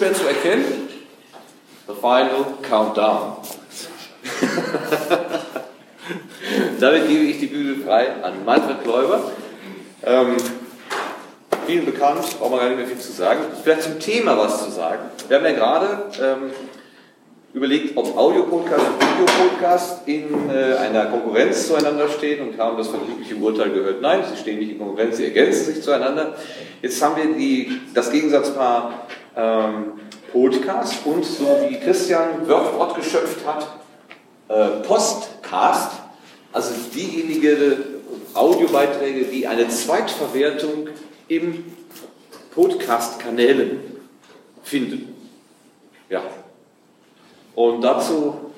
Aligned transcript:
Ja, 0.00 0.06
unschwer 0.06 0.14
zu 0.14 0.26
erkennen. 0.26 0.88
The 1.86 1.92
Final 1.94 2.46
Countdown. 2.62 3.36
Damit 6.80 7.08
gebe 7.08 7.24
ich 7.24 7.40
die 7.40 7.46
Bühne 7.46 7.82
frei 7.84 8.22
an 8.22 8.44
Manfred 8.44 8.82
Kläuber. 8.82 9.32
Ähm, 10.04 10.36
vielen 11.66 11.84
bekannt, 11.84 12.24
braucht 12.38 12.50
man 12.50 12.60
gar 12.60 12.68
nicht 12.68 12.78
mehr 12.78 12.86
viel 12.86 12.98
zu 12.98 13.12
sagen. 13.12 13.40
Vielleicht 13.62 13.82
zum 13.82 13.98
Thema 13.98 14.38
was 14.38 14.64
zu 14.64 14.70
sagen. 14.70 15.02
Wir 15.28 15.36
haben 15.36 15.44
ja 15.44 15.52
gerade 15.52 16.10
ähm, 16.20 16.50
überlegt, 17.52 17.94
ob 17.96 18.16
Audiopodcast 18.16 18.86
und 18.86 19.02
Videopodcast 19.02 20.08
in 20.08 20.50
äh, 20.50 20.76
einer 20.76 21.06
Konkurrenz 21.06 21.66
zueinander 21.66 22.08
stehen 22.08 22.48
und 22.48 22.58
haben 22.58 22.78
das 22.78 22.88
vertriebliche 22.88 23.34
Urteil 23.36 23.70
gehört. 23.70 24.00
Nein, 24.00 24.22
sie 24.30 24.36
stehen 24.40 24.60
nicht 24.60 24.72
in 24.72 24.78
Konkurrenz, 24.78 25.18
sie 25.18 25.24
ergänzen 25.24 25.66
sich 25.66 25.82
zueinander. 25.82 26.36
Jetzt 26.80 27.02
haben 27.02 27.16
wir 27.16 27.26
die, 27.36 27.82
das 27.92 28.10
Gegensatzpaar 28.10 29.06
ähm, 29.36 29.92
Podcast 30.32 31.04
und 31.04 31.24
so 31.24 31.44
wie 31.68 31.76
Christian 31.76 32.48
Wort 32.48 32.94
geschöpft 32.94 33.46
hat, 33.46 33.66
äh, 34.48 34.82
Postcast, 34.86 35.92
also 36.52 36.74
diejenige 36.94 37.76
Audiobeiträge, 38.34 39.24
die 39.24 39.46
eine 39.46 39.68
Zweitverwertung 39.68 40.88
im 41.28 41.64
Podcast-Kanälen 42.54 43.80
finden. 44.62 45.14
Ja. 46.08 46.22
Und 47.54 47.82
dazu 47.82 48.52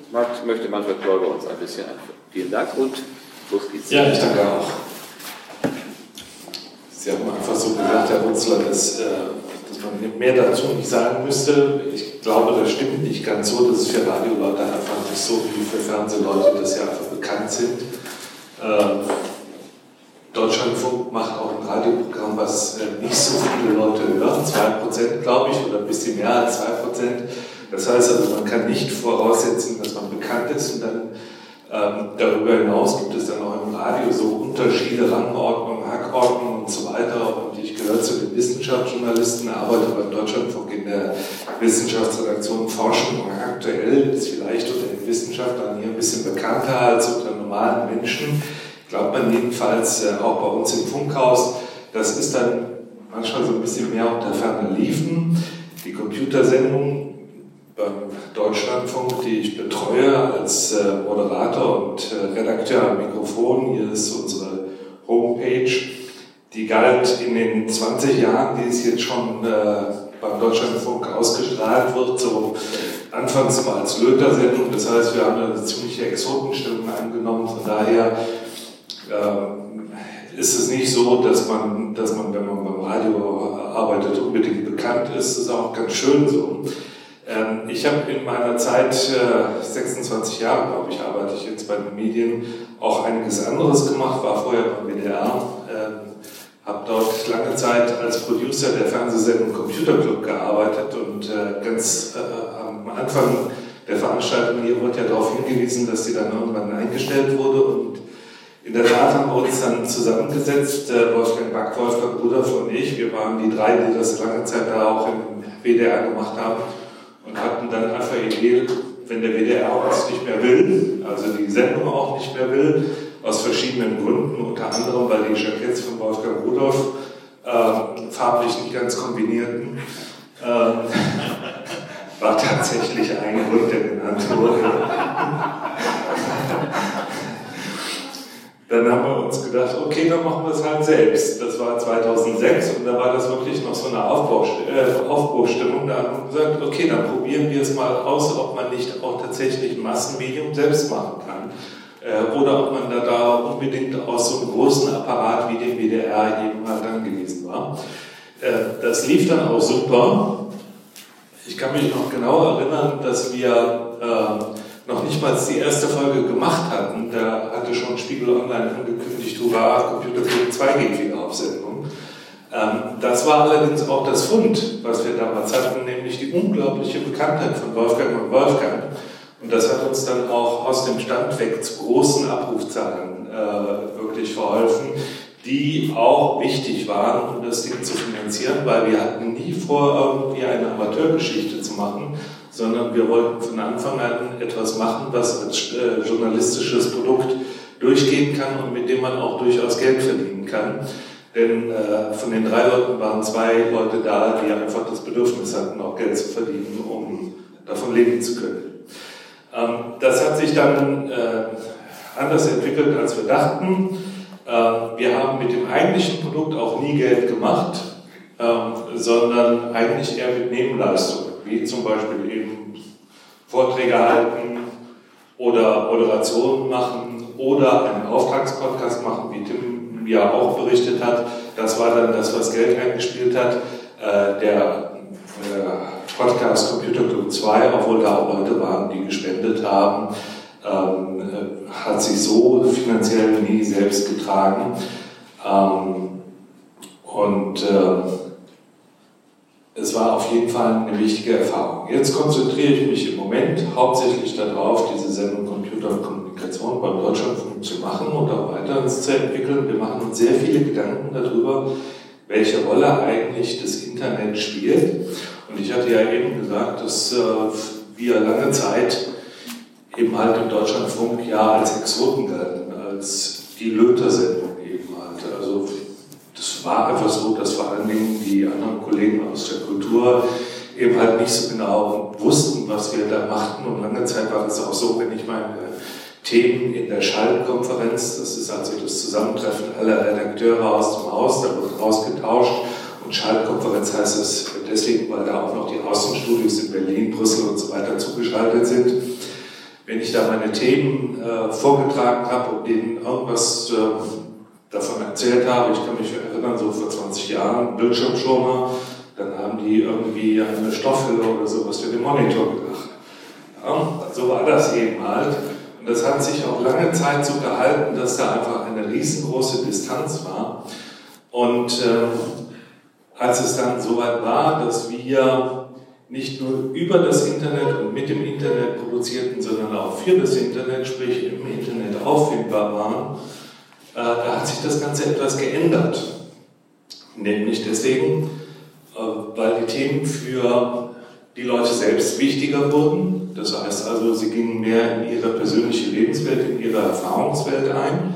möchte 0.45 0.69
Manfred 0.69 1.01
Kläuber 1.01 1.29
uns 1.35 1.47
ein 1.47 1.57
bisschen 1.57 1.85
einführen. 1.85 2.17
Vielen 2.31 2.51
Dank 2.51 2.75
und 2.77 2.95
los 3.51 3.71
geht's. 3.71 3.91
Ja, 3.91 4.11
ich 4.11 4.19
danke 4.19 4.41
auch. 4.41 4.67
Sie 6.91 7.11
haben 7.11 7.29
einfach 7.29 7.55
so 7.55 7.69
gesagt, 7.71 8.09
Herr 8.09 8.21
Runzler, 8.21 8.59
dass, 8.59 8.99
äh, 8.99 9.03
dass 9.03 9.52
mehr 10.17 10.35
dazu 10.35 10.67
nicht 10.75 10.87
sagen 10.87 11.25
müsste. 11.25 11.81
Ich 11.93 12.21
glaube, 12.21 12.59
das 12.59 12.71
stimmt 12.71 13.03
nicht 13.03 13.25
ganz 13.25 13.51
so. 13.51 13.69
Das 13.69 13.81
ist 13.81 13.91
für 13.91 14.07
Radioleute 14.07 14.61
einfach 14.61 15.09
nicht 15.09 15.21
so 15.21 15.41
wie 15.53 15.63
für 15.63 15.77
Fernsehleute, 15.77 16.59
dass 16.59 16.73
sie 16.73 16.81
einfach 16.81 17.05
bekannt 17.11 17.51
sind. 17.51 17.79
Ähm, 18.63 19.01
Deutschlandfunk 20.33 21.11
macht 21.11 21.39
auch 21.39 21.61
ein 21.61 21.67
Radioprogramm, 21.67 22.35
was 22.35 22.79
äh, 22.79 23.03
nicht 23.03 23.15
so 23.15 23.37
viele 23.37 23.77
Leute 23.77 24.01
hören, 24.15 24.43
2% 24.43 25.21
glaube 25.21 25.51
ich, 25.51 25.67
oder 25.67 25.79
ein 25.79 25.87
bisschen 25.87 26.17
mehr 26.17 26.35
als 26.35 26.59
2%. 26.59 26.65
Das 27.71 27.89
heißt 27.89 28.11
also, 28.11 28.35
man 28.35 28.45
kann 28.45 28.67
nicht 28.67 28.91
voraussetzen, 28.91 29.81
dass 29.81 29.93
man 29.93 30.09
bekannt 30.09 30.49
ist 30.55 30.75
und 30.75 30.81
dann 30.81 31.01
ähm, 31.71 32.09
darüber 32.17 32.53
hinaus 32.53 32.99
gibt 32.99 33.15
es 33.15 33.27
dann 33.27 33.41
auch 33.41 33.65
im 33.65 33.75
Radio 33.75 34.11
so 34.11 34.23
Unterschiede, 34.23 35.11
Rangordnung, 35.11 35.83
Hackordnung 35.89 36.61
und 36.61 36.69
so 36.69 36.85
weiter. 36.93 37.51
Und 37.83 37.89
gehöre 37.89 38.01
zu 38.01 38.13
den 38.19 38.35
Wissenschaftsjournalisten, 38.35 39.49
arbeite 39.49 39.91
beim 39.91 40.11
Deutschlandfunk 40.11 40.73
in 40.73 40.85
der 40.85 41.15
Wissenschaftsredaktion 41.59 42.69
Forschung 42.69 43.29
aktuell, 43.29 44.09
ist 44.09 44.29
vielleicht 44.29 44.67
unter 44.73 44.87
den 44.87 45.05
Wissenschaftlern 45.05 45.79
hier 45.79 45.87
ein 45.87 45.95
bisschen 45.95 46.33
bekannter 46.33 46.79
als 46.79 47.07
unter 47.15 47.35
normalen 47.35 47.95
Menschen 47.95 48.41
glaubt 48.93 49.13
man 49.13 49.33
jedenfalls 49.33 50.05
äh, 50.05 50.23
auch 50.23 50.39
bei 50.39 50.47
uns 50.59 50.73
im 50.73 50.85
Funkhaus. 50.85 51.55
Das 51.91 52.19
ist 52.19 52.35
dann 52.35 52.65
manchmal 53.11 53.43
so 53.43 53.53
ein 53.53 53.61
bisschen 53.61 53.91
mehr 53.91 54.05
unter 54.05 54.31
ferner 54.31 54.69
Liefen. 54.77 55.35
Die 55.83 55.93
Computersendung 55.93 57.15
beim 57.75 57.93
Deutschlandfunk, 58.35 59.23
die 59.25 59.39
ich 59.39 59.57
betreue 59.57 60.15
als 60.15 60.73
äh, 60.73 61.01
Moderator 61.07 61.89
und 61.89 62.11
äh, 62.11 62.39
Redakteur 62.39 62.91
am 62.91 62.97
Mikrofon, 62.97 63.73
hier 63.73 63.91
ist 63.91 64.11
unsere 64.11 64.65
Homepage, 65.07 65.71
die 66.53 66.67
galt 66.67 67.19
in 67.25 67.35
den 67.35 67.67
20 67.67 68.21
Jahren, 68.21 68.59
die 68.61 68.69
es 68.69 68.85
jetzt 68.85 69.01
schon 69.01 69.41
beim 69.41 70.39
Deutschlandfunk 70.39 71.07
ausgestrahlt 71.07 71.95
wird, 71.95 72.19
so 72.19 72.55
anfangs 73.11 73.65
mal 73.65 73.81
als 73.81 74.01
Löter-Sendung. 74.01 74.71
Das 74.71 74.89
heißt, 74.89 75.15
wir 75.15 75.25
haben 75.25 75.41
eine 75.41 75.63
ziemliche 75.63 76.07
Exotenstellung 76.07 76.89
angenommen. 76.89 77.47
Von 77.47 77.59
daher 77.65 78.17
äh, 79.09 80.39
ist 80.39 80.59
es 80.59 80.69
nicht 80.69 80.91
so, 80.91 81.21
dass 81.21 81.47
man, 81.47 81.93
dass 81.93 82.15
man, 82.15 82.33
wenn 82.33 82.45
man 82.45 82.63
beim 82.63 82.81
Radio 82.81 83.59
arbeitet, 83.73 84.17
unbedingt 84.19 84.65
bekannt 84.65 85.09
ist. 85.15 85.37
Das 85.37 85.45
ist 85.45 85.49
auch 85.49 85.73
ganz 85.73 85.93
schön 85.93 86.27
so. 86.27 86.61
Ähm, 87.27 87.61
ich 87.67 87.85
habe 87.85 88.11
in 88.11 88.25
meiner 88.25 88.57
Zeit, 88.57 88.93
26 88.93 90.39
äh, 90.39 90.43
Jahre 90.43 90.71
glaube 90.71 90.91
ich, 90.91 90.99
arbeite 90.99 91.35
ich 91.35 91.45
jetzt 91.45 91.67
bei 91.67 91.75
den 91.75 91.95
Medien, 91.95 92.43
auch 92.79 93.05
einiges 93.05 93.45
anderes 93.45 93.91
gemacht, 93.91 94.23
war 94.23 94.43
vorher 94.43 94.63
beim 94.63 94.93
WDR, 94.93 95.41
ähm, 95.69 96.12
habe 96.65 96.79
dort 96.87 97.27
lange 97.27 97.55
Zeit 97.55 97.93
als 97.99 98.25
Producer 98.25 98.69
der 98.79 98.87
Fernsehsendung 98.87 99.53
Computer 99.53 99.97
Club 99.97 100.23
gearbeitet 100.23 100.95
und 100.95 101.29
äh, 101.29 101.63
ganz 101.63 102.15
am 102.59 102.87
Anfang 102.89 103.51
der 103.87 103.97
Veranstaltung 103.97 104.63
hier 104.63 104.79
wurde 104.81 104.99
ja 104.99 105.03
darauf 105.03 105.35
hingewiesen, 105.35 105.89
dass 105.89 106.05
sie 106.05 106.13
dann 106.13 106.31
irgendwann 106.31 106.73
eingestellt 106.73 107.37
wurde 107.37 107.61
und 107.63 107.99
in 108.65 108.71
der 108.71 108.85
Tat 108.85 109.13
haben 109.13 109.29
wir 109.29 109.43
uns 109.43 109.59
dann 109.59 109.85
zusammengesetzt, 109.85 110.89
äh, 110.89 111.13
Wolfgang 111.13 111.51
Back, 111.51 111.77
Wolfgang 111.77 112.17
Rudolf 112.23 112.61
und 112.61 112.73
ich. 112.73 112.97
Wir 112.97 113.11
waren 113.11 113.37
die 113.37 113.53
drei, 113.53 113.75
die 113.75 113.97
das 113.97 114.17
lange 114.23 114.45
Zeit 114.45 114.69
da 114.69 114.87
auch 114.87 115.09
im 115.09 115.43
WDR 115.61 116.03
gemacht 116.03 116.37
haben 116.37 116.61
und 117.27 117.37
hatten 117.37 117.69
dann 117.69 117.91
einfach 117.91 118.15
Idee, 118.15 118.65
wenn 119.07 119.21
der 119.21 119.31
WDR 119.31 119.69
uns 119.85 120.09
nicht 120.09 120.23
mehr 120.23 120.41
will, 120.41 121.05
also 121.05 121.33
die 121.37 121.51
Sendung 121.51 121.89
auch 121.89 122.17
nicht 122.17 122.33
mehr 122.33 122.49
will, 122.49 122.85
aus 123.23 123.41
verschiedenen 123.41 124.03
Gründen, 124.03 124.43
unter 124.43 124.73
anderem, 124.73 125.09
weil 125.09 125.33
die 125.33 125.41
Jackets 125.41 125.81
von 125.81 125.99
Wolfgang 125.99 126.45
Rudolf 126.45 126.75
äh, 127.45 128.11
farblich 128.11 128.61
nicht 128.63 128.73
ganz 128.73 128.97
kombinierten, 128.97 129.77
äh, 130.41 130.45
war 132.19 132.37
tatsächlich 132.37 133.11
ein 133.11 133.49
Grund, 133.49 133.71
der 133.71 133.79
genannt 133.81 134.23
wurde. 134.35 134.63
Dann 138.73 138.91
haben 138.91 139.05
wir 139.05 139.25
uns 139.25 139.43
gedacht, 139.43 139.75
okay, 139.85 140.09
dann 140.09 140.23
machen 140.23 140.45
wir 140.45 140.51
es 140.51 140.63
halt 140.65 140.83
selbst. 140.83 141.39
Das 141.39 141.59
war 141.59 141.77
2006 141.77 142.77
und 142.77 142.85
da 142.87 142.97
war 142.97 143.13
das 143.13 143.29
wirklich 143.29 143.63
noch 143.63 143.75
so 143.75 143.89
eine 143.89 143.97
äh, 143.99 145.07
Aufbruchstimmung. 145.07 145.85
Da 145.87 145.97
haben 145.97 146.23
wir 146.23 146.31
gesagt, 146.31 146.63
okay, 146.65 146.87
dann 146.87 147.05
probieren 147.05 147.51
wir 147.51 147.61
es 147.61 147.75
mal 147.75 147.97
aus, 147.97 148.35
ob 148.35 148.55
man 148.55 148.71
nicht 148.71 149.03
auch 149.03 149.21
tatsächlich 149.21 149.77
ein 149.77 149.83
Massenmedium 149.83 150.55
selbst 150.55 150.89
machen 150.89 151.21
kann. 151.23 151.51
Äh, 152.03 152.37
oder 152.37 152.67
ob 152.67 152.73
man 152.73 152.89
da, 152.89 153.05
da 153.05 153.35
unbedingt 153.35 153.95
aus 154.07 154.29
so 154.29 154.41
einem 154.41 154.51
großen 154.51 154.93
Apparat 154.95 155.49
wie 155.49 155.57
dem 155.57 155.77
WDR 155.77 156.43
eben 156.45 156.67
halt 156.67 156.83
angewiesen 156.83 157.47
war. 157.47 157.77
Äh, 158.41 158.81
das 158.81 159.07
lief 159.07 159.29
dann 159.29 159.47
auch 159.47 159.61
super. 159.61 160.47
Ich 161.47 161.57
kann 161.57 161.73
mich 161.73 161.93
noch 161.93 162.09
genau 162.09 162.57
erinnern, 162.57 162.99
dass 163.01 163.33
wir 163.33 163.79
noch 164.87 165.03
nicht 165.03 165.21
mal 165.21 165.33
die 165.49 165.59
erste 165.59 165.87
Folge 165.87 166.23
gemacht 166.23 166.71
hatten, 166.71 167.09
da 167.11 167.51
hatte 167.55 167.73
schon 167.73 167.97
Spiegel 167.97 168.29
Online 168.29 168.71
angekündigt, 168.75 169.39
hurra, 169.41 169.93
Computer 169.93 170.21
Club 170.21 170.51
2 170.51 170.73
geht 170.73 171.05
wieder 171.05 171.19
auf 171.19 171.33
Sendung. 171.33 171.85
Ähm, 172.53 172.97
das 172.99 173.25
war 173.25 173.41
allerdings 173.41 173.87
auch 173.87 174.05
das 174.05 174.25
Fund, 174.25 174.83
was 174.83 175.05
wir 175.05 175.15
damals 175.17 175.53
hatten, 175.53 175.85
nämlich 175.85 176.19
die 176.19 176.31
unglaubliche 176.31 176.99
Bekanntheit 176.99 177.57
von 177.57 177.73
Wolfgang 177.75 178.21
und 178.21 178.31
Wolfgang. 178.31 178.83
Und 179.43 179.51
das 179.51 179.71
hat 179.71 179.85
uns 179.85 180.05
dann 180.05 180.29
auch 180.29 180.65
aus 180.67 180.85
dem 180.85 180.99
Stand 180.99 181.37
weg 181.37 181.63
zu 181.63 181.83
großen 181.83 182.29
Abrufzahlen 182.29 183.27
äh, 183.29 184.01
wirklich 184.01 184.33
verholfen, 184.33 184.91
die 185.45 185.93
auch 185.93 186.41
wichtig 186.41 186.87
waren, 186.87 187.35
um 187.35 187.45
das 187.45 187.63
Ding 187.63 187.83
zu 187.83 187.93
finanzieren, 187.97 188.59
weil 188.63 188.89
wir 188.89 189.01
hatten 189.01 189.33
nie 189.33 189.51
vor, 189.51 190.29
irgendwie 190.29 190.45
eine 190.45 190.71
Amateurgeschichte 190.71 191.61
zu 191.61 191.73
machen, 191.73 192.15
sondern 192.51 192.95
wir 192.95 193.09
wollten 193.09 193.41
von 193.41 193.59
Anfang 193.59 193.99
an 193.99 194.39
etwas 194.39 194.77
machen, 194.77 195.07
was 195.11 195.45
als 195.45 195.73
äh, 195.73 196.07
journalistisches 196.07 196.91
Produkt 196.91 197.35
durchgehen 197.81 198.37
kann 198.37 198.63
und 198.63 198.73
mit 198.73 198.87
dem 198.87 199.01
man 199.01 199.17
auch 199.17 199.39
durchaus 199.39 199.77
Geld 199.77 200.01
verdienen 200.01 200.45
kann. 200.45 200.79
Denn 201.35 201.69
äh, 201.69 202.13
von 202.13 202.31
den 202.31 202.45
drei 202.45 202.67
Leuten 202.67 202.97
waren 202.99 203.21
zwei 203.21 203.69
Leute 203.73 203.97
da, 204.05 204.39
die 204.39 204.53
einfach 204.53 204.87
das 204.89 205.01
Bedürfnis 205.01 205.53
hatten, 205.57 205.81
auch 205.81 205.97
Geld 205.97 206.17
zu 206.17 206.29
verdienen, 206.29 206.79
um 206.87 207.33
davon 207.65 207.93
leben 207.93 208.21
zu 208.21 208.35
können. 208.39 208.72
Ähm, 209.55 209.93
das 209.99 210.25
hat 210.25 210.37
sich 210.37 210.53
dann 210.53 211.09
äh, 211.11 212.19
anders 212.19 212.47
entwickelt, 212.47 212.97
als 212.97 213.17
wir 213.17 213.25
dachten. 213.25 213.97
Äh, 214.45 214.51
wir 214.51 215.17
haben 215.17 215.39
mit 215.39 215.51
dem 215.51 215.69
eigentlichen 215.71 216.21
Produkt 216.21 216.55
auch 216.55 216.81
nie 216.81 216.97
Geld 216.97 217.27
gemacht, 217.27 217.79
ähm, 218.39 218.73
sondern 218.95 219.73
eigentlich 219.73 220.17
eher 220.17 220.29
mit 220.37 220.51
Nebenleistungen 220.51 221.33
wie 221.45 221.63
zum 221.63 221.83
Beispiel 221.83 222.31
eben 222.31 222.73
Vorträge 223.47 223.97
halten 223.97 224.59
oder 225.37 225.91
Moderationen 225.91 226.69
machen 226.69 227.27
oder 227.37 227.93
einen 227.93 228.07
Auftragspodcast 228.07 229.03
machen, 229.03 229.31
wie 229.31 229.43
Tim 229.43 230.07
ja 230.07 230.31
auch 230.31 230.57
berichtet 230.57 231.03
hat. 231.03 231.25
Das 231.55 231.79
war 231.79 231.95
dann 231.95 232.11
das, 232.11 232.37
was 232.37 232.53
Geld 232.53 232.79
eingespielt 232.79 233.37
hat. 233.37 233.57
Äh, 234.01 234.39
der 234.39 234.91
Podcast 236.17 236.71
Computer 236.71 237.03
Club 237.07 237.31
2, 237.31 237.73
obwohl 237.73 238.01
da 238.01 238.17
auch 238.17 238.37
Leute 238.37 238.59
waren, 238.61 238.89
die 238.89 239.05
gespendet 239.05 239.65
haben, 239.65 240.15
ähm, 240.65 241.21
äh, 241.21 241.71
hat 241.71 242.01
sich 242.01 242.21
so 242.21 242.63
finanziell 242.63 243.41
nie 243.41 243.63
selbst 243.63 244.09
getragen. 244.09 244.73
Ähm, 245.45 246.09
und 247.03 247.63
äh, 247.63 248.23
jeden 250.33 250.49
Fall 250.49 250.85
eine 250.87 250.99
wichtige 250.99 251.39
Erfahrung. 251.39 251.87
Jetzt 251.91 252.15
konzentriere 252.15 252.73
ich 252.73 252.87
mich 252.87 253.13
im 253.13 253.19
Moment 253.19 253.63
hauptsächlich 253.75 254.35
darauf, 254.35 254.93
diese 254.93 255.11
Sendung 255.11 255.45
Computer 255.45 255.91
und 255.91 256.03
Kommunikation 256.03 256.81
beim 256.81 257.01
Deutschlandfunk 257.01 257.63
zu 257.63 257.79
machen 257.79 258.07
und 258.07 258.29
auch 258.29 258.53
weiter 258.53 258.85
zu 258.87 259.11
entwickeln. 259.11 259.67
Wir 259.67 259.75
machen 259.75 260.01
uns 260.01 260.17
sehr 260.17 260.33
viele 260.33 260.59
Gedanken 260.59 261.13
darüber, 261.13 261.71
welche 262.27 262.65
Rolle 262.65 263.01
eigentlich 263.03 263.61
das 263.61 263.83
Internet 263.83 264.37
spielt. 264.37 265.07
Und 265.53 265.61
ich 265.61 265.71
hatte 265.71 265.91
ja 265.91 266.11
eben 266.11 266.41
gesagt, 266.41 266.81
dass 266.81 267.13
äh, 267.13 267.17
wir 267.95 268.19
lange 268.19 268.49
Zeit 268.49 269.09
eben 269.95 270.17
halt 270.17 270.37
im 270.41 270.49
Deutschlandfunk 270.49 271.27
ja 271.29 271.59
als 271.59 271.77
Exoten 271.77 272.27
galten, 272.27 272.73
als 272.73 273.43
die 273.59 273.69
Löter-Sendung 273.69 274.57
eben 274.65 274.87
halt. 274.97 275.21
Also 275.39 275.69
das 276.35 276.65
war 276.65 276.87
einfach 276.87 277.09
so, 277.09 277.35
dass 277.35 277.53
vor 277.53 277.71
allen 277.71 277.87
Dingen 277.87 278.19
die 278.25 278.47
anderen 278.47 278.81
Kollegen 278.81 279.31
aus 279.31 279.49
der 279.49 279.67
Kultur 279.67 280.23
eben 280.75 280.99
halt 280.99 281.21
nicht 281.21 281.31
so 281.31 281.49
genau 281.49 282.15
wussten, 282.17 282.67
was 282.67 282.97
wir 282.97 283.05
da 283.05 283.27
machten. 283.27 283.67
Und 283.67 283.83
lange 283.83 284.03
Zeit 284.05 284.33
war 284.33 284.47
es 284.47 284.59
auch 284.59 284.73
so, 284.73 284.97
wenn 284.97 285.11
ich 285.11 285.27
meine 285.27 285.53
Themen 286.23 286.73
in 286.73 286.89
der 286.89 287.01
Schaltkonferenz, 287.01 288.17
das 288.17 288.37
ist 288.37 288.49
also 288.49 288.79
das 288.81 289.01
Zusammentreffen 289.03 289.65
aller 289.79 290.03
Redakteure 290.03 290.77
aus 290.77 290.97
dem 290.97 291.11
Haus, 291.11 291.43
da 291.43 291.49
wird 291.49 291.79
ausgetauscht. 291.79 292.63
Und 293.13 293.17
Schaltkonferenz 293.17 293.93
heißt 293.93 294.19
es 294.21 294.51
deswegen, 294.67 295.13
weil 295.13 295.23
da 295.23 295.43
auch 295.43 295.53
noch 295.53 295.71
die 295.71 295.79
Außenstudios 295.79 296.63
in 296.63 296.71
Berlin, 296.71 297.11
Brüssel 297.11 297.47
und 297.47 297.59
so 297.59 297.71
weiter 297.71 297.95
zugeschaltet 297.95 298.65
sind. 298.65 298.91
Wenn 299.85 300.01
ich 300.01 300.11
da 300.11 300.27
meine 300.29 300.51
Themen 300.51 301.21
äh, 301.21 301.53
vorgetragen 301.53 302.25
habe 302.25 302.55
und 302.55 302.67
denen 302.67 303.05
irgendwas 303.05 303.69
äh, 303.69 303.75
davon 304.71 305.03
erzählt 305.03 305.47
habe, 305.47 305.73
ich 305.73 305.85
kann 305.85 305.95
mich 305.95 306.11
erinnern, 306.11 306.57
so 306.57 306.71
vor 306.71 306.89
20 306.89 307.29
Jahren, 307.29 307.77
Bildschirmschoner, 307.77 308.71
dann 309.15 309.37
haben 309.37 309.63
die 309.63 309.83
irgendwie 309.83 310.41
eine 310.41 310.71
Stoffhülle 310.71 311.21
oder 311.21 311.45
sowas 311.45 311.81
für 311.81 311.91
den 311.91 312.01
Monitor 312.01 312.55
gedacht. 312.55 312.89
Ja, 313.63 314.07
so 314.11 314.27
war 314.27 314.43
das 314.43 314.75
eben 314.75 315.07
halt. 315.07 315.35
Und 315.79 315.87
das 315.87 316.03
hat 316.03 316.23
sich 316.23 316.43
auch 316.45 316.63
lange 316.63 316.91
Zeit 316.93 317.23
so 317.23 317.33
gehalten, 317.33 317.95
dass 317.95 318.17
da 318.17 318.31
einfach 318.31 318.65
eine 318.65 318.91
riesengroße 318.91 319.67
Distanz 319.67 320.25
war. 320.25 320.65
Und 321.29 321.71
äh, 321.83 322.07
als 323.17 323.39
es 323.41 323.57
dann 323.57 323.81
soweit 323.81 324.23
war, 324.23 324.65
dass 324.65 324.89
wir 324.89 325.69
nicht 326.09 326.41
nur 326.41 326.73
über 326.73 326.99
das 326.99 327.25
Internet 327.25 327.79
und 327.79 327.93
mit 327.93 328.07
dem 328.07 328.23
Internet 328.23 328.77
produzierten, 328.77 329.41
sondern 329.41 329.75
auch 329.75 329.97
für 329.97 330.17
das 330.19 330.35
Internet, 330.35 330.85
sprich 330.85 331.23
im 331.25 331.47
Internet 331.47 332.05
auffindbar 332.05 332.73
waren, 332.73 333.15
äh, 333.95 333.95
da 333.95 334.39
hat 334.39 334.47
sich 334.47 334.59
das 334.63 334.79
Ganze 334.79 335.05
etwas 335.09 335.37
geändert. 335.37 335.99
Nämlich 337.15 337.63
deswegen, 337.63 338.29
äh, 338.95 338.99
weil 339.35 339.61
die 339.61 339.73
Themen 339.73 340.05
für 340.05 340.91
die 341.35 341.43
Leute 341.43 341.73
selbst 341.73 342.19
wichtiger 342.19 342.71
wurden. 342.71 343.31
Das 343.35 343.63
heißt 343.63 343.87
also, 343.87 344.13
sie 344.13 344.29
gingen 344.29 344.61
mehr 344.61 345.03
in 345.03 345.17
ihre 345.17 345.29
persönliche 345.29 345.89
Lebenswelt, 345.89 346.49
in 346.49 346.61
ihre 346.61 346.77
Erfahrungswelt 346.77 347.71
ein. 347.71 348.15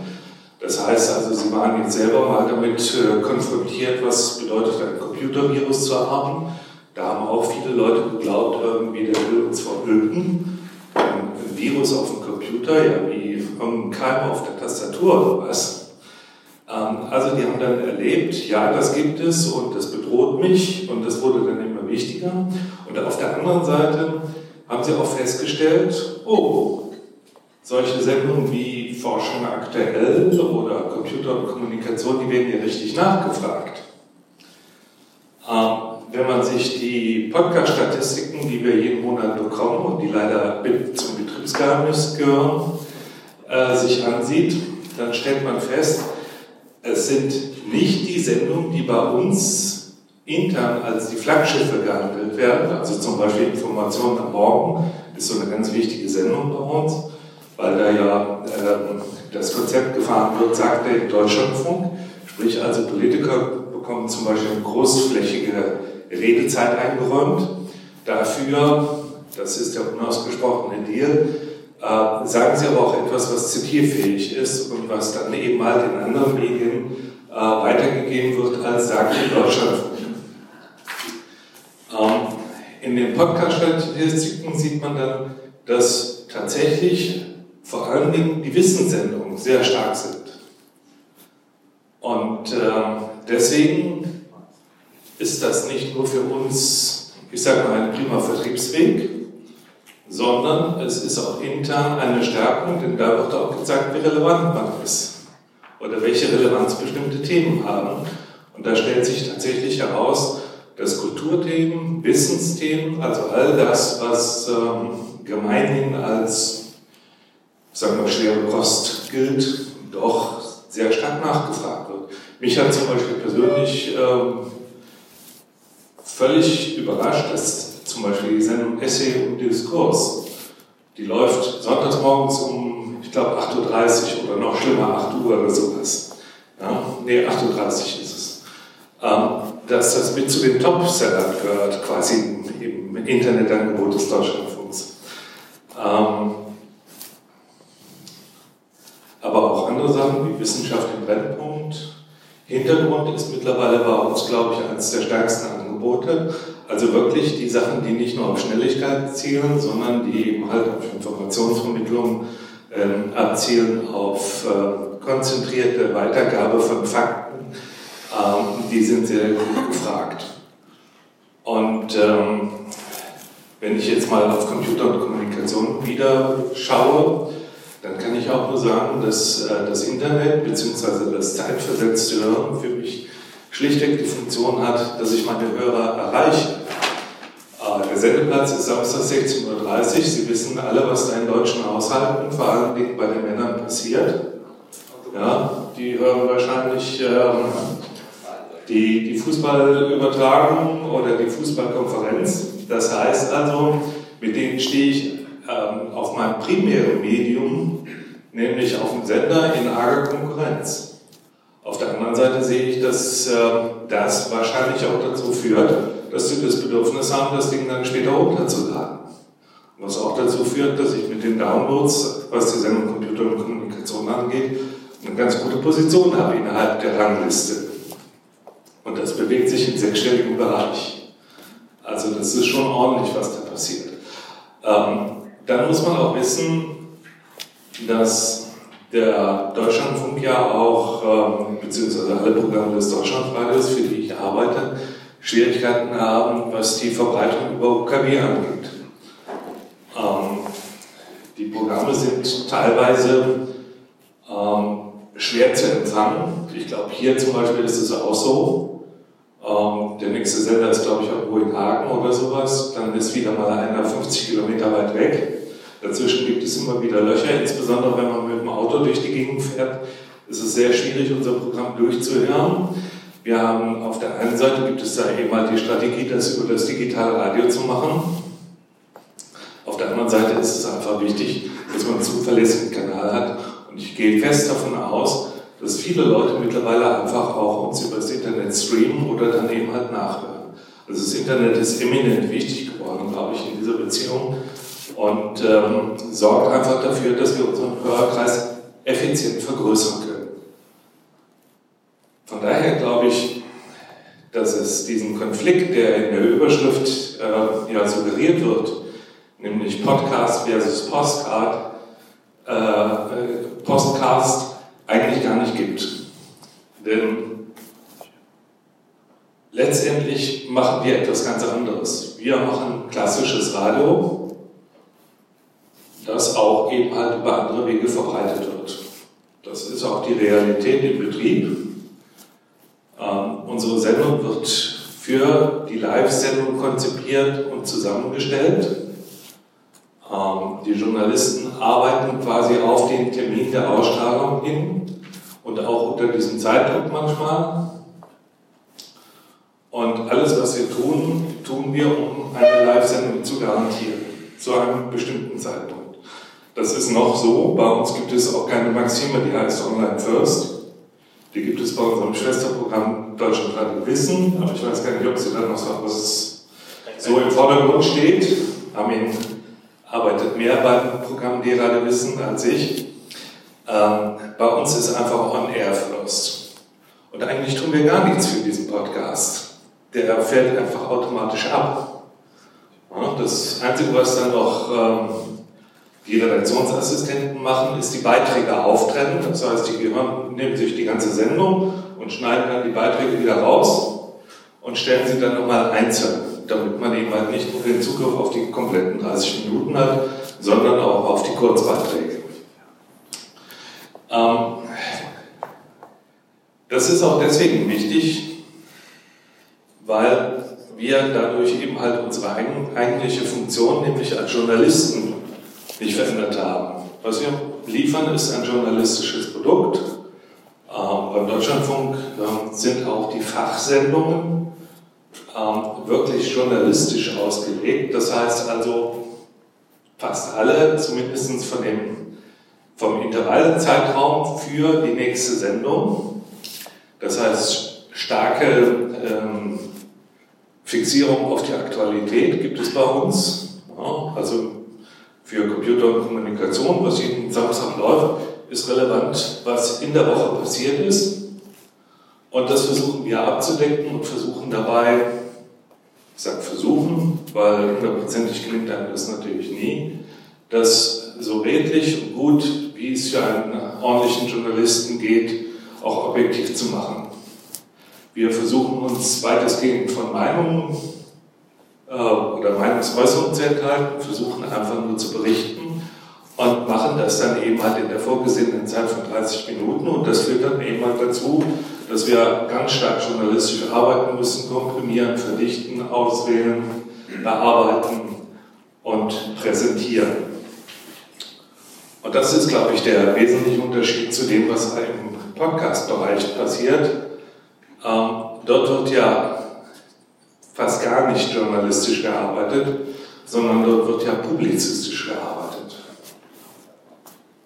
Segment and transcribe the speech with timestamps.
[0.60, 5.86] Das heißt also, sie waren jetzt selber mal damit äh, konfrontiert, was bedeutet ein Computervirus
[5.86, 6.48] zu haben.
[6.96, 10.60] Da haben auch viele Leute geglaubt, irgendwie, der will uns verhüllen.
[10.96, 15.92] Ein Virus auf dem Computer, ja, wie irgendein Keim auf der Tastatur oder was.
[16.68, 21.06] Ähm, also die haben dann erlebt, ja, das gibt es und das bedroht mich und
[21.06, 22.32] das wurde dann immer wichtiger.
[22.88, 24.22] Und auf der anderen Seite
[24.68, 26.87] haben sie auch festgestellt, oh,
[27.68, 33.82] solche Sendungen wie Forschung aktuell oder Computer und Kommunikation, die werden ja richtig nachgefragt.
[35.52, 35.78] Ähm,
[36.14, 42.18] wenn man sich die Podcast-Statistiken, die wir jeden Monat bekommen und die leider zum Betriebsgeheimnis
[42.18, 42.80] gehören,
[43.50, 44.56] äh, sich ansieht,
[44.98, 46.06] dann stellt man fest,
[46.84, 47.34] es sind
[47.70, 53.48] nicht die Sendungen, die bei uns intern als die Flaggschiffe gehandelt werden, also zum Beispiel
[53.48, 57.17] Informationen am Morgen ist so eine ganz wichtige Sendung bei uns,
[57.58, 61.92] weil da ja äh, das Konzept gefahren wird, sagt der Deutschlandfunk,
[62.26, 65.80] sprich also Politiker bekommen zum Beispiel eine großflächige
[66.12, 67.48] Redezeit eingeräumt.
[68.06, 69.04] Dafür,
[69.36, 71.28] das ist der unausgesprochene Deal,
[71.82, 76.00] äh, sagen Sie aber auch etwas, was zitierfähig ist und was dann eben halt in
[76.00, 79.84] anderen Medien äh, weitergegeben wird, als sagt in Deutschland.
[81.92, 82.22] Ähm,
[82.82, 85.36] in den Podcast-Statistiken sieht man dann,
[85.66, 87.27] dass tatsächlich
[87.68, 90.24] vor allen Dingen die Wissenssendungen sehr stark sind.
[92.00, 92.72] Und äh,
[93.28, 94.26] deswegen
[95.20, 99.10] ist das nicht nur für uns, ich sage mal, ein prima Vertriebsweg,
[100.08, 104.84] sondern es ist auch intern eine Stärkung, denn da wird auch gesagt, wie relevant man
[104.84, 105.16] ist
[105.82, 108.06] oder welche Relevanz bestimmte Themen haben.
[108.56, 110.40] Und da stellt sich tatsächlich heraus,
[110.78, 114.92] dass Kulturthemen, Wissensthemen, also all das, was ähm,
[115.26, 116.67] gemeinhin als,
[117.78, 122.10] sagen wir, schwere Kost gilt, doch sehr stark nachgefragt wird.
[122.40, 124.52] Mich hat zum Beispiel persönlich ähm,
[126.04, 130.26] völlig überrascht, dass zum Beispiel die Sendung Essay und Diskurs.
[130.98, 135.50] Die läuft sonntags morgens um, ich glaube, 8.30 Uhr oder noch schlimmer, 8 Uhr oder
[135.50, 136.14] sowas.
[136.60, 138.42] Ja, nee, 8.30 Uhr ist es.
[139.04, 144.94] Ähm, dass das mit zu den Top-Sellern gehört, quasi im Internetangebot des Deutschlandfunks.
[145.80, 146.47] Ähm,
[149.22, 151.96] aber auch andere Sachen wie Wissenschaft im Brennpunkt.
[152.46, 156.34] Hintergrund ist mittlerweile bei uns, glaube ich, eines der stärksten Angebote.
[156.70, 160.94] Also wirklich die Sachen, die nicht nur auf Schnelligkeit zielen, sondern die eben halt auf
[160.94, 162.26] Informationsvermittlung
[162.76, 167.46] ähm, abzielen, auf äh, konzentrierte Weitergabe von Fakten,
[168.12, 170.26] ähm, die sind sehr gut gefragt.
[171.44, 172.50] Und ähm,
[173.62, 177.30] wenn ich jetzt mal auf Computer und Kommunikation wieder schaue,
[177.88, 181.16] dann kann ich auch nur sagen, dass äh, das Internet bzw.
[181.16, 183.08] das zeitversetzte Hören für mich
[183.52, 186.50] schlichtweg die Funktion hat, dass ich meine Hörer erreiche.
[187.60, 189.84] Äh, der Sendeplatz ist Samstag 16.30 Uhr.
[189.84, 194.22] Sie wissen alle, was da in deutschen Haushalten, vor allem bei den Männern passiert.
[195.14, 197.46] Ja, die hören wahrscheinlich ähm,
[198.68, 202.48] die, die Fußballübertragung oder die Fußballkonferenz.
[202.68, 203.82] Das heißt also,
[204.20, 205.17] mit denen stehe ich
[205.48, 207.88] ähm, auf meinem primären Medium,
[208.32, 211.02] nämlich auf dem Sender, in arger Konkurrenz.
[211.64, 213.34] Auf der anderen Seite sehe ich, dass äh,
[213.90, 215.72] das wahrscheinlich auch dazu führt,
[216.12, 219.00] dass sie das Bedürfnis haben, das Ding dann später runterzuladen.
[219.80, 224.10] Was auch dazu führt, dass ich mit den Downloads, was die Sendung Computer und Kommunikation
[224.10, 224.60] angeht,
[225.06, 227.68] eine ganz gute Position habe innerhalb der Rangliste.
[228.84, 231.14] Und das bewegt sich im sechsstelligen Bereich.
[231.84, 233.90] Also das ist schon ordentlich, was da passiert.
[234.64, 235.17] Ähm,
[235.48, 236.66] dann muss man auch wissen,
[237.88, 238.48] dass
[238.92, 241.04] der Deutschlandfunk ja auch,
[241.50, 244.78] ähm, beziehungsweise alle Programme des Deutschlandradios, für die ich arbeite,
[245.20, 248.70] Schwierigkeiten haben, was die Verbreitung über UKW angeht.
[249.98, 250.40] Ähm,
[251.38, 253.48] die Programme sind teilweise
[254.30, 254.80] ähm,
[255.16, 256.48] schwer zu empfangen.
[256.54, 258.84] Ich glaube, hier zum Beispiel ist es auch so.
[259.46, 262.74] Ähm, der nächste Sender ist, glaube ich, irgendwo in Hagen oder sowas.
[262.74, 265.37] Dann ist wieder mal einer 50 Kilometer weit weg.
[265.88, 269.42] Dazwischen gibt es immer wieder Löcher, insbesondere wenn man mit dem Auto durch die Gegend
[269.42, 269.84] fährt.
[270.28, 272.70] ist Es sehr schwierig, unser Programm durchzuhören.
[273.24, 276.54] Wir haben auf der einen Seite gibt es da eben halt die Strategie, das über
[276.54, 278.18] das digitale Radio zu machen.
[279.66, 283.40] Auf der anderen Seite ist es einfach wichtig, dass man einen zuverlässigen Kanal hat.
[283.70, 285.30] Und ich gehe fest davon aus,
[285.62, 289.92] dass viele Leute mittlerweile einfach auch uns über das Internet streamen oder dann eben halt
[289.92, 290.52] nachhören.
[290.88, 294.36] Also das Internet ist eminent wichtig geworden, glaube ich, in dieser Beziehung
[294.98, 300.28] und ähm, sorgt einfach dafür, dass wir unseren Hörerkreis effizient vergrößern können.
[302.26, 303.44] Von daher glaube ich,
[304.32, 308.72] dass es diesen Konflikt, der in der Überschrift äh, ja suggeriert wird,
[309.38, 311.74] nämlich Podcast versus Postcard,
[312.48, 314.56] äh, äh, Postcast,
[314.88, 315.88] eigentlich gar nicht gibt.
[316.84, 317.52] Denn
[319.52, 322.16] letztendlich machen wir etwas ganz anderes.
[322.18, 324.27] Wir machen klassisches Radio,
[326.18, 328.76] das auch eben halt über andere Wege verbreitet wird.
[329.44, 331.58] Das ist auch die Realität im Betrieb.
[333.00, 338.78] Ähm, unsere Sendung wird für die Live-Sendung konzipiert und zusammengestellt.
[340.12, 344.82] Ähm, die Journalisten arbeiten quasi auf den Termin der Ausstrahlung hin
[345.44, 347.70] und auch unter diesem Zeitdruck manchmal.
[349.70, 354.02] Und alles, was wir tun, tun wir, um eine Live-Sendung zu garantieren,
[354.40, 355.77] zu einem bestimmten Zeitpunkt.
[356.58, 357.54] Das ist noch so.
[357.56, 360.56] Bei uns gibt es auch keine Maxime, die heißt Online First.
[361.32, 365.16] Die gibt es bei unserem Schwesterprogramm Deutschland Radio Wissen, aber ich weiß gar nicht, ob
[365.16, 366.48] Sie da noch sagen, was
[366.98, 368.38] so im Vordergrund steht.
[368.74, 369.16] Armin
[369.88, 372.88] arbeitet mehr beim Programm Die Radio Wissen als ich.
[373.68, 376.56] Ähm, bei uns ist einfach On Air First.
[377.12, 379.60] Und eigentlich tun wir gar nichts für diesen Podcast.
[379.94, 382.02] Der fällt einfach automatisch ab.
[382.90, 385.10] Ja, das Einzige, was dann noch ähm,
[386.08, 389.20] die Redaktionsassistenten machen, ist die Beiträge auftrennen.
[389.30, 393.42] Das heißt, die gehören, nehmen sich die ganze Sendung und schneiden dann die Beiträge wieder
[393.42, 394.00] raus
[394.62, 398.30] und stellen sie dann nochmal einzeln, damit man eben halt nicht nur den Zugriff auf
[398.32, 400.00] die kompletten 30 Minuten hat,
[400.40, 402.22] sondern auch auf die Kurzbeiträge.
[404.10, 404.58] Ähm,
[406.70, 408.44] das ist auch deswegen wichtig,
[409.86, 410.46] weil
[410.78, 415.17] wir dadurch eben halt unsere eigentliche Funktion, nämlich als Journalisten,
[415.80, 416.84] nicht verändert haben.
[417.04, 417.30] Was wir
[417.68, 419.80] liefern, ist ein journalistisches Produkt.
[420.70, 424.52] Ähm, beim Deutschlandfunk ähm, sind auch die Fachsendungen
[425.38, 427.94] ähm, wirklich journalistisch ausgelegt.
[427.94, 429.08] Das heißt also,
[429.98, 432.18] fast alle, zumindest von dem,
[432.76, 436.22] vom Intervallzeitraum für die nächste Sendung.
[437.00, 439.60] Das heißt, starke ähm,
[440.64, 443.62] Fixierung auf die Aktualität gibt es bei uns.
[443.78, 444.57] Ja, also
[445.28, 450.80] für Computer und Kommunikation, was jeden Samstag läuft, ist relevant, was in der Woche passiert
[450.80, 451.24] ist.
[452.32, 455.02] Und das versuchen wir abzudecken und versuchen dabei,
[456.16, 460.00] ich sage versuchen, weil hundertprozentig gelingt einem das natürlich nie,
[460.50, 462.44] das so redlich und gut,
[462.76, 465.48] wie es für einen ordentlichen Journalisten geht,
[465.84, 467.10] auch objektiv zu machen.
[468.14, 470.97] Wir versuchen uns weitestgehend von Meinungen
[471.90, 475.82] äh, oder Meinungsäußerung zu enthalten, versuchen einfach nur zu berichten
[476.36, 480.22] und machen das dann eben halt in der vorgesehenen Zeit von 30 Minuten und das
[480.22, 481.44] führt dann eben halt dazu,
[481.90, 486.64] dass wir ganz stark journalistisch arbeiten müssen, komprimieren, verdichten, auswählen,
[487.24, 488.02] bearbeiten
[488.84, 490.28] und präsentieren.
[492.04, 496.90] Und das ist, glaube ich, der wesentliche Unterschied zu dem, was im Podcast-Bereich passiert.
[497.84, 498.10] Ähm,
[498.46, 499.47] dort wird ja
[500.58, 502.68] fast gar nicht journalistisch gearbeitet,
[503.26, 505.76] sondern dort wird ja publizistisch gearbeitet.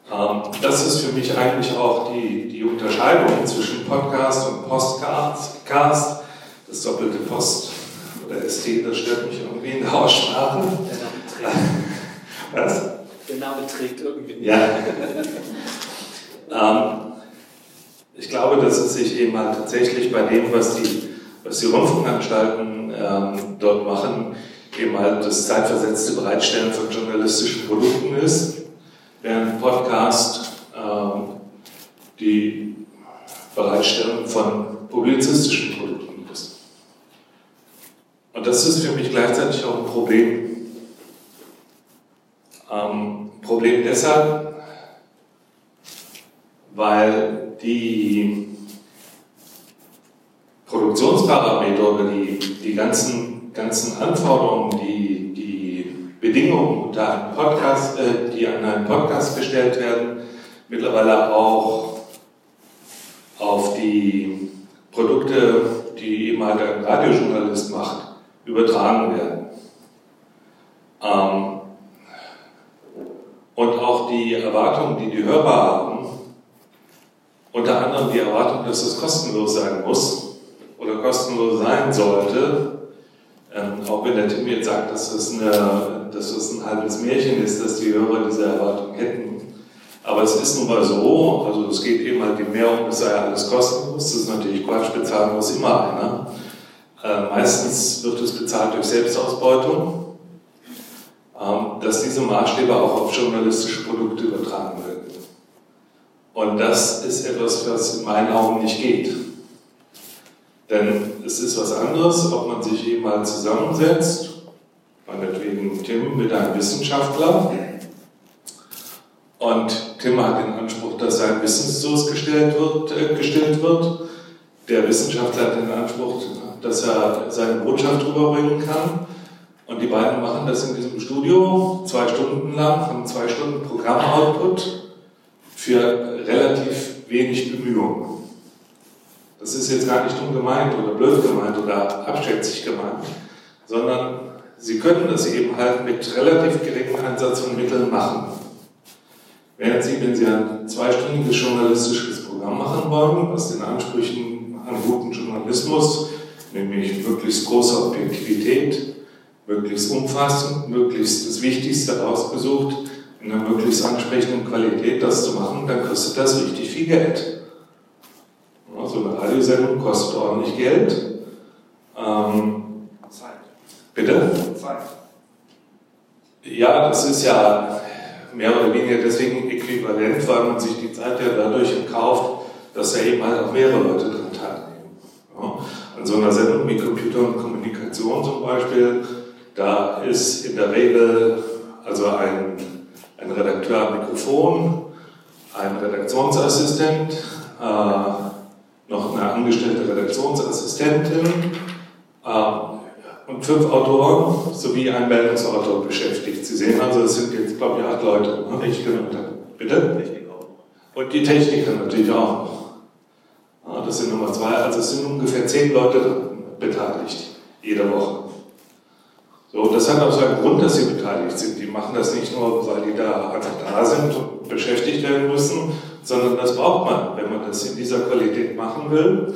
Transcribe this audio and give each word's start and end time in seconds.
Ähm, 0.10 0.44
das 0.62 0.88
ist 0.88 1.01
für 1.01 1.12
mich 1.12 1.38
eigentlich 1.38 1.75
auch 1.75 2.13
die, 2.13 2.48
die 2.48 2.63
Unterscheidung 2.63 3.46
zwischen 3.46 3.86
Podcast 3.86 4.48
und 4.48 4.70
Postcast. 4.70 6.22
Das 6.68 6.84
doppelte 6.84 7.18
Post 7.18 7.72
oder 8.25 8.48
ST, 8.50 8.88
das 8.88 8.98
stört 8.98 9.27
mich 9.27 9.41
irgendwie 9.41 9.72
in 9.72 9.84
der 9.84 9.94
Aussprache. 9.94 10.62
Der 10.62 10.98
Name 10.98 11.20
trägt. 11.27 11.75
Was? 12.53 12.82
Der 13.27 13.38
Name 13.38 13.68
trägt 13.68 14.00
irgendwie 14.00 14.36
nicht. 14.36 14.46
Ja. 14.46 14.70
ähm, 16.50 17.12
ich 18.15 18.30
glaube, 18.30 18.62
dass 18.62 18.77
es 18.77 18.94
sich 18.94 19.20
eben 19.20 19.38
halt 19.38 19.58
tatsächlich 19.58 20.13
bei 20.13 20.22
dem, 20.22 20.53
was 20.53 20.75
die, 20.75 21.10
was 21.44 21.60
die 21.60 21.65
Rundfunkanstalten 21.65 22.81
ähm, 23.01 23.58
dort 23.60 23.86
machen, 23.86 24.36
eben 24.79 24.98
halt 24.98 25.25
das 25.25 25.48
zeitversetzte 25.48 26.13
Bereitstellen 26.13 26.72
von 26.72 26.89
journalistischen 26.89 27.67
Produkten 27.67 28.15
ist, 28.15 28.62
während 29.22 29.62
Podcast 29.62 30.51
ähm, 30.75 31.24
die 32.20 32.75
Bereitstellung 33.55 34.25
von 34.25 34.88
publizistischen 34.89 35.77
Produkten 35.77 36.31
ist. 36.31 36.60
Und 38.34 38.48
das 38.48 38.65
ist 38.67 38.86
für 38.86 38.93
mich 38.93 39.10
gleichzeitig 39.10 39.63
auch 39.65 39.79
ein 39.79 39.85
Problem. 39.85 40.50
Ähm, 42.72 43.29
Problem 43.42 43.83
deshalb, 43.83 44.55
weil 46.74 47.57
die 47.61 48.50
Produktionsparameter 50.72 51.96
oder 51.96 52.05
die, 52.05 52.40
die 52.40 52.74
ganzen, 52.74 53.51
ganzen 53.53 54.01
Anforderungen, 54.01 54.79
die, 54.79 55.34
die 55.34 55.96
Bedingungen, 56.22 56.86
unter 56.86 57.34
Podcast, 57.36 58.00
äh, 58.00 58.29
die 58.34 58.48
an 58.48 58.64
einen 58.64 58.86
Podcast 58.86 59.38
gestellt 59.38 59.77
werden, 59.77 60.22
mittlerweile 60.70 61.36
auch 61.36 62.00
auf 63.38 63.75
die 63.75 64.50
Produkte, 64.92 65.62
die 66.00 66.29
eben 66.29 66.46
halt 66.46 66.62
ein 66.62 66.86
Radiojournalist 66.86 67.72
macht, 67.72 68.16
übertragen 68.46 69.18
werden. 69.18 69.46
Ähm, 71.03 71.60
und 73.55 73.70
auch 73.79 74.10
die 74.10 74.36
Erwartungen, 74.36 74.98
die 75.00 75.18
die 75.18 75.24
Hörer 75.24 75.53
haben, 75.53 76.05
unter 77.51 77.86
anderem 77.86 78.14
die 78.14 78.20
Erwartung, 78.20 78.66
dass 78.66 78.84
es 78.84 79.01
kostenlos 79.01 79.55
sein 79.55 79.84
muss 79.86 80.30
kostenlos 81.01 81.61
sein 81.61 81.92
sollte, 81.92 82.72
ähm, 83.53 83.87
auch 83.87 84.05
wenn 84.05 84.16
der 84.16 84.27
Tim 84.27 84.48
jetzt 84.48 84.66
sagt, 84.66 84.92
dass 84.92 85.14
es, 85.14 85.33
eine, 85.33 86.09
dass 86.14 86.31
es 86.31 86.53
ein 86.53 86.66
halbes 86.66 87.01
Märchen 87.01 87.44
ist, 87.44 87.64
dass 87.64 87.79
die 87.79 87.94
Hörer 87.94 88.25
diese 88.29 88.46
Erwartung 88.46 88.94
hätten. 88.94 89.53
Aber 90.03 90.24
es 90.24 90.35
ist 90.35 90.57
nun 90.57 90.68
mal 90.68 90.83
so, 90.83 91.46
also 91.48 91.68
es 91.70 91.83
geht 91.83 92.01
eben 92.01 92.24
halt 92.24 92.51
mehr 92.51 92.68
um, 92.72 92.87
es 92.90 93.00
sei 93.00 93.14
alles 93.14 93.50
kostenlos. 93.50 94.03
Das 94.03 94.16
ist 94.16 94.29
natürlich 94.29 94.66
Quatsch, 94.66 94.94
bezahlen 94.94 95.35
muss 95.35 95.55
immer 95.55 95.94
einer. 95.94 96.27
Äh, 97.03 97.29
meistens 97.29 98.03
wird 98.03 98.20
es 98.22 98.31
bezahlt 98.31 98.74
durch 98.74 98.85
Selbstausbeutung 98.85 100.01
ähm, 101.42 101.79
dass 101.81 102.03
diese 102.03 102.22
Maßstäbe 102.22 102.75
auch 102.75 103.01
auf 103.01 103.18
journalistische 103.18 103.85
Produkte 103.85 104.25
übertragen 104.25 104.77
werden. 104.85 105.01
Und 106.33 106.57
das 106.57 107.03
ist 107.03 107.25
etwas, 107.25 107.68
was 107.68 107.98
in 107.98 108.05
meinen 108.05 108.31
Augen 108.31 108.64
nicht 108.64 108.79
geht. 108.79 109.11
Denn 110.72 111.12
es 111.25 111.40
ist 111.42 111.60
was 111.60 111.74
anderes, 111.74 112.31
ob 112.31 112.48
man 112.48 112.64
sich 112.64 113.00
mal 113.01 113.24
zusammensetzt, 113.25 114.29
meinetwegen 115.05 115.84
Tim 115.84 116.18
mit 116.18 116.31
einem 116.31 116.55
Wissenschaftler, 116.55 117.51
und 119.42 119.98
Tim 120.00 120.24
hat 120.24 120.46
den 120.46 120.53
Anspruch, 120.53 121.00
dass 121.00 121.18
sein 121.18 121.42
Wissensdurst 121.42 122.12
gestellt 122.12 122.55
wird, 122.60 122.92
äh, 122.96 123.16
gestillt 123.16 123.60
wird. 123.64 124.01
Der 124.70 124.88
Wissenschaftler 124.88 125.48
hat 125.48 125.57
den 125.57 125.72
Anspruch, 125.72 126.22
dass 126.62 126.84
er 126.84 127.25
seine 127.29 127.62
Botschaft 127.62 128.05
rüberbringen 128.05 128.64
kann. 128.64 129.07
Und 129.66 129.81
die 129.81 129.88
beiden 129.88 130.22
machen 130.22 130.46
das 130.46 130.70
in 130.70 130.75
diesem 130.75 131.00
Studio 131.00 131.84
zwei 131.88 132.07
Stunden 132.07 132.53
lang, 132.53 132.81
haben 132.81 133.05
zwei 133.07 133.27
Stunden 133.27 133.68
Programmoutput 133.68 134.92
für 135.55 136.20
relativ 136.27 137.07
wenig 137.07 137.51
Bemühungen. 137.51 138.21
Das 139.42 139.56
ist 139.56 139.72
jetzt 139.72 139.88
gar 139.88 140.04
nicht 140.04 140.16
dumm 140.20 140.36
gemeint 140.36 140.72
oder 140.77 140.94
blöd 140.94 141.24
gemeint 141.24 141.58
oder 141.58 142.08
abschätzig 142.08 142.64
gemeint, 142.64 143.04
sondern 143.66 144.20
sie 144.58 144.77
können 144.77 145.08
das 145.10 145.34
eben 145.34 145.58
halt 145.58 145.84
mit 145.84 146.16
relativ 146.16 146.62
geringem 146.62 147.04
Einsatz 147.04 147.40
von 147.40 147.56
Mitteln 147.56 147.90
machen. 147.90 148.34
Während 149.58 149.84
Sie, 149.84 150.00
wenn 150.00 150.16
Sie 150.16 150.27
ein 150.27 150.68
zweistündiges 150.68 151.42
journalistisches 151.42 152.25
Programm 152.25 152.60
machen 152.60 152.90
wollen, 152.92 153.32
was 153.32 153.54
den 153.54 153.64
Ansprüchen 153.64 154.60
an 154.68 154.75
guten 154.86 155.12
Journalismus, 155.12 156.10
nämlich 156.54 157.08
möglichst 157.08 157.48
große 157.48 157.88
Objektivität, 157.88 158.96
möglichst 159.48 159.92
umfassend, 159.92 160.70
möglichst 160.70 161.27
das 161.27 161.42
Wichtigste 161.42 162.00
rausgesucht, 162.00 162.75
in 163.22 163.32
einer 163.32 163.50
möglichst 163.50 163.86
ansprechenden 163.86 164.46
Qualität 164.46 165.01
das 165.01 165.25
zu 165.25 165.34
machen, 165.34 165.68
dann 165.68 165.88
kostet 165.88 166.18
das 166.18 166.44
richtig 166.44 166.70
viel 166.70 166.86
Geld. 166.86 167.30
So 168.92 169.00
eine 169.00 169.18
Radiosendung 169.18 169.80
kostet 169.80 170.20
ordentlich 170.20 170.58
Geld. 170.58 171.22
Ähm, 171.98 172.64
Zeit. 173.10 173.30
Bitte? 173.94 174.32
Zeit. 174.56 174.77
Ja, 176.44 176.90
das 176.90 177.10
ist 177.10 177.24
ja 177.24 177.80
mehr 178.34 178.51
oder 178.60 178.74
weniger 178.74 178.98
deswegen 178.98 179.50
äquivalent, 179.50 180.27
weil 180.27 180.44
man 180.44 180.60
sich 180.60 180.80
die 180.80 180.92
Zeit 180.92 181.20
ja 181.20 181.36
dadurch 181.36 181.72
kauft, 181.92 182.48
dass 182.74 182.98
ja 182.98 183.04
eben 183.04 183.24
halt 183.24 183.44
auch 183.44 183.51
mehrere 183.51 183.80
Leute 183.80 184.06
dran 184.06 184.32
teilnehmen. 184.34 184.98
Ja. 185.40 185.58
An 185.98 186.06
so 186.06 186.16
einer 186.18 186.32
Sendung 186.32 186.68
wie 186.68 186.77
Computer 186.77 187.20
und 187.20 187.38
Kommunikation 187.38 188.24
zum 188.24 188.44
Beispiel 188.44 189.04
da 189.56 190.01
ist 190.04 190.46
in 190.46 190.56
der 190.56 190.72
Regel 190.72 191.44
also 191.86 192.08
ein, 192.08 192.58
ein 193.18 193.32
Redakteur 193.32 193.88
am 193.88 194.00
Mikrofon, 194.00 194.86
ein 195.54 195.77
Redaktionsassistent, 195.77 197.12
äh, 197.62 198.30
noch 198.92 199.16
eine 199.16 199.34
angestellte 199.34 199.90
Redaktionsassistentin 199.90 201.25
äh, 202.25 203.32
und 203.32 203.46
fünf 203.46 203.72
Autoren 203.72 204.54
sowie 204.54 204.92
ein 204.92 205.08
Meldungsautor 205.08 205.86
beschäftigt. 205.86 206.46
Sie 206.46 206.58
sehen 206.58 206.80
also, 206.82 207.04
es 207.04 207.16
sind 207.16 207.34
jetzt, 207.34 207.58
glaube 207.58 207.80
ich, 207.80 207.86
acht 207.86 208.04
Leute. 208.04 208.46
Ne? 208.51 208.68
Ich 208.68 208.86
Bitte? 209.58 209.98
Technik 209.98 210.27
auch. 210.30 211.00
Und 211.00 211.14
die 211.14 211.24
Techniker 211.24 211.72
natürlich 211.72 212.12
auch 212.12 212.50
noch. 213.66 213.86
Das 213.86 214.00
sind 214.00 214.12
Nummer 214.12 214.32
zwei, 214.34 214.54
also 214.54 214.80
es 214.80 214.92
sind 214.92 215.06
ungefähr 215.06 215.48
zehn 215.48 215.74
Leute 215.74 216.00
beteiligt, 216.60 217.27
jede 217.62 217.90
Woche. 217.92 218.24
So, 219.51 219.68
das 219.68 219.94
hat 219.94 220.01
auch 220.01 220.12
seinen 220.12 220.42
Grund, 220.42 220.62
dass 220.62 220.75
sie 220.75 220.94
beteiligt 220.94 221.38
sind. 221.38 221.60
Die 221.60 221.68
machen 221.68 221.94
das 221.94 222.16
nicht 222.16 222.38
nur, 222.38 222.66
weil 222.68 222.84
die 222.84 222.98
da 222.98 223.32
einfach 223.32 223.51
da 223.70 223.84
sind 223.84 224.16
und 224.16 224.41
beschäftigt 224.51 225.03
werden 225.03 225.27
müssen, 225.29 225.72
sondern 226.03 226.37
das 226.37 226.55
braucht 226.55 226.90
man, 226.90 227.18
wenn 227.18 227.29
man 227.29 227.48
das 227.48 227.64
in 227.66 227.77
dieser 227.77 228.01
Qualität 228.01 228.55
machen 228.55 228.92
will. 228.92 229.33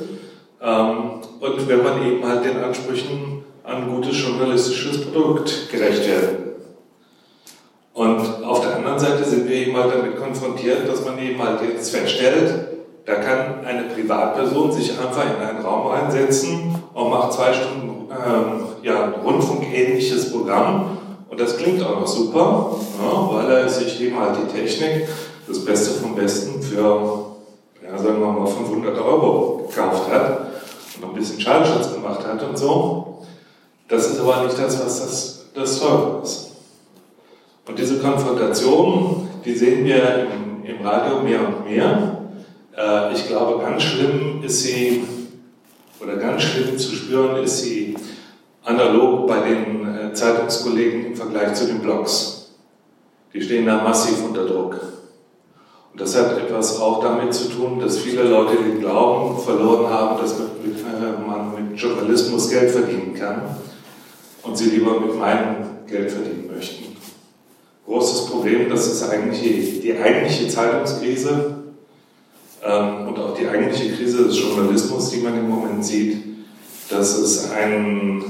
Ähm, 0.60 1.20
und 1.40 1.68
wenn 1.68 1.82
man 1.82 2.06
eben 2.06 2.26
halt 2.26 2.44
den 2.44 2.56
Ansprüchen 2.58 3.44
an 3.64 3.88
gutes 3.88 4.22
journalistisches 4.22 5.06
Produkt 5.06 5.68
gerecht 5.70 6.06
werden. 6.08 6.46
Und 7.94 8.44
auf 8.44 8.60
der 8.60 8.76
anderen 8.76 8.98
Seite 8.98 9.24
sind 9.24 9.48
wir 9.48 9.56
eben 9.56 9.76
halt 9.76 9.92
damit 9.92 10.16
konfrontiert, 10.16 10.88
dass 10.88 11.04
man 11.04 11.18
eben 11.18 11.42
halt 11.42 11.60
jetzt 11.62 11.94
feststellt, 11.94 12.76
da 13.06 13.14
kann 13.14 13.64
eine 13.64 13.84
Privatperson 13.84 14.70
sich 14.72 14.90
einfach 14.90 15.24
in 15.24 15.42
einen 15.42 15.64
Raum 15.64 15.92
einsetzen 15.92 16.74
und 16.92 17.10
macht 17.10 17.32
zwei 17.32 17.52
Stunden 17.52 18.08
ähm, 18.10 18.66
ja, 18.82 19.14
rundfunkähnliches 19.24 20.32
Programm. 20.32 20.98
Und 21.28 21.40
das 21.40 21.56
klingt 21.56 21.82
auch 21.82 22.00
noch 22.00 22.06
super, 22.06 22.76
ja, 23.02 23.30
weil 23.32 23.50
er 23.50 23.68
sich 23.68 24.00
eben 24.00 24.18
halt 24.18 24.36
die 24.36 24.56
Technik, 24.56 25.08
das 25.48 25.64
Beste 25.64 26.00
vom 26.00 26.14
Besten, 26.14 26.62
für, 26.62 27.34
ja, 27.82 27.98
sagen 27.98 28.20
wir 28.20 28.26
mal, 28.28 28.46
500 28.46 28.98
Euro 28.98 29.68
gekauft 29.68 30.10
hat 30.10 30.46
und 30.96 31.08
ein 31.08 31.14
bisschen 31.14 31.40
Schallschutz 31.40 31.92
gemacht 31.92 32.26
hat 32.26 32.42
und 32.42 32.56
so. 32.56 33.24
Das 33.88 34.06
ist 34.10 34.20
aber 34.20 34.44
nicht 34.44 34.58
das, 34.58 34.84
was 34.84 35.00
das, 35.00 35.44
das 35.54 35.80
Teure 35.80 36.22
ist. 36.22 36.52
Und 37.68 37.78
diese 37.78 37.98
Konfrontation, 37.98 39.28
die 39.44 39.54
sehen 39.54 39.84
wir 39.84 40.28
im, 40.32 40.64
im 40.64 40.86
Radio 40.86 41.20
mehr 41.20 41.40
und 41.40 41.68
mehr. 41.68 42.18
Äh, 42.76 43.12
ich 43.14 43.26
glaube, 43.26 43.62
ganz 43.62 43.82
schlimm 43.82 44.42
ist 44.44 44.62
sie, 44.62 45.02
oder 46.00 46.16
ganz 46.16 46.42
schlimm 46.42 46.78
zu 46.78 46.94
spüren 46.94 47.42
ist 47.42 47.62
sie 47.62 47.96
analog 48.64 49.26
bei 49.26 49.40
den 49.40 49.75
Zeitungskollegen 50.16 51.06
im 51.06 51.16
Vergleich 51.16 51.54
zu 51.54 51.66
den 51.66 51.80
Blogs. 51.80 52.52
Die 53.32 53.42
stehen 53.42 53.66
da 53.66 53.82
massiv 53.82 54.24
unter 54.24 54.46
Druck. 54.46 54.80
Und 55.92 56.00
das 56.00 56.16
hat 56.16 56.36
etwas 56.38 56.80
auch 56.80 57.00
damit 57.02 57.32
zu 57.32 57.48
tun, 57.48 57.78
dass 57.80 57.98
viele 57.98 58.24
Leute 58.24 58.56
den 58.56 58.80
Glauben 58.80 59.38
verloren 59.40 59.88
haben, 59.88 60.20
dass 60.20 60.38
man 60.38 60.46
mit 60.64 61.78
Journalismus 61.78 62.50
Geld 62.50 62.70
verdienen 62.70 63.14
kann 63.14 63.42
und 64.42 64.56
sie 64.56 64.70
lieber 64.70 65.00
mit 65.00 65.18
Meinung 65.18 65.66
Geld 65.86 66.10
verdienen 66.10 66.50
möchten. 66.54 66.96
Großes 67.86 68.26
Problem, 68.26 68.68
das 68.68 68.86
ist 68.86 69.08
eigentlich 69.08 69.42
die, 69.42 69.80
die 69.80 69.96
eigentliche 69.96 70.48
Zeitungskrise 70.48 71.56
ähm, 72.64 73.08
und 73.08 73.18
auch 73.18 73.36
die 73.36 73.46
eigentliche 73.46 73.94
Krise 73.94 74.24
des 74.24 74.40
Journalismus, 74.40 75.10
die 75.10 75.18
man 75.18 75.38
im 75.38 75.48
Moment 75.48 75.84
sieht, 75.84 76.24
dass 76.88 77.18
es 77.18 77.50
einen, 77.50 78.24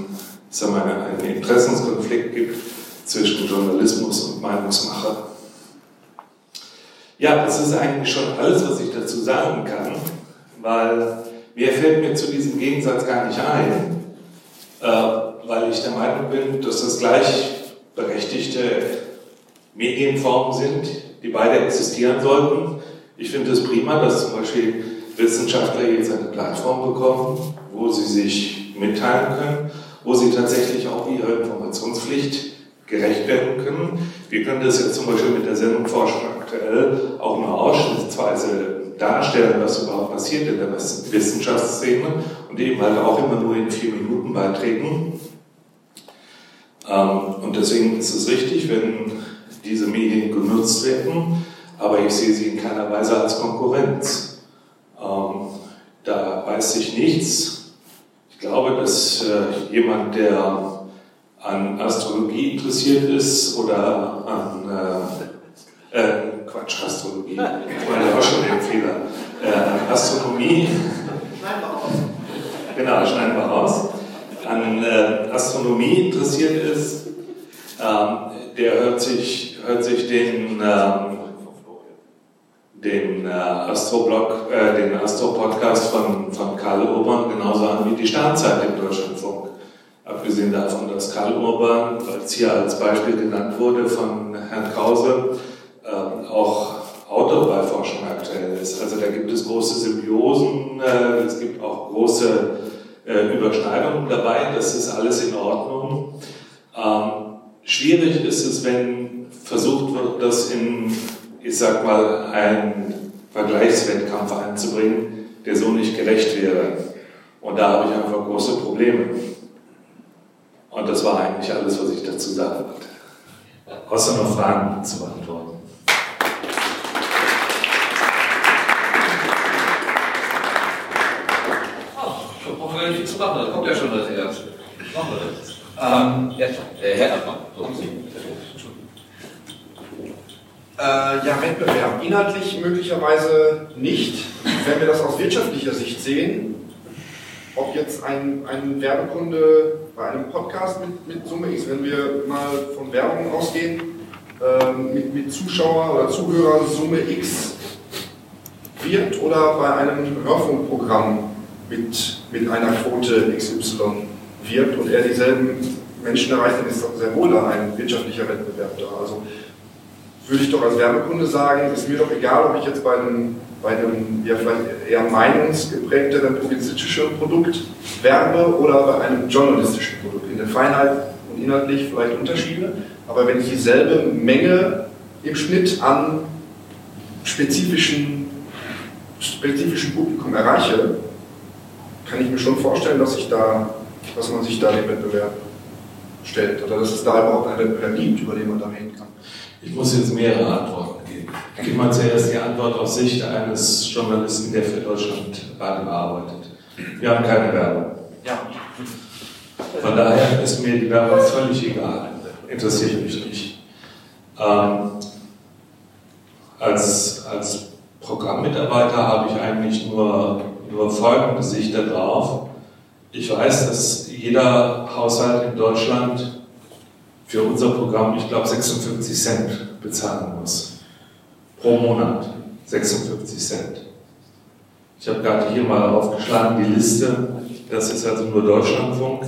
sagen 0.57 0.75
wir, 0.75 0.85
einen 0.85 1.37
Interessenskonflikt 1.37 2.35
gibt 2.35 2.57
zwischen 3.05 3.47
Journalismus 3.47 4.23
und 4.23 4.43
Meinungsmacher. 4.43 5.29
Ja, 7.19 7.45
das 7.45 7.67
ist 7.67 7.77
eigentlich 7.77 8.11
schon 8.11 8.39
alles, 8.39 8.67
was 8.67 8.81
ich 8.81 8.91
dazu 8.91 9.19
sagen 9.19 9.65
kann, 9.65 9.97
weil 10.63 11.19
mehr 11.55 11.73
fällt 11.73 12.01
mir 12.01 12.15
zu 12.15 12.31
diesem 12.31 12.59
Gegensatz 12.59 13.07
gar 13.07 13.27
nicht 13.27 13.39
ein, 13.39 14.03
äh, 14.81 15.47
weil 15.47 15.71
ich 15.71 15.83
der 15.83 15.93
Meinung 15.93 16.31
bin, 16.31 16.63
dass 16.63 16.83
das 16.83 16.99
gleichberechtigte 17.01 18.63
Medienformen 19.75 20.59
sind, 20.59 20.89
die 21.23 21.29
beide 21.29 21.67
existieren 21.67 22.23
sollten. 22.23 22.83
Ich 23.19 23.31
finde 23.31 23.53
es 23.53 23.63
prima, 23.63 24.03
dass 24.03 24.31
zum 24.31 24.41
Beispiel 24.41 24.85
Wissenschaftler 25.17 25.87
jetzt 25.87 26.13
eine 26.13 26.29
Plattform 26.29 26.95
bekommen, 26.95 27.55
wo 27.73 27.91
sie 27.91 28.07
sich 28.07 28.75
mitteilen 28.79 29.39
können, 29.39 29.71
wo 30.07 30.15
sie 30.15 30.31
tatsächlich 30.31 30.87
auch 30.87 31.11
ihrer 31.11 31.41
Informationspflicht 31.43 32.53
gerecht 32.87 33.27
werden 33.27 33.63
können. 33.63 34.13
Wir 34.31 34.45
können 34.45 34.65
das 34.65 34.79
jetzt 34.79 34.95
zum 34.95 35.07
Beispiel 35.07 35.31
mit 35.31 35.47
der 35.47 35.57
Sendung 35.57 35.85
Forschung 35.85 36.21
aktuell 36.41 37.19
auch 37.19 37.39
nur 37.39 37.61
ausschnittsweise 37.61 38.93
darstellen, 38.97 39.61
was 39.61 39.83
überhaupt 39.83 40.13
passiert 40.13 40.49
in 40.49 40.59
der 40.59 40.73
Wissenschaftsszene 40.73 42.07
und 42.49 42.61
eben 42.61 42.81
halt 42.81 42.99
auch 42.99 43.19
immer 43.19 43.41
nur 43.41 43.57
in 43.57 43.69
vier 43.69 43.93
Minuten 43.93 44.33
Beiträgen. 44.33 45.21
Ähm, 46.89 47.21
und 47.43 47.57
deswegen 47.57 47.99
ist 47.99 48.15
es 48.15 48.29
richtig, 48.29 48.69
wenn 48.69 49.11
diese 49.65 49.89
Medien 49.89 50.31
genutzt 50.31 50.87
werden, 50.87 51.45
aber 51.79 51.99
ich 51.99 52.13
sehe 52.13 52.33
sie 52.33 52.51
in 52.51 52.63
keiner 52.63 52.91
Weise 52.93 53.21
als 53.21 53.41
Konkurrenz. 53.41 54.39
Ähm, 55.03 55.49
da 56.05 56.45
weiß 56.47 56.75
sich 56.75 56.97
nichts. 56.97 57.56
Ich 58.39 58.43
glaube, 58.43 58.77
dass 58.77 59.25
äh, 59.25 59.73
jemand, 59.73 60.15
der 60.15 60.83
an 61.43 61.81
Astrologie 61.81 62.51
interessiert 62.51 63.05
ist 63.05 63.57
oder 63.57 64.27
an 64.27 65.31
äh, 65.91 65.99
äh, 65.99 66.23
Quatsch, 66.47 66.85
Astrologie, 66.85 67.33
ich 67.33 67.37
meine 67.39 68.15
auch 68.15 68.23
schon 68.23 68.43
den 68.43 68.61
Fehler, 68.61 68.97
äh, 69.43 69.91
Astronomie, 69.91 70.69
genau, 72.77 73.07
schneiden 73.07 73.37
wir 73.37 73.45
raus, 73.45 73.89
an 74.47 74.85
äh, 74.85 75.31
Astronomie 75.33 76.11
interessiert 76.11 76.63
ist, 76.63 77.07
ähm, 77.83 78.19
der 78.59 78.75
hört 78.75 79.01
sich, 79.01 79.57
hört 79.67 79.83
sich 79.83 80.09
den, 80.09 80.61
ähm, 80.61 81.16
den 82.87 83.27
äh, 83.27 83.31
Astro-Blog, 83.31 84.49
äh, 84.51 84.81
den 84.81 84.97
Astro-Podcast 84.97 85.91
von, 85.91 86.33
von 86.33 86.57
Karl 86.57 86.87
Urban 86.87 87.31
genauso 87.31 87.67
an 87.67 87.91
wie 87.91 88.01
die 88.01 88.07
Sternzeit 88.07 88.63
im 88.65 88.81
Deutschlandfunk. 88.81 89.49
Abgesehen 90.05 90.53
davon, 90.53 90.89
dass 90.93 91.13
Karl 91.13 91.37
Urban, 91.37 91.99
als 92.09 92.33
hier 92.33 92.53
als 92.53 92.79
Beispiel 92.79 93.17
genannt 93.17 93.59
wurde 93.59 93.89
von 93.89 94.37
Herrn 94.49 94.73
Krause, 94.73 95.37
äh, 95.85 96.29
auch 96.29 96.77
Autor 97.11 97.49
bei 97.49 97.63
Forschung 97.63 98.07
aktuell 98.09 98.57
ist. 98.61 98.81
Also 98.81 98.97
da 99.01 99.09
gibt 99.09 99.31
es 99.31 99.47
große 99.47 99.81
Symbiosen, 99.81 100.81
äh, 100.81 101.25
es 101.25 101.41
gibt 101.41 101.63
auch 101.63 101.91
große 101.91 102.59
äh, 103.05 103.37
Überschneidungen 103.37 104.09
dabei, 104.09 104.53
das 104.55 104.77
ist 104.77 104.91
alles 104.91 105.25
in 105.25 105.35
Ordnung. 105.35 106.21
Ähm, 106.77 107.11
schwierig 107.63 108.25
ist 108.25 108.47
es, 108.47 108.65
wenn 108.65 109.27
versucht 109.45 109.95
wird, 109.95 110.23
das 110.23 110.51
in, 110.51 110.93
ich 111.47 111.57
sag 111.59 111.85
mal, 111.85 112.27
einen 112.33 113.13
Vergleichswettkampf 113.33 114.33
einzubringen, 114.37 115.37
der 115.45 115.55
so 115.55 115.69
nicht 115.69 115.97
gerecht 115.97 116.43
wäre. 116.43 116.77
Und 117.41 117.57
da 117.57 117.69
habe 117.69 117.89
ich 117.89 117.97
einfach 117.97 118.25
große 118.25 118.57
Probleme. 118.57 119.11
Und 120.71 120.89
das 120.89 121.05
war 121.05 121.21
eigentlich 121.21 121.53
alles, 121.55 121.81
was 121.81 121.91
ich 121.93 122.03
dazu 122.03 122.31
sagen 122.31 122.65
wollte. 122.65 122.87
Außer 123.89 124.17
noch 124.17 124.35
Fragen 124.35 124.85
zu 124.85 124.99
beantworten. 124.99 125.53
Wir 132.73 132.83
gar 132.83 132.91
nicht 132.91 133.09
zu 133.09 133.19
machen, 133.19 133.43
das 133.43 133.53
kommt 133.55 133.67
ja 133.69 133.75
schon 133.75 133.91
das 133.97 134.11
Erste. 134.11 134.45
Machen 134.93 135.09
wir 135.13 135.31
das. 135.31 135.55
Ähm, 135.79 136.33
ja, 136.37 136.47
äh, 136.47 136.97
Herr 136.97 137.09
Erdmann. 137.09 137.37
Äh, 140.79 140.83
ja, 141.27 141.41
Wettbewerb. 141.41 142.05
Inhaltlich 142.05 142.61
möglicherweise 142.63 143.67
nicht. 143.77 144.27
Wenn 144.67 144.79
wir 144.79 144.87
das 144.87 145.01
aus 145.01 145.19
wirtschaftlicher 145.19 145.73
Sicht 145.73 146.03
sehen, 146.03 146.55
ob 147.55 147.75
jetzt 147.75 148.05
ein, 148.05 148.43
ein 148.47 148.83
Werbekunde 148.83 149.79
bei 149.97 150.11
einem 150.11 150.31
Podcast 150.31 150.81
mit, 150.81 151.09
mit 151.09 151.27
Summe 151.27 151.51
X, 151.51 151.67
wenn 151.71 151.83
wir 151.83 152.25
mal 152.29 152.51
von 152.77 152.93
Werbung 152.93 153.33
ausgehen, 153.33 153.81
äh, 154.39 154.73
mit, 154.73 155.15
mit 155.15 155.33
Zuschauer 155.33 155.95
oder 155.95 156.11
Zuhörern 156.11 156.67
Summe 156.67 156.99
X 157.01 157.55
wird 158.83 159.23
oder 159.23 159.55
bei 159.55 159.75
einem 159.77 160.25
Hörfunkprogramm 160.25 161.31
mit, 161.71 162.19
mit 162.31 162.51
einer 162.51 162.73
Quote 162.73 163.35
XY 163.35 164.09
wird 164.45 164.79
und 164.79 164.93
er 164.93 165.01
dieselben 165.01 165.57
Menschen 166.05 166.33
erreicht, 166.33 166.59
dann 166.61 166.69
ist 166.69 166.85
doch 166.85 166.95
sehr 166.97 167.15
wohl 167.17 167.37
ein 167.39 167.77
wirtschaftlicher 167.77 168.29
Wettbewerb 168.29 168.79
da. 168.79 168.85
Also 169.01 169.23
würde 170.29 170.45
ich 170.45 170.51
doch 170.51 170.63
als 170.63 170.77
Werbekunde 170.79 171.27
sagen, 171.27 171.73
ist 171.73 171.89
mir 171.89 171.99
doch 171.99 172.11
egal, 172.11 172.47
ob 172.47 172.57
ich 172.61 172.67
jetzt 172.67 172.83
bei 172.83 172.97
einem 172.97 173.37
bei 173.63 173.77
einem 173.77 174.23
ja, 174.25 174.37
vielleicht 174.37 174.89
eher 174.89 175.03
meinungsgeprägteren 175.03 176.37
publizistischen 176.37 177.19
Produkt 177.19 177.59
werbe 178.03 178.59
oder 178.59 178.83
bei 178.85 179.01
einem 179.01 179.29
journalistischen 179.29 179.99
Produkt. 180.01 180.31
In 180.31 180.39
der 180.39 180.47
Feinheit 180.47 180.93
und 181.35 181.43
inhaltlich 181.43 181.89
vielleicht 181.91 182.19
Unterschiede, 182.19 182.73
aber 183.09 183.27
wenn 183.27 183.41
ich 183.41 183.51
dieselbe 183.51 184.13
Menge 184.13 184.87
im 185.23 185.35
Schnitt 185.35 185.83
an 185.83 186.21
spezifischen, 187.25 188.31
spezifischen 189.19 189.95
Publikum 189.95 190.35
erreiche, 190.35 190.99
kann 192.09 192.21
ich 192.21 192.31
mir 192.31 192.39
schon 192.39 192.57
vorstellen, 192.59 193.01
dass, 193.01 193.17
ich 193.17 193.29
da, 193.29 193.75
dass 194.15 194.31
man 194.31 194.45
sich 194.45 194.61
da 194.61 194.71
den 194.71 194.89
Wettbewerb 194.89 195.33
stellt 196.23 196.63
oder 196.63 196.79
dass 196.79 196.93
es 196.93 197.03
da 197.03 197.19
überhaupt 197.19 197.49
einen 197.49 197.59
Wettbewerb 197.59 197.97
gibt, 197.97 198.21
über 198.21 198.35
den 198.35 198.49
man 198.49 198.61
da 198.61 198.69
reden 198.69 198.95
kann. 198.97 199.09
Ich 199.67 199.75
muss 199.75 199.97
jetzt 199.97 200.15
mehrere 200.15 200.61
Antworten 200.61 201.05
geben. 201.11 201.29
Ich 201.59 201.65
gebe 201.65 201.77
mal 201.77 201.93
zuerst 201.93 202.33
die 202.33 202.39
Antwort 202.39 202.79
aus 202.79 202.95
Sicht 202.95 203.23
eines 203.25 203.93
Journalisten, 203.93 204.53
der 204.53 204.63
für 204.63 204.81
Deutschland 204.81 205.43
Radio 205.59 205.91
arbeitet. 205.91 206.51
Wir 207.01 207.11
haben 207.11 207.25
keine 207.25 207.53
Werbung. 207.53 207.85
Ja. 208.25 208.39
Von 209.83 209.97
daher 209.97 210.41
ist 210.41 210.65
mir 210.65 210.79
die 210.79 210.89
Werbung 210.89 211.19
völlig 211.21 211.67
egal. 211.67 212.11
Interessiert 212.47 213.03
mich 213.03 213.27
nicht. 213.27 213.59
Ähm, 214.39 214.91
als, 216.61 217.27
als 217.27 217.67
Programmmitarbeiter 218.01 218.97
habe 218.97 219.31
ich 219.31 219.41
eigentlich 219.41 219.91
nur, 219.91 220.43
nur 220.71 220.91
folgende 220.91 221.43
Sicht 221.43 221.75
darauf. 221.75 222.51
Ich 223.11 223.37
weiß, 223.37 223.67
dass 223.67 224.09
jeder 224.13 224.89
Haushalt 224.95 225.53
in 225.53 225.59
Deutschland 225.59 226.41
für 227.27 227.43
unser 227.43 227.71
Programm, 227.71 228.17
ich 228.17 228.29
glaube, 228.29 228.47
56 228.47 229.23
Cent 229.23 229.81
bezahlen 229.81 230.41
muss. 230.41 230.79
Pro 231.61 231.77
Monat 231.77 232.29
56 232.67 233.39
Cent. 233.39 233.81
Ich 235.01 235.09
habe 235.09 235.21
gerade 235.21 235.51
hier 235.51 235.65
mal 235.65 235.91
aufgeschlagen 235.91 236.65
die 236.65 236.75
Liste. 236.75 237.29
Das 237.71 237.93
ist 237.93 238.07
also 238.07 238.25
nur 238.25 238.43
Deutschlandfunk. 238.43 239.25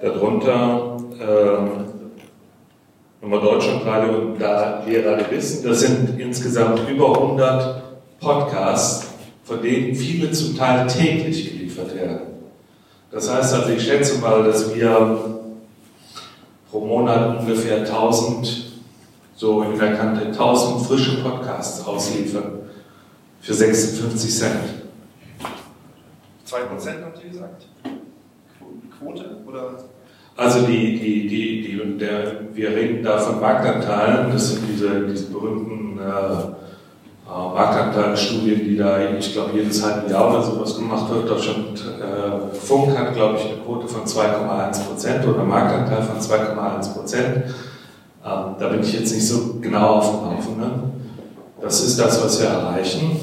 Darunter 0.00 0.96
äh, 1.20 1.82
Nummer 3.20 3.40
Deutschlandradio 3.40 4.18
und 4.18 4.40
da 4.40 4.82
wir 4.84 5.02
gerade 5.02 5.24
wissen, 5.30 5.64
das 5.68 5.80
sind 5.80 6.18
insgesamt 6.18 6.80
über 6.88 7.14
100 7.14 7.82
Podcasts, 8.18 9.06
von 9.44 9.62
denen 9.62 9.94
viele 9.94 10.32
zum 10.32 10.56
Teil 10.56 10.88
täglich 10.88 11.52
geliefert 11.52 11.94
werden. 11.94 12.20
Das 13.12 13.32
heißt 13.32 13.54
also, 13.54 13.68
ich 13.70 13.84
schätze 13.84 14.18
mal, 14.20 14.42
dass 14.42 14.74
wir 14.74 15.31
pro 16.72 16.80
Monat 16.80 17.38
ungefähr 17.38 17.80
1000, 17.80 18.72
so 19.36 19.62
in 19.62 19.78
der 19.78 19.94
Kante 19.94 20.26
1000 20.28 20.86
frische 20.86 21.22
Podcasts 21.22 21.86
ausliefern 21.86 22.60
für 23.42 23.52
56 23.52 24.34
Cent. 24.34 24.56
2% 26.48 27.04
habt 27.04 27.22
ihr 27.22 27.30
gesagt? 27.30 27.66
Quote? 28.98 29.36
Oder? 29.46 29.84
Also 30.34 30.62
die, 30.66 30.98
die, 30.98 31.28
die, 31.28 31.62
die, 31.62 31.98
der, 31.98 32.54
wir 32.54 32.70
reden 32.70 33.04
da 33.04 33.18
von 33.18 33.38
Marktanteilen, 33.38 34.32
das 34.32 34.52
sind 34.52 34.64
diese, 34.66 35.06
diese 35.08 35.30
berühmten 35.30 35.98
äh, 35.98 36.61
Marktanteilstudien, 37.26 38.64
die 38.64 38.76
da, 38.76 38.98
ich 39.18 39.32
glaube, 39.32 39.50
jedes 39.54 39.82
halbe 39.84 40.10
Jahr 40.10 40.30
oder 40.30 40.42
sowas 40.42 40.76
gemacht 40.76 41.12
wird. 41.12 41.28
Deutschland 41.28 41.80
äh, 41.80 42.54
Funk 42.54 42.96
hat, 42.96 43.14
glaube 43.14 43.38
ich, 43.38 43.44
eine 43.46 43.62
Quote 43.62 43.86
von 43.88 44.02
2,1 44.02 44.84
Prozent 44.84 45.26
oder 45.26 45.44
Marktanteil 45.44 46.02
von 46.02 46.18
2,1 46.18 46.94
Prozent. 46.94 47.36
Ähm, 48.24 48.54
da 48.58 48.68
bin 48.68 48.80
ich 48.80 48.92
jetzt 48.92 49.14
nicht 49.14 49.26
so 49.26 49.56
genau 49.60 49.96
auf 49.96 50.10
dem 50.10 50.30
Laufenden. 50.30 50.92
Das 51.60 51.82
ist 51.84 51.98
das, 51.98 52.22
was 52.22 52.40
wir 52.40 52.48
erreichen. 52.48 53.16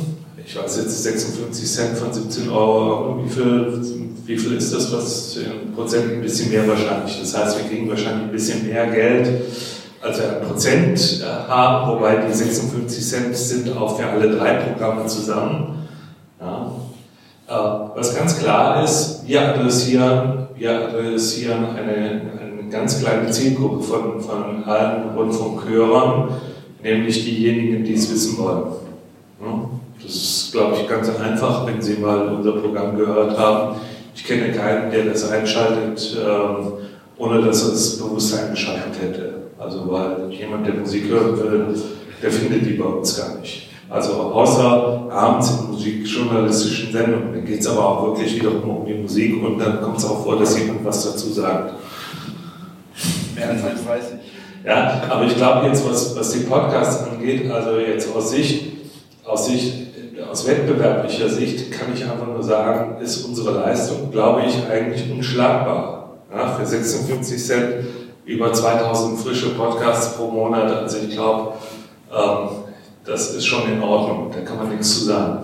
Ich 0.45 0.57
weiß 0.57 0.77
jetzt 0.77 1.03
56 1.03 1.71
Cent 1.71 1.97
von 1.97 2.11
17 2.11 2.49
Euro. 2.49 3.23
Wie 3.23 3.29
viel, 3.29 3.81
wie 4.25 4.37
viel 4.37 4.53
ist 4.53 4.73
das? 4.73 4.91
Was 4.91 5.37
in 5.37 5.73
Prozent 5.73 6.11
ein 6.11 6.21
bisschen 6.21 6.49
mehr 6.49 6.67
wahrscheinlich. 6.67 7.19
Das 7.19 7.37
heißt, 7.37 7.57
wir 7.57 7.69
kriegen 7.69 7.89
wahrscheinlich 7.89 8.23
ein 8.23 8.31
bisschen 8.31 8.67
mehr 8.67 8.87
Geld 8.87 9.41
als 10.01 10.19
wir 10.19 10.29
ein 10.29 10.47
Prozent 10.47 11.21
äh, 11.21 11.49
haben, 11.49 11.91
wobei 11.91 12.17
die 12.27 12.33
56 12.33 13.05
Cent 13.05 13.35
sind 13.35 13.75
auch 13.75 13.97
für 13.97 14.05
alle 14.05 14.35
drei 14.35 14.53
Programme 14.55 15.05
zusammen. 15.07 15.87
Ja. 16.39 16.71
Äh, 17.47 17.97
was 17.97 18.15
ganz 18.15 18.39
klar 18.39 18.83
ist, 18.83 19.23
wir 19.25 19.41
adressieren, 19.41 20.47
wir 20.55 20.87
adressieren 20.87 21.65
eine, 21.75 22.21
eine 22.39 22.69
ganz 22.69 22.99
kleine 22.99 23.29
Zielgruppe 23.29 23.83
von, 23.83 24.21
von 24.21 24.63
allen 24.65 25.09
Rundfunkhörern, 25.15 26.29
nämlich 26.81 27.25
diejenigen, 27.25 27.83
die 27.83 27.93
es 27.93 28.11
wissen 28.11 28.37
wollen. 28.37 28.63
Ja. 29.41 29.69
Das 30.01 30.15
ist, 30.15 30.51
glaube 30.53 30.75
ich, 30.75 30.87
ganz 30.87 31.09
einfach, 31.09 31.67
wenn 31.67 31.81
Sie 31.81 31.95
mal 31.95 32.29
unser 32.29 32.53
Programm 32.53 32.97
gehört 32.97 33.37
haben. 33.37 33.75
Ich 34.15 34.23
kenne 34.23 34.51
keinen, 34.51 34.89
der 34.91 35.05
das 35.05 35.29
einschaltet, 35.29 36.17
ähm, 36.25 36.73
ohne 37.17 37.41
dass 37.41 37.67
er 37.67 37.73
es 37.73 37.97
bewusst 37.97 38.37
eingeschaltet 38.39 38.93
hätte. 39.01 39.38
Also 39.59 39.91
weil 39.91 40.31
jemand, 40.31 40.65
der 40.65 40.75
Musik 40.75 41.09
hören 41.09 41.37
will, 41.37 41.75
der 42.23 42.31
findet 42.31 42.65
die 42.65 42.73
bei 42.73 42.85
uns 42.85 43.17
gar 43.17 43.37
nicht. 43.39 43.69
Also 43.89 44.13
außer 44.13 45.07
abends 45.11 45.51
in 45.51 45.71
musikjournalistischen 45.71 46.93
Sendungen. 46.93 47.33
Dann 47.33 47.45
geht 47.45 47.59
es 47.59 47.67
aber 47.67 47.85
auch 47.85 48.07
wirklich 48.07 48.35
wiederum 48.35 48.69
um 48.69 48.85
die 48.85 48.93
Musik 48.93 49.43
und 49.43 49.59
dann 49.59 49.81
kommt 49.81 49.97
es 49.97 50.05
auch 50.05 50.23
vor, 50.23 50.39
dass 50.39 50.57
jemand 50.57 50.85
was 50.85 51.11
dazu 51.11 51.29
sagt. 51.29 51.73
Mehr 53.35 53.49
als 53.49 53.61
1,30. 53.61 54.65
Ja, 54.65 55.01
aber 55.09 55.25
ich 55.25 55.35
glaube 55.35 55.67
jetzt, 55.67 55.89
was, 55.89 56.15
was 56.15 56.31
die 56.31 56.39
Podcasts 56.39 57.03
angeht, 57.03 57.49
also 57.51 57.77
jetzt 57.79 58.15
aus 58.15 58.31
Sicht, 58.31 58.63
aus 59.25 59.47
Sicht, 59.47 59.73
aus 60.29 60.47
wettbewerblicher 60.47 61.29
Sicht 61.29 61.71
kann 61.71 61.87
ich 61.93 62.03
einfach 62.03 62.27
nur 62.27 62.43
sagen, 62.43 63.01
ist 63.01 63.25
unsere 63.25 63.51
Leistung, 63.51 64.11
glaube 64.11 64.43
ich, 64.47 64.55
eigentlich 64.69 65.09
unschlagbar. 65.11 66.19
Ja, 66.31 66.47
für 66.49 66.65
56 66.65 67.43
Cent 67.43 67.65
über 68.29 68.53
2000 68.53 69.19
frische 69.19 69.49
Podcasts 69.55 70.15
pro 70.15 70.27
Monat. 70.27 70.71
Also 70.71 70.99
ich 70.99 71.09
glaube, 71.09 71.53
ähm, 72.13 72.49
das 73.03 73.33
ist 73.33 73.45
schon 73.47 73.71
in 73.71 73.81
Ordnung. 73.81 74.31
Da 74.31 74.41
kann 74.41 74.57
man 74.57 74.69
nichts 74.69 74.99
zu 74.99 75.05
sagen. 75.05 75.39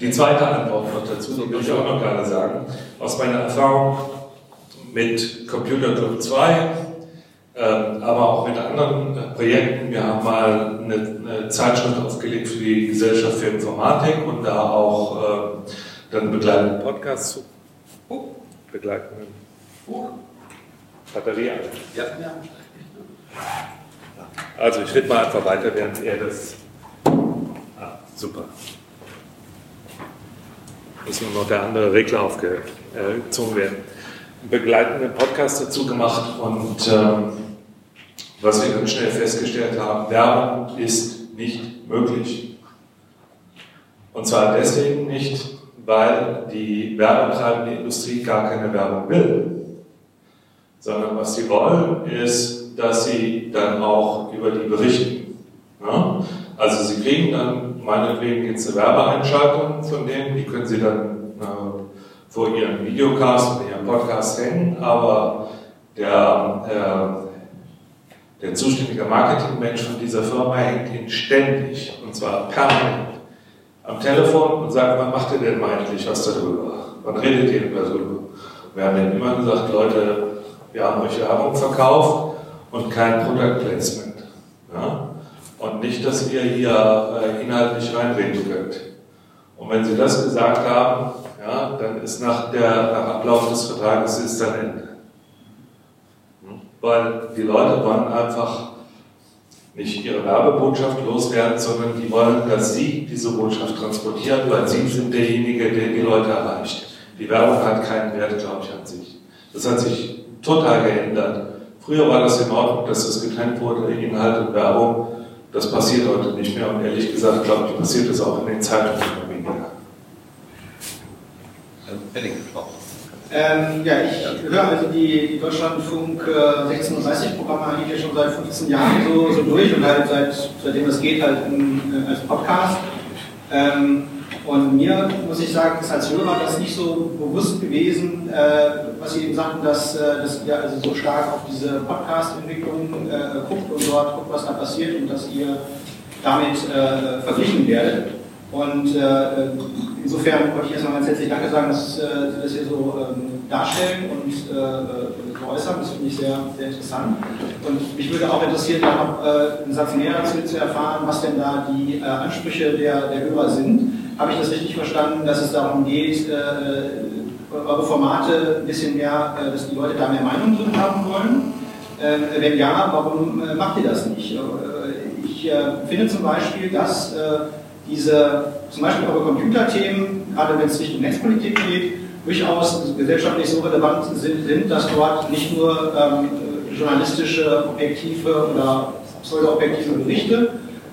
Die 0.00 0.10
zweite 0.10 0.46
Antwort 0.46 0.94
noch 0.94 1.06
dazu, 1.06 1.32
die 1.32 1.50
will 1.50 1.60
ich 1.60 1.70
auch 1.70 1.84
noch 1.84 2.00
gerade 2.00 2.24
sagen. 2.24 2.66
Aus 2.98 3.18
meiner 3.18 3.40
Erfahrung 3.40 3.98
mit 4.94 5.46
Computer 5.46 5.94
Club 5.94 6.22
2, 6.22 6.70
ähm, 7.54 8.02
aber 8.02 8.28
auch 8.28 8.48
mit 8.48 8.56
anderen 8.56 9.16
äh, 9.16 9.34
Projekten. 9.34 9.90
Wir 9.90 10.04
haben 10.04 10.24
mal 10.24 10.78
eine, 10.84 10.94
eine, 10.94 11.48
Zeitschrift 11.50 11.98
aufgelegt 12.02 12.48
für 12.48 12.64
die 12.64 12.88
Gesellschaft 12.88 13.36
für 13.36 13.48
Informatik 13.48 14.26
und 14.26 14.42
da 14.42 14.70
auch 14.70 15.22
äh, 15.22 15.70
dann 16.10 16.30
begleitende 16.30 16.82
Podcasts 16.82 17.32
zu. 17.34 17.44
Oh, 18.08 18.28
begleitenden. 18.72 19.26
Oh. 19.86 20.08
Batterie 21.16 21.50
an. 21.50 21.58
Ja. 21.94 22.04
Also 24.58 24.82
ich 24.82 24.94
rede 24.94 25.08
mal 25.08 25.24
einfach 25.24 25.44
weiter, 25.44 25.74
während 25.74 26.02
er 26.02 26.16
das. 26.18 26.54
Ah, 27.04 27.98
super. 28.14 28.44
Muss 31.06 31.20
nur 31.22 31.30
noch 31.30 31.48
der 31.48 31.62
andere 31.62 31.92
Regler 31.92 32.22
aufgezogen 32.22 33.56
werden. 33.56 33.76
Einen 34.42 34.50
begleitenden 34.50 35.14
Podcast 35.14 35.62
dazu 35.62 35.86
gemacht 35.86 36.38
und 36.40 36.92
ähm, 36.92 37.32
was 38.40 38.62
wir 38.62 38.74
ganz 38.74 38.90
schnell 38.90 39.10
festgestellt 39.10 39.78
haben, 39.78 40.10
Werbung 40.10 40.78
ist 40.78 41.34
nicht 41.34 41.88
möglich. 41.88 42.58
Und 44.12 44.26
zwar 44.26 44.56
deswegen 44.56 45.06
nicht, 45.06 45.58
weil 45.84 46.46
die 46.52 46.98
werbetreibende 46.98 47.76
Industrie 47.76 48.22
gar 48.22 48.50
keine 48.50 48.72
Werbung 48.72 49.08
will 49.08 49.65
sondern 50.86 51.16
was 51.16 51.34
sie 51.34 51.48
wollen, 51.48 52.06
ist, 52.06 52.78
dass 52.78 53.06
sie 53.06 53.50
dann 53.52 53.82
auch 53.82 54.32
über 54.32 54.52
die 54.52 54.68
berichten. 54.68 55.36
Ja? 55.84 56.20
Also 56.56 56.84
sie 56.84 57.02
kriegen 57.02 57.32
dann 57.32 57.84
meinetwegen 57.84 58.46
jetzt 58.46 58.68
eine 58.68 58.86
Werbeeinschaltung 58.86 59.82
von 59.82 60.06
denen, 60.06 60.36
die 60.36 60.44
können 60.44 60.64
sie 60.64 60.78
dann 60.78 61.32
äh, 61.40 61.82
vor 62.28 62.54
ihren 62.54 62.86
Videocast 62.86 63.56
oder 63.60 63.68
ihrem 63.68 63.84
Podcast 63.84 64.40
hängen, 64.40 64.76
aber 64.80 65.48
der, 65.96 67.26
äh, 68.40 68.42
der 68.42 68.54
zuständige 68.54 69.04
Marketingmensch 69.06 69.82
von 69.82 69.98
dieser 69.98 70.22
Firma 70.22 70.54
hängt 70.54 70.94
ihnen 70.94 71.10
ständig, 71.10 72.00
und 72.04 72.14
zwar 72.14 72.48
permanent, 72.48 73.08
am 73.82 73.98
Telefon 73.98 74.62
und 74.62 74.70
sagt, 74.70 75.00
wann 75.00 75.10
macht 75.10 75.32
ihr 75.32 75.38
denn 75.38 75.64
eigentlich 75.64 76.08
was 76.08 76.32
darüber? 76.32 76.74
Wann 77.02 77.16
redet 77.16 77.50
ihr 77.50 77.74
darüber? 77.74 78.20
Wir 78.76 78.84
haben 78.84 78.96
ihnen 78.98 79.12
immer 79.12 79.34
gesagt, 79.34 79.72
Leute, 79.72 80.25
wir 80.76 80.84
haben 80.84 81.00
euch 81.00 81.18
Werbung 81.18 81.56
verkauft 81.56 82.36
und 82.70 82.90
kein 82.90 83.24
Product 83.24 83.64
Placement. 83.64 84.16
Ja? 84.74 85.08
Und 85.58 85.80
nicht, 85.80 86.04
dass 86.04 86.30
ihr 86.30 86.42
hier 86.42 87.18
äh, 87.22 87.42
inhaltlich 87.42 87.96
reinreden 87.96 88.46
könnt. 88.46 88.78
Und 89.56 89.70
wenn 89.70 89.82
Sie 89.82 89.96
das 89.96 90.22
gesagt 90.24 90.68
haben, 90.68 91.12
ja, 91.40 91.78
dann 91.80 92.02
ist 92.02 92.20
nach, 92.20 92.50
der, 92.50 92.92
nach 92.92 93.14
Ablauf 93.14 93.48
des 93.48 93.68
Vertrages 93.68 94.18
ist 94.18 94.38
dann 94.38 94.54
Ende. 94.54 94.88
Hm? 96.46 96.60
Weil 96.82 97.28
die 97.34 97.42
Leute 97.42 97.82
wollen 97.82 98.12
einfach 98.12 98.72
nicht 99.74 100.04
ihre 100.04 100.26
Werbebotschaft 100.26 101.02
loswerden, 101.06 101.58
sondern 101.58 101.98
die 101.98 102.10
wollen, 102.10 102.50
dass 102.50 102.74
Sie 102.74 103.06
diese 103.08 103.32
Botschaft 103.32 103.78
transportieren, 103.78 104.42
weil 104.50 104.68
Sie 104.68 104.86
sind 104.86 105.14
derjenige, 105.14 105.72
der 105.72 105.88
die 105.88 106.02
Leute 106.02 106.28
erreicht. 106.28 106.88
Die 107.18 107.30
Werbung 107.30 107.64
hat 107.64 107.82
keinen 107.82 108.12
Wert, 108.18 108.38
glaube 108.38 108.62
ich, 108.62 108.78
an 108.78 108.84
sich. 108.84 109.16
Das 109.54 109.70
hat 109.70 109.80
sich 109.80 110.15
total 110.46 110.82
geändert. 110.84 111.48
Früher 111.80 112.08
war 112.08 112.22
das 112.22 112.40
in 112.40 112.50
Ordnung, 112.50 112.86
dass 112.86 113.06
das 113.06 113.22
getrennt 113.22 113.60
wurde, 113.60 113.92
Inhalt 113.92 114.48
und 114.48 114.54
Werbung. 114.54 115.08
Das 115.52 115.70
passiert 115.70 116.08
heute 116.08 116.34
nicht 116.34 116.56
mehr 116.56 116.68
und 116.68 116.84
ehrlich 116.84 117.12
gesagt, 117.12 117.44
glaube 117.44 117.68
ich, 117.68 117.78
passiert 117.78 118.10
das 118.10 118.20
auch 118.20 118.40
in 118.40 118.46
den 118.46 118.62
Zeitungen 118.62 119.00
immer 119.00 119.28
weniger. 119.30 119.70
Ähm, 123.32 123.84
ja, 123.84 123.94
ich 124.02 124.50
höre 124.50 124.68
also 124.68 124.86
die, 124.88 125.28
die 125.28 125.40
Deutschlandfunk 125.40 126.22
äh, 126.28 126.72
1630 126.72 127.36
Programme 127.36 127.74
eigentlich 127.74 127.98
ja 127.98 128.06
schon 128.06 128.14
seit 128.14 128.34
15 128.34 128.68
Jahren 128.68 129.02
so, 129.06 129.32
so 129.32 129.42
durch 129.42 129.76
und 129.76 129.84
halt 129.84 130.08
seit, 130.08 130.32
seitdem 130.62 130.88
es 130.88 131.00
geht 131.00 131.22
halt 131.22 131.38
in, 131.48 132.04
äh, 132.06 132.10
als 132.10 132.20
Podcast. 132.20 132.78
Ähm, 133.52 134.04
und 134.46 134.76
mir, 134.76 135.08
muss 135.26 135.40
ich 135.40 135.52
sagen, 135.52 135.80
ist 135.80 135.90
als 135.90 136.10
Hörer 136.10 136.40
das 136.44 136.58
nicht 136.58 136.76
so 136.76 137.10
bewusst 137.18 137.60
gewesen, 137.60 138.30
äh, 138.32 139.00
was 139.00 139.14
Sie 139.14 139.24
eben 139.24 139.34
sagten, 139.34 139.64
dass, 139.64 139.96
äh, 139.96 140.18
dass 140.22 140.40
ihr 140.46 140.62
also 140.62 140.76
so 140.88 140.94
stark 140.94 141.32
auf 141.32 141.40
diese 141.50 141.80
Podcast-Entwicklung 141.80 143.08
äh, 143.10 143.40
guckt 143.48 143.72
und 143.72 143.88
dort 143.90 144.14
guckt, 144.14 144.32
was 144.32 144.46
da 144.46 144.52
passiert 144.52 145.00
und 145.00 145.10
dass 145.10 145.28
ihr 145.32 145.56
damit 146.22 146.56
äh, 146.70 147.22
verglichen 147.22 147.66
werdet. 147.66 148.12
Und 148.52 148.94
äh, 148.94 149.50
insofern 150.04 150.54
wollte 150.54 150.66
ich 150.66 150.72
erstmal 150.74 150.94
ganz 150.94 151.08
herzlich 151.08 151.28
Danke 151.28 151.50
sagen, 151.50 151.68
dass 151.68 151.96
Sie 151.96 152.02
das 152.42 152.52
hier 152.52 152.64
so 152.66 152.94
ähm, 153.00 153.50
darstellen 153.50 154.04
und 154.10 154.32
so 154.32 155.52
äußern. 155.52 155.76
Das 155.80 155.90
finde 155.90 156.06
ich 156.06 156.16
sehr, 156.16 156.38
sehr 156.56 156.68
interessant. 156.68 157.16
Und 157.66 157.96
mich 157.96 158.10
würde 158.10 158.32
auch 158.32 158.42
interessieren, 158.42 158.82
da 158.82 158.94
noch 158.94 159.64
einen 159.64 159.74
Satz 159.74 159.94
mehr 159.96 160.12
dazu 160.12 160.42
zu 160.42 160.58
erfahren, 160.58 161.02
was 161.06 161.22
denn 161.22 161.38
da 161.38 161.66
die 161.68 162.02
Ansprüche 162.02 162.72
der, 162.78 163.08
der 163.08 163.20
Hörer 163.28 163.50
sind 163.50 163.85
habe 164.18 164.32
ich 164.32 164.38
das 164.38 164.50
richtig 164.50 164.74
verstanden, 164.74 165.26
dass 165.26 165.42
es 165.42 165.52
darum 165.52 165.84
geht, 165.84 166.28
äh, 166.28 166.34
eure 167.52 167.82
Formate 167.82 168.58
ein 168.60 168.66
bisschen 168.66 168.96
mehr, 168.96 169.36
äh, 169.40 169.50
dass 169.50 169.68
die 169.68 169.76
Leute 169.76 169.94
da 169.98 170.08
mehr 170.08 170.22
Meinung 170.22 170.56
drin 170.56 170.80
haben 170.80 171.04
wollen? 171.06 171.54
Äh, 172.00 172.40
wenn 172.40 172.58
ja, 172.58 172.90
warum 172.92 173.42
äh, 173.42 173.54
macht 173.54 173.78
ihr 173.78 173.88
das 173.88 174.06
nicht? 174.06 174.34
Äh, 174.34 174.38
ich 175.24 175.50
äh, 175.50 175.86
finde 175.88 176.08
zum 176.08 176.22
Beispiel, 176.22 176.70
dass 176.70 177.14
diese, 177.88 178.52
zum 178.70 178.82
Beispiel 178.82 179.08
eure 179.08 179.24
Computerthemen, 179.26 180.34
gerade 180.34 180.58
wenn 180.58 180.66
es 180.66 180.80
Richtung 180.80 181.00
Netzpolitik 181.02 181.56
geht, 181.68 181.92
durchaus 182.24 182.82
gesellschaftlich 182.96 183.48
so 183.48 183.60
relevant 183.60 184.04
sind, 184.06 184.44
sind 184.46 184.68
dass 184.68 184.88
dort 184.92 185.30
nicht 185.30 185.56
nur 185.56 185.92
ähm, 185.96 186.28
journalistische, 186.76 187.68
objektive 187.68 188.48
oder 188.52 188.92
pseudo-objektive 189.22 189.98
Berichte 189.98 190.48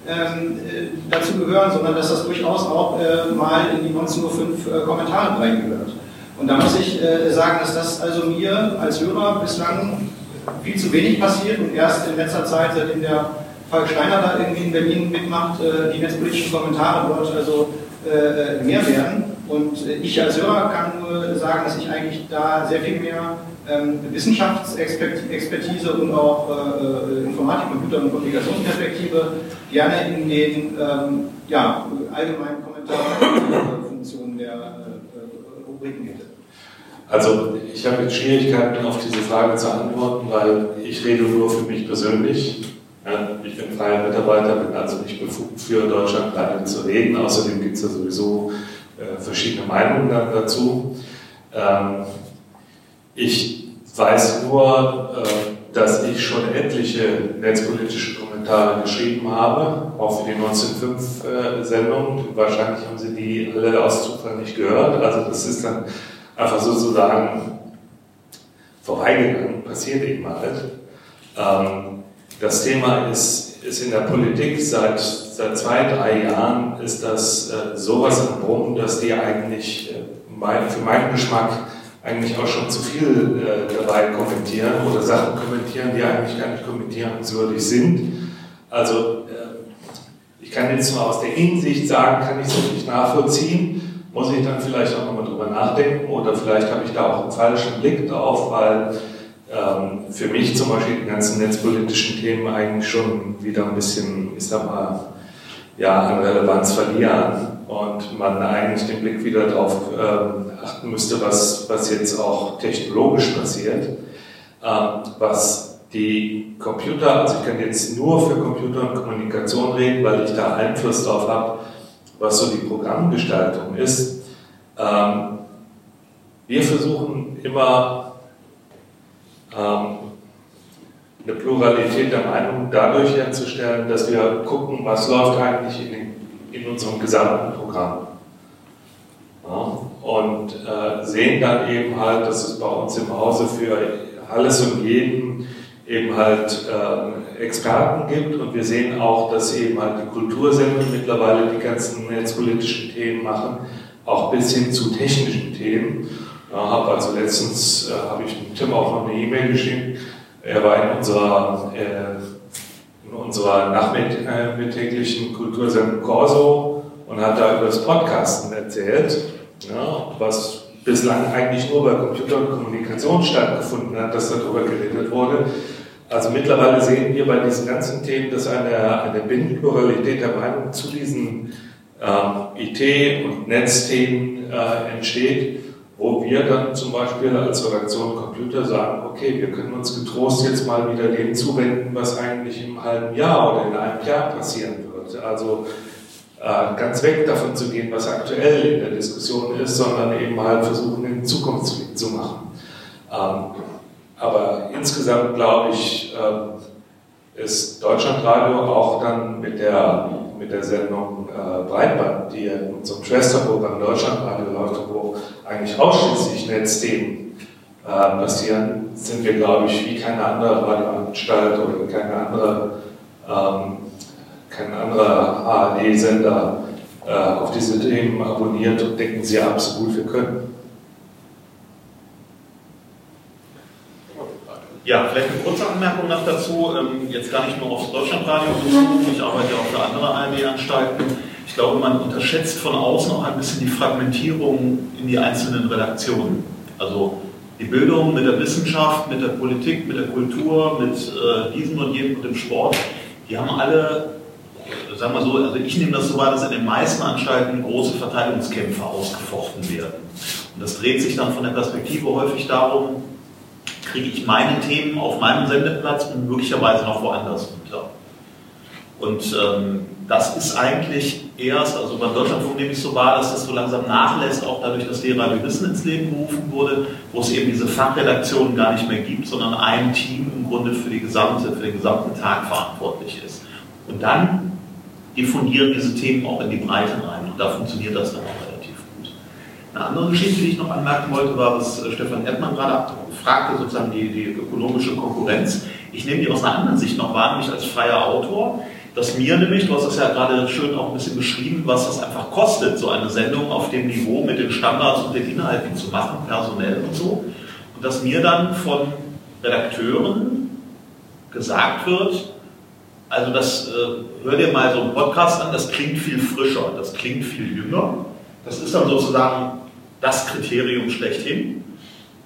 ähm, 0.07 0.59
äh, 0.59 0.89
dazu 1.09 1.33
gehören, 1.37 1.71
sondern 1.71 1.95
dass 1.95 2.09
das 2.09 2.25
durchaus 2.25 2.65
auch 2.65 2.99
äh, 2.99 3.33
mal 3.33 3.67
in 3.73 3.87
die 3.87 3.97
1905 3.97 4.67
äh, 4.67 4.79
Kommentare 4.81 5.39
reingehört. 5.39 5.93
Und 6.37 6.47
da 6.47 6.57
muss 6.57 6.77
ich 6.77 7.01
äh, 7.01 7.31
sagen, 7.31 7.59
dass 7.61 7.73
das 7.73 8.01
also 8.01 8.25
mir 8.25 8.77
als 8.81 8.99
Hörer 8.99 9.39
bislang 9.39 10.09
viel 10.61 10.75
zu 10.75 10.91
wenig 10.91 11.19
passiert 11.21 11.59
und 11.59 11.73
erst 11.73 12.07
in 12.09 12.17
letzter 12.17 12.43
Zeit, 12.43 12.71
seitdem 12.75 13.01
der 13.01 13.29
Falk 13.71 13.87
Steiner 13.87 14.21
da 14.21 14.39
irgendwie 14.39 14.65
in 14.65 14.71
Berlin 14.73 15.09
mitmacht, 15.09 15.59
die 15.95 15.99
netzpolitischen 15.99 16.51
Kommentare 16.51 17.07
dort 17.07 17.33
also 17.35 17.69
mehr 18.61 18.85
werden. 18.85 19.23
Und 19.47 19.87
ich 19.87 20.21
als 20.21 20.39
Hörer 20.39 20.69
kann 20.69 21.01
nur 21.01 21.33
sagen, 21.35 21.61
dass 21.65 21.77
ich 21.77 21.89
eigentlich 21.89 22.27
da 22.29 22.67
sehr 22.67 22.81
viel 22.81 22.99
mehr 22.99 23.37
Wissenschaftsexpertise 24.11 25.93
und 25.93 26.13
auch 26.13 26.49
äh, 26.49 27.23
Informatik, 27.23 27.71
Computer- 27.71 28.03
und 28.03 28.11
Kommunikationsperspektive 28.11 29.33
gerne 29.71 30.15
in 30.15 30.29
den 30.29 30.55
ähm, 30.77 31.29
ja, 31.47 31.85
allgemeinen 32.13 32.57
Kommentarfunktionen 32.63 34.37
der 34.37 34.53
äh, 34.53 35.65
Rubriken 35.65 36.07
hätte. 36.07 36.25
Also 37.07 37.57
ich 37.73 37.85
habe 37.85 38.03
jetzt 38.03 38.15
Schwierigkeiten 38.15 38.85
auf 38.85 38.97
diese 38.99 39.21
Frage 39.21 39.55
zu 39.55 39.71
antworten, 39.71 40.27
weil 40.29 40.67
ich 40.83 41.05
rede 41.05 41.23
nur 41.23 41.49
für 41.49 41.63
mich 41.63 41.87
persönlich. 41.87 42.65
Ich 43.43 43.57
bin 43.57 43.77
freier 43.77 44.07
Mitarbeiter, 44.07 44.55
bin 44.55 44.75
also 44.75 44.97
nicht 44.97 45.19
befugt 45.19 45.59
für 45.59 45.87
Deutschland 45.87 46.33
leider 46.35 46.63
zu 46.65 46.81
reden. 46.81 47.17
Außerdem 47.17 47.61
gibt 47.61 47.75
es 47.75 47.83
ja 47.83 47.89
sowieso 47.89 48.51
äh, 48.97 49.21
verschiedene 49.21 49.67
Meinungen 49.67 50.09
dazu. 50.09 50.95
Ich 53.15 53.67
weiß 53.95 54.43
nur, 54.43 55.23
äh, 55.23 55.73
dass 55.73 56.03
ich 56.03 56.19
schon 56.19 56.51
etliche 56.53 57.35
netzpolitische 57.39 58.19
Kommentare 58.19 58.81
geschrieben 58.81 59.29
habe, 59.29 59.91
auch 59.99 60.21
für 60.21 60.31
die 60.31 60.39
1905-Sendung. 60.39 62.19
Äh, 62.19 62.35
Wahrscheinlich 62.37 62.85
haben 62.87 62.97
Sie 62.97 63.13
die 63.13 63.53
alle 63.55 63.83
aus 63.83 64.03
Zufall 64.03 64.37
nicht 64.37 64.55
gehört. 64.55 65.03
Also 65.03 65.29
das 65.29 65.45
ist 65.45 65.63
dann 65.63 65.85
einfach 66.35 66.59
sozusagen 66.59 67.59
vorbeigegangen, 68.81 69.63
passiert 69.63 70.03
eben 70.03 70.27
halt. 70.27 70.71
Das 72.41 72.63
Thema 72.63 73.07
ist, 73.09 73.63
ist 73.63 73.83
in 73.83 73.91
der 73.91 74.01
Politik 74.01 74.61
seit, 74.61 74.99
seit 74.99 75.57
zwei, 75.57 75.83
drei 75.83 76.23
Jahren 76.23 76.79
ist 76.81 77.01
das 77.03 77.49
äh, 77.49 77.77
sowas 77.77 78.27
am 78.27 78.41
Brummen, 78.41 78.75
dass 78.75 78.99
die 78.99 79.13
eigentlich 79.13 79.95
für 80.69 80.81
meinen 80.81 81.11
Geschmack 81.11 81.51
eigentlich 82.03 82.37
auch 82.37 82.47
schon 82.47 82.69
zu 82.69 82.81
viel 82.81 83.41
äh, 83.45 83.73
dabei 83.73 84.07
kommentieren 84.07 84.73
oder 84.89 85.01
Sachen 85.01 85.39
kommentieren, 85.39 85.91
die 85.95 86.03
eigentlich 86.03 86.37
gar 86.37 86.49
nicht 86.49 86.65
kommentierenswürdig 86.65 87.65
sind. 87.65 88.31
Also 88.69 89.25
äh, 89.29 90.41
ich 90.41 90.51
kann 90.51 90.69
jetzt 90.71 90.93
nur 90.93 91.07
aus 91.07 91.21
der 91.21 91.35
Innensicht 91.35 91.87
sagen, 91.87 92.25
kann 92.25 92.41
ich 92.41 92.47
es 92.47 92.73
nicht 92.73 92.87
nachvollziehen, 92.87 94.03
muss 94.13 94.31
ich 94.33 94.43
dann 94.43 94.59
vielleicht 94.59 94.93
auch 94.95 95.05
nochmal 95.05 95.25
drüber 95.25 95.47
nachdenken 95.47 96.11
oder 96.11 96.35
vielleicht 96.35 96.69
habe 96.69 96.81
ich 96.85 96.91
da 96.91 97.13
auch 97.13 97.23
einen 97.23 97.31
falschen 97.31 97.79
Blick 97.79 98.07
drauf, 98.09 98.51
weil 98.51 98.95
ähm, 99.49 100.11
für 100.11 100.27
mich 100.27 100.57
zum 100.57 100.69
Beispiel 100.69 100.97
die 101.01 101.07
ganzen 101.07 101.41
netzpolitischen 101.41 102.19
Themen 102.19 102.53
eigentlich 102.53 102.87
schon 102.87 103.35
wieder 103.39 103.65
ein 103.65 103.75
bisschen, 103.75 104.35
ich 104.35 104.45
sag 104.45 104.65
mal, 104.65 105.12
ja, 105.77 106.01
an 106.01 106.23
Relevanz 106.23 106.73
verlieren 106.73 107.57
und 107.67 108.17
man 108.17 108.41
eigentlich 108.41 108.87
den 108.87 109.01
Blick 109.01 109.23
wieder 109.23 109.47
darauf 109.47 109.91
äh, 109.97 110.63
achten 110.63 110.91
müsste, 110.91 111.21
was, 111.21 111.69
was 111.69 111.91
jetzt 111.91 112.19
auch 112.19 112.59
technologisch 112.59 113.31
passiert, 113.31 113.85
äh, 114.61 114.87
was 115.19 115.79
die 115.91 116.55
Computer, 116.59 117.21
also 117.21 117.35
ich 117.39 117.45
kann 117.45 117.59
jetzt 117.59 117.97
nur 117.97 118.27
für 118.27 118.35
Computer 118.35 118.89
und 118.89 118.95
Kommunikation 118.95 119.73
reden, 119.73 120.03
weil 120.03 120.25
ich 120.25 120.35
da 120.35 120.55
Einfluss 120.55 121.05
darauf 121.05 121.27
habe, 121.27 121.59
was 122.19 122.39
so 122.39 122.55
die 122.55 122.65
Programmgestaltung 122.65 123.75
ist. 123.75 124.23
Ähm, 124.77 125.39
wir 126.47 126.63
versuchen 126.63 127.39
immer 127.43 128.13
ähm, 129.55 129.97
eine 131.25 131.35
Pluralität 131.35 132.11
der 132.11 132.25
Meinung 132.25 132.69
dadurch 132.71 133.15
herzustellen, 133.15 133.87
dass 133.87 134.11
wir 134.11 134.43
gucken, 134.45 134.79
was 134.83 135.07
läuft 135.07 135.39
eigentlich 135.39 135.91
in, 135.91 136.13
in 136.51 136.69
unserem 136.69 136.99
gesamten 136.99 137.57
Programm. 137.57 138.07
Ja, 139.47 139.77
und 140.01 140.53
äh, 140.53 141.05
sehen 141.05 141.41
dann 141.41 141.69
eben 141.69 141.99
halt, 141.99 142.25
dass 142.25 142.47
es 142.49 142.59
bei 142.59 142.67
uns 142.67 142.97
im 142.97 143.09
Hause 143.09 143.47
für 143.47 143.77
alles 144.29 144.61
und 144.61 144.85
jeden 144.85 145.47
eben 145.87 146.15
halt 146.15 146.65
äh, 146.69 147.43
Experten 147.43 148.13
gibt 148.13 148.39
und 148.39 148.53
wir 148.53 148.63
sehen 148.63 148.99
auch, 148.99 149.31
dass 149.31 149.55
eben 149.55 149.81
halt 149.81 150.01
die 150.01 150.13
Kultursendungen 150.13 150.91
mittlerweile 150.91 151.51
die 151.51 151.61
ganzen 151.61 152.07
netzpolitischen 152.07 152.93
Themen 152.93 153.23
machen, 153.23 153.57
auch 154.05 154.31
bis 154.31 154.53
hin 154.55 154.71
zu 154.71 154.91
technischen 154.91 155.53
Themen. 155.53 156.09
Ja, 156.51 156.69
habe 156.69 156.91
also 156.91 157.17
letztens 157.17 157.89
äh, 157.89 158.09
habe 158.09 158.23
ich 158.23 158.35
Tim 158.57 158.73
auch 158.73 158.91
noch 158.91 159.09
eine 159.09 159.19
E-Mail 159.19 159.49
geschickt, 159.49 159.99
er 160.43 160.63
war 160.63 160.83
in 160.83 160.97
unserer, 160.97 161.71
äh, 161.73 163.07
in 163.07 163.13
unserer 163.13 163.69
nachmittäglichen 163.69 165.33
Kultursendung 165.33 166.01
Corso 166.01 166.83
und 167.07 167.19
hat 167.21 167.39
da 167.39 167.57
über 167.57 167.67
das 167.67 167.83
Podcasten 167.85 168.51
erzählt, 168.51 169.23
ja, 169.61 170.11
was 170.19 170.65
bislang 170.83 171.31
eigentlich 171.33 171.69
nur 171.71 171.85
bei 171.85 171.93
Computer 171.93 172.37
und 172.37 172.51
Kommunikation 172.51 173.23
stattgefunden 173.23 173.97
hat, 173.97 174.13
dass 174.13 174.29
darüber 174.29 174.63
geredet 174.63 175.09
wurde. 175.09 175.45
Also 176.09 176.29
mittlerweile 176.29 176.81
sehen 176.81 177.15
wir 177.15 177.25
bei 177.25 177.39
diesen 177.39 177.65
ganzen 177.65 178.03
Themen, 178.03 178.29
dass 178.29 178.47
eine, 178.47 179.01
eine 179.03 179.21
Binnenpluralität 179.21 180.21
der 180.21 180.35
Meinung 180.35 180.73
zu 180.73 180.89
diesen 180.89 181.53
äh, 182.01 182.63
IT- 182.63 183.25
und 183.25 183.47
Netzthemen 183.47 184.51
äh, 184.51 184.95
entsteht 184.95 185.62
wo 186.03 186.21
wir 186.21 186.43
dann 186.43 186.75
zum 186.75 186.91
Beispiel 186.91 187.35
als 187.37 187.65
Redaktion 187.65 188.17
Computer 188.17 188.65
sagen, 188.65 189.07
okay, 189.09 189.39
wir 189.39 189.53
können 189.53 189.71
uns 189.71 190.03
getrost 190.03 190.45
jetzt 190.45 190.67
mal 190.67 190.91
wieder 190.91 191.07
dem 191.07 191.33
zuwenden, 191.33 191.95
was 191.95 192.17
eigentlich 192.17 192.61
im 192.61 192.83
halben 192.83 193.15
Jahr 193.15 193.53
oder 193.55 193.67
in 193.67 193.77
einem 193.77 194.05
Jahr 194.05 194.31
passieren 194.31 194.75
wird. 194.93 195.23
Also 195.23 195.65
äh, 196.41 196.75
ganz 196.77 197.01
weg 197.03 197.25
davon 197.25 197.55
zu 197.55 197.69
gehen, 197.69 197.89
was 197.89 198.05
aktuell 198.05 198.73
in 198.73 198.79
der 198.81 198.89
Diskussion 198.89 199.57
ist, 199.61 199.77
sondern 199.77 200.19
eben 200.19 200.37
halt 200.41 200.65
versuchen, 200.65 201.03
den 201.03 201.23
Zukunftsweg 201.23 201.97
zu 201.97 202.09
machen. 202.09 202.51
Ähm, 203.09 203.61
aber 204.19 204.71
insgesamt 204.73 205.35
glaube 205.35 205.69
ich, 205.69 206.13
äh, 206.13 206.72
ist 207.35 207.83
Deutschlandradio 207.83 208.59
auch 208.59 209.01
dann 209.01 209.39
mit 209.39 209.59
der 209.59 210.09
mit 210.43 210.51
der 210.51 210.63
Sendung 210.63 211.29
äh, 211.29 211.69
Breitband, 211.69 212.33
die 212.33 212.47
in 212.47 212.73
unserem 212.73 213.03
Schwesterprogramm 213.03 213.79
Deutschlandradio 213.79 214.51
läuft, 214.51 214.81
wo 214.89 215.15
eigentlich 215.47 215.79
ausschließlich 215.79 216.47
Netzthemen 216.47 217.37
äh, 217.85 217.89
passieren, 217.89 218.89
sind 218.93 219.23
wir, 219.23 219.33
glaube 219.33 219.67
ich, 219.67 219.85
wie 219.85 219.99
keine 219.99 220.23
andere 220.23 220.67
Radioanstalt 220.67 221.59
oder 221.59 221.87
keine 221.91 222.27
andere, 222.27 222.71
ähm, 223.27 223.77
kein 224.49 224.73
anderer 224.73 225.45
ARD-Sender 225.45 226.63
äh, 227.07 227.13
auf 227.13 227.51
diese 227.51 227.79
Themen 227.79 228.21
abonniert 228.21 228.81
und 228.81 228.99
denken 228.99 229.23
sie 229.23 229.39
absolut, 229.39 229.95
wir 229.95 230.05
können. 230.05 230.52
Ja, 234.85 235.07
vielleicht 235.09 235.29
eine 235.29 235.39
kurze 235.39 235.65
Anmerkung 235.65 236.09
noch 236.09 236.25
dazu. 236.25 236.73
Ähm, 236.77 237.09
jetzt 237.09 237.31
gar 237.31 237.45
nicht 237.45 237.57
nur 237.57 237.71
aufs 237.71 237.89
Deutschlandradio 237.89 238.49
bezogen, 238.53 239.05
ich 239.13 239.21
arbeite 239.21 239.55
auch 239.55 239.65
für 239.71 239.81
andere 239.81 240.13
ARD-Anstalten. 240.13 241.05
Ich 241.47 241.53
glaube, 241.53 241.79
man 241.79 242.01
unterschätzt 242.01 242.59
von 242.59 242.75
außen 242.75 243.11
auch 243.11 243.23
ein 243.23 243.37
bisschen 243.37 243.61
die 243.61 243.67
Fragmentierung 243.67 244.79
in 244.99 245.07
die 245.07 245.17
einzelnen 245.17 245.69
Redaktionen. 245.69 246.43
Also 246.77 247.21
die 247.59 247.63
Bildung 247.63 248.13
mit 248.13 248.25
der 248.25 248.37
Wissenschaft, 248.37 249.09
mit 249.09 249.21
der 249.21 249.29
Politik, 249.29 249.87
mit 249.87 249.97
der 249.97 250.07
Kultur, 250.07 250.81
mit 250.81 250.97
äh, 250.97 251.57
diesem 251.57 251.77
und 251.77 251.93
jenem 251.93 252.17
und 252.17 252.25
dem 252.25 252.35
Sport, 252.35 252.75
die 253.29 253.37
haben 253.37 253.51
alle, 253.51 254.15
sagen 254.97 255.13
wir 255.13 255.21
so, 255.21 255.37
also 255.37 255.55
ich 255.55 255.77
nehme 255.77 255.93
das 255.93 256.09
so 256.09 256.17
wahr, 256.17 256.31
dass 256.31 256.43
in 256.43 256.51
den 256.51 256.65
meisten 256.65 257.01
Anstalten 257.03 257.63
große 257.63 257.93
Verteidigungskämpfe 257.93 258.83
ausgefochten 258.83 259.69
werden. 259.69 259.93
Und 260.55 260.61
das 260.61 260.77
dreht 260.79 261.01
sich 261.01 261.15
dann 261.15 261.33
von 261.33 261.43
der 261.43 261.51
Perspektive 261.51 262.13
häufig 262.13 262.47
darum, 262.47 263.01
kriege 263.93 264.09
ich 264.09 264.25
meine 264.25 264.59
Themen 264.59 264.97
auf 264.97 265.21
meinem 265.21 265.47
Sendeplatz 265.47 266.05
und 266.05 266.27
möglicherweise 266.27 266.83
noch 266.83 267.01
woanders 267.03 267.53
unter. 267.63 267.91
Und 268.99 269.23
ähm, 269.39 269.85
das 270.07 270.35
ist 270.35 270.57
eigentlich 270.57 271.25
erst, 271.37 271.77
also 271.77 271.97
beim 271.97 272.13
Deutschlandfunk 272.13 272.55
nehme 272.57 272.71
ich 272.71 272.81
so 272.81 272.95
wahr, 272.95 273.17
dass 273.17 273.31
das 273.31 273.45
so 273.45 273.53
langsam 273.53 273.85
nachlässt, 273.87 274.45
auch 274.45 274.61
dadurch, 274.61 274.87
dass 274.87 275.01
die 275.01 275.11
Radio 275.11 275.41
Wissen 275.43 275.69
ins 275.69 275.85
Leben 275.85 276.09
gerufen 276.09 276.51
wurde, 276.51 276.87
wo 277.11 277.21
es 277.21 277.31
eben 277.31 277.51
diese 277.51 277.67
Fachredaktionen 277.67 278.55
gar 278.55 278.73
nicht 278.73 278.87
mehr 278.89 279.01
gibt, 279.01 279.27
sondern 279.27 279.53
ein 279.53 279.93
Team 279.93 280.31
im 280.35 280.49
Grunde 280.49 280.73
für, 280.73 280.89
die 280.89 280.99
gesamte, 280.99 281.51
für 281.51 281.63
den 281.63 281.77
gesamten 281.77 282.19
Tag 282.19 282.47
verantwortlich 282.47 283.21
ist. 283.23 283.43
Und 283.87 284.01
dann 284.01 284.53
diffundieren 285.15 285.73
diese 285.73 285.95
Themen 285.95 286.25
auch 286.25 286.41
in 286.41 286.49
die 286.49 286.57
Breite 286.57 286.93
rein 286.93 287.31
und 287.31 287.39
da 287.39 287.51
funktioniert 287.51 287.95
das 287.95 288.13
dann 288.13 288.21
auch. 288.21 288.42
Eine 289.73 289.85
andere 289.85 290.11
Geschichte, 290.11 290.41
die 290.41 290.49
ich 290.49 290.57
noch 290.57 290.69
anmerken 290.69 291.13
wollte, 291.13 291.37
war, 291.37 291.57
was 291.57 291.83
äh, 291.83 291.91
Stefan 291.91 292.25
Erdmann 292.25 292.55
gerade 292.55 292.91
fragte, 293.23 293.57
sozusagen 293.57 293.91
die, 293.91 294.09
die 294.09 294.25
ökonomische 294.33 294.95
Konkurrenz. 294.95 295.65
Ich 295.91 296.05
nehme 296.05 296.21
die 296.21 296.29
aus 296.29 296.43
einer 296.43 296.59
anderen 296.59 296.77
Sicht 296.77 296.97
noch 296.97 297.13
wahr, 297.13 297.31
nämlich 297.37 297.51
als 297.51 297.65
freier 297.65 298.05
Autor 298.05 298.59
dass 298.95 299.17
mir 299.17 299.37
nämlich, 299.37 299.65
du 299.65 299.75
hast 299.75 299.85
es 299.85 299.97
ja 299.97 300.09
gerade 300.09 300.47
schön 300.47 300.77
auch 300.77 300.89
ein 300.89 300.93
bisschen 300.93 301.17
beschrieben, 301.17 301.63
was 301.65 301.87
das 301.87 302.03
einfach 302.03 302.29
kostet, 302.29 302.77
so 302.77 302.89
eine 302.89 303.09
Sendung 303.09 303.51
auf 303.51 303.71
dem 303.71 303.87
Niveau 303.87 304.23
mit 304.23 304.37
den 304.37 304.51
Standards 304.51 305.01
und 305.03 305.15
den 305.15 305.31
Inhalten 305.31 305.75
zu 305.75 305.89
machen, 305.89 306.19
personell 306.27 306.83
und 306.87 306.95
so. 306.95 307.23
Und 307.75 307.83
dass 307.83 308.03
mir 308.03 308.21
dann 308.21 308.53
von 308.53 308.93
Redakteuren 309.43 310.49
gesagt 311.31 311.87
wird, 311.87 312.29
Also 313.09 313.31
das, 313.31 313.67
äh, 313.67 314.23
hör 314.23 314.37
dir 314.37 314.51
mal 314.51 314.73
so 314.73 314.81
einen 314.81 314.93
Podcast 314.93 315.39
an, 315.41 315.51
das 315.51 315.71
klingt 315.71 315.99
viel 315.99 316.19
frischer, 316.19 316.71
das 316.75 316.93
klingt 316.93 317.23
viel 317.23 317.57
jünger. 317.57 318.05
Das 318.43 318.59
ist 318.59 318.73
dann 318.73 318.87
sozusagen 318.87 319.59
das 320.03 320.27
Kriterium 320.27 320.89
schlechthin. 320.89 321.63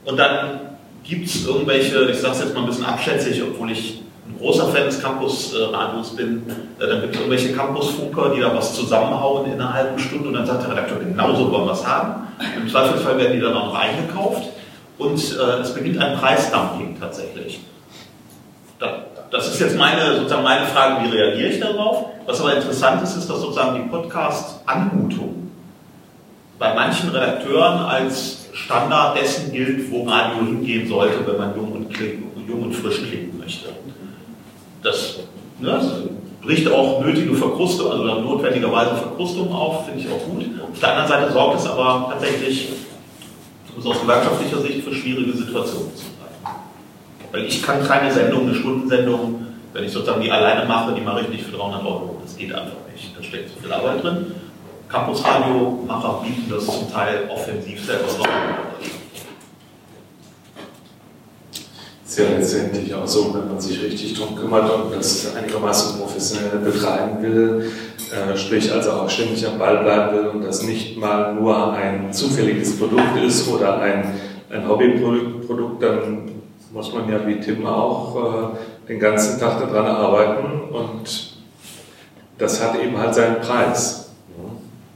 Und 0.03 0.17
dann 0.17 0.59
gibt 1.03 1.27
es 1.27 1.45
irgendwelche, 1.45 2.09
ich 2.09 2.17
sage 2.17 2.33
es 2.33 2.39
jetzt 2.41 2.53
mal 2.53 2.61
ein 2.61 2.67
bisschen 2.67 2.85
abschätzig, 2.85 3.41
obwohl 3.43 3.71
ich 3.71 4.01
ein 4.27 4.37
großer 4.39 4.67
Fan 4.67 4.85
des 4.85 5.01
Campusradios 5.01 6.15
bin, 6.15 6.43
äh, 6.79 6.87
dann 6.87 7.01
gibt 7.01 7.15
es 7.15 7.21
irgendwelche 7.21 7.53
Campusfunker, 7.53 8.33
die 8.35 8.41
da 8.41 8.53
was 8.53 8.75
zusammenhauen 8.75 9.45
in 9.45 9.53
einer 9.53 9.73
halben 9.73 9.97
Stunde 9.97 10.27
und 10.27 10.33
dann 10.33 10.45
sagt 10.45 10.63
der 10.63 10.71
Redakteur, 10.71 10.99
genauso 10.99 11.49
wollen 11.51 11.65
wir 11.65 11.73
es 11.73 11.87
haben. 11.87 12.27
Im 12.57 12.67
Zweifelsfall 12.67 13.17
werden 13.17 13.33
die 13.33 13.39
dann 13.39 13.53
auch 13.53 13.67
noch 13.67 13.75
eingekauft 13.75 14.49
und 14.97 15.17
äh, 15.17 15.61
es 15.61 15.73
beginnt 15.73 15.99
ein 15.99 16.17
Preisdumping 16.17 16.99
tatsächlich. 16.99 17.61
Das 19.29 19.47
ist 19.47 19.59
jetzt 19.59 19.77
meine, 19.77 20.15
sozusagen 20.15 20.43
meine 20.43 20.65
Frage, 20.67 21.03
wie 21.03 21.15
reagiere 21.15 21.49
ich 21.49 21.59
darauf? 21.59 22.05
Was 22.25 22.39
aber 22.39 22.55
interessant 22.55 23.01
ist, 23.03 23.15
ist, 23.17 23.29
dass 23.29 23.41
sozusagen 23.41 23.75
die 23.75 23.89
Podcast-Anmutung 23.89 25.46
bei 26.59 26.73
manchen 26.73 27.09
Redakteuren 27.09 27.79
als 27.79 28.49
Standard 28.53 29.17
dessen 29.17 29.51
gilt, 29.51 29.91
wo 29.91 30.03
Radio 30.03 30.45
hingehen 30.45 30.87
sollte, 30.87 31.25
wenn 31.25 31.37
man 31.37 31.55
jung 31.55 31.71
und, 31.71 32.47
jung 32.47 32.63
und 32.63 32.73
frisch 32.73 32.97
klingen 32.97 33.37
möchte. 33.37 33.69
Das, 34.81 35.19
ne, 35.59 35.69
das 35.69 35.85
bricht 36.41 36.69
auch 36.71 37.01
nötige 37.03 37.35
Verkrustung, 37.35 37.91
also 37.91 38.03
notwendigerweise 38.21 38.95
Verkrustung 38.95 39.51
auf, 39.51 39.85
finde 39.85 40.01
ich 40.01 40.07
auch 40.07 40.23
gut. 40.25 40.45
Auf 40.71 40.79
der 40.79 40.89
anderen 40.89 41.07
Seite 41.07 41.33
sorgt 41.33 41.59
es 41.59 41.67
aber 41.67 42.09
tatsächlich 42.11 42.69
aus 43.85 44.01
gewerkschaftlicher 44.01 44.57
Sicht 44.61 44.83
für 44.83 44.93
schwierige 44.93 45.33
Situationen 45.33 45.95
zu 45.95 46.03
sein. 46.03 46.55
Weil 47.31 47.45
ich 47.45 47.61
kann 47.61 47.85
keine 47.85 48.11
Sendung, 48.11 48.47
eine 48.47 48.55
Stundensendung, 48.55 49.45
wenn 49.73 49.83
ich 49.83 49.91
sozusagen 49.91 50.21
die 50.21 50.31
alleine 50.31 50.67
mache, 50.67 50.95
die 50.95 51.01
mache 51.01 51.21
ich 51.21 51.29
nicht 51.29 51.43
für 51.43 51.55
300 51.55 51.85
Euro. 51.85 52.19
Das 52.23 52.35
geht 52.35 52.51
einfach 52.53 52.77
nicht. 52.91 53.15
Da 53.15 53.21
steckt 53.21 53.51
zu 53.51 53.59
viel 53.61 53.71
Arbeit 53.71 54.03
drin. 54.03 54.31
Campus-Radio-Macher 54.89 56.23
bieten 56.23 56.49
das 56.49 56.65
zum 56.65 56.91
Teil 56.91 57.29
offensiv 57.29 57.85
selber 57.85 58.05
noch. 58.17 58.27
Ist 62.05 62.19
ja 62.19 62.25
letztendlich 62.37 62.93
auch 62.95 63.05
so, 63.05 63.33
wenn 63.33 63.49
man 63.49 63.59
sich 63.59 63.81
richtig 63.83 64.13
drum 64.13 64.35
kümmert 64.35 64.71
und 64.73 64.95
das 64.95 65.35
einigermaßen 65.35 65.99
professionell 65.99 66.59
betreiben 66.59 67.21
will, 67.21 67.71
äh, 68.11 68.37
sprich 68.37 68.71
also 68.71 68.91
auch 68.91 69.09
ständig 69.09 69.45
am 69.45 69.59
Ball 69.59 69.83
bleiben 69.83 70.15
will 70.15 70.27
und 70.27 70.41
das 70.41 70.63
nicht 70.63 70.97
mal 70.97 71.35
nur 71.35 71.73
ein 71.73 72.13
zufälliges 72.13 72.79
Produkt 72.79 73.17
ist 73.21 73.47
oder 73.49 73.79
ein, 73.81 74.13
ein 74.49 74.67
Hobbyprodukt, 74.67 75.83
dann 75.83 76.31
muss 76.71 76.93
man 76.93 77.09
ja 77.09 77.27
wie 77.27 77.39
Tim 77.41 77.65
auch 77.65 78.15
äh, 78.15 78.87
den 78.87 78.99
ganzen 78.99 79.37
Tag 79.37 79.59
daran 79.59 79.85
arbeiten 79.85 80.73
und 80.73 81.33
das 82.37 82.63
hat 82.63 82.79
eben 82.79 82.97
halt 82.97 83.13
seinen 83.13 83.41
Preis 83.41 84.06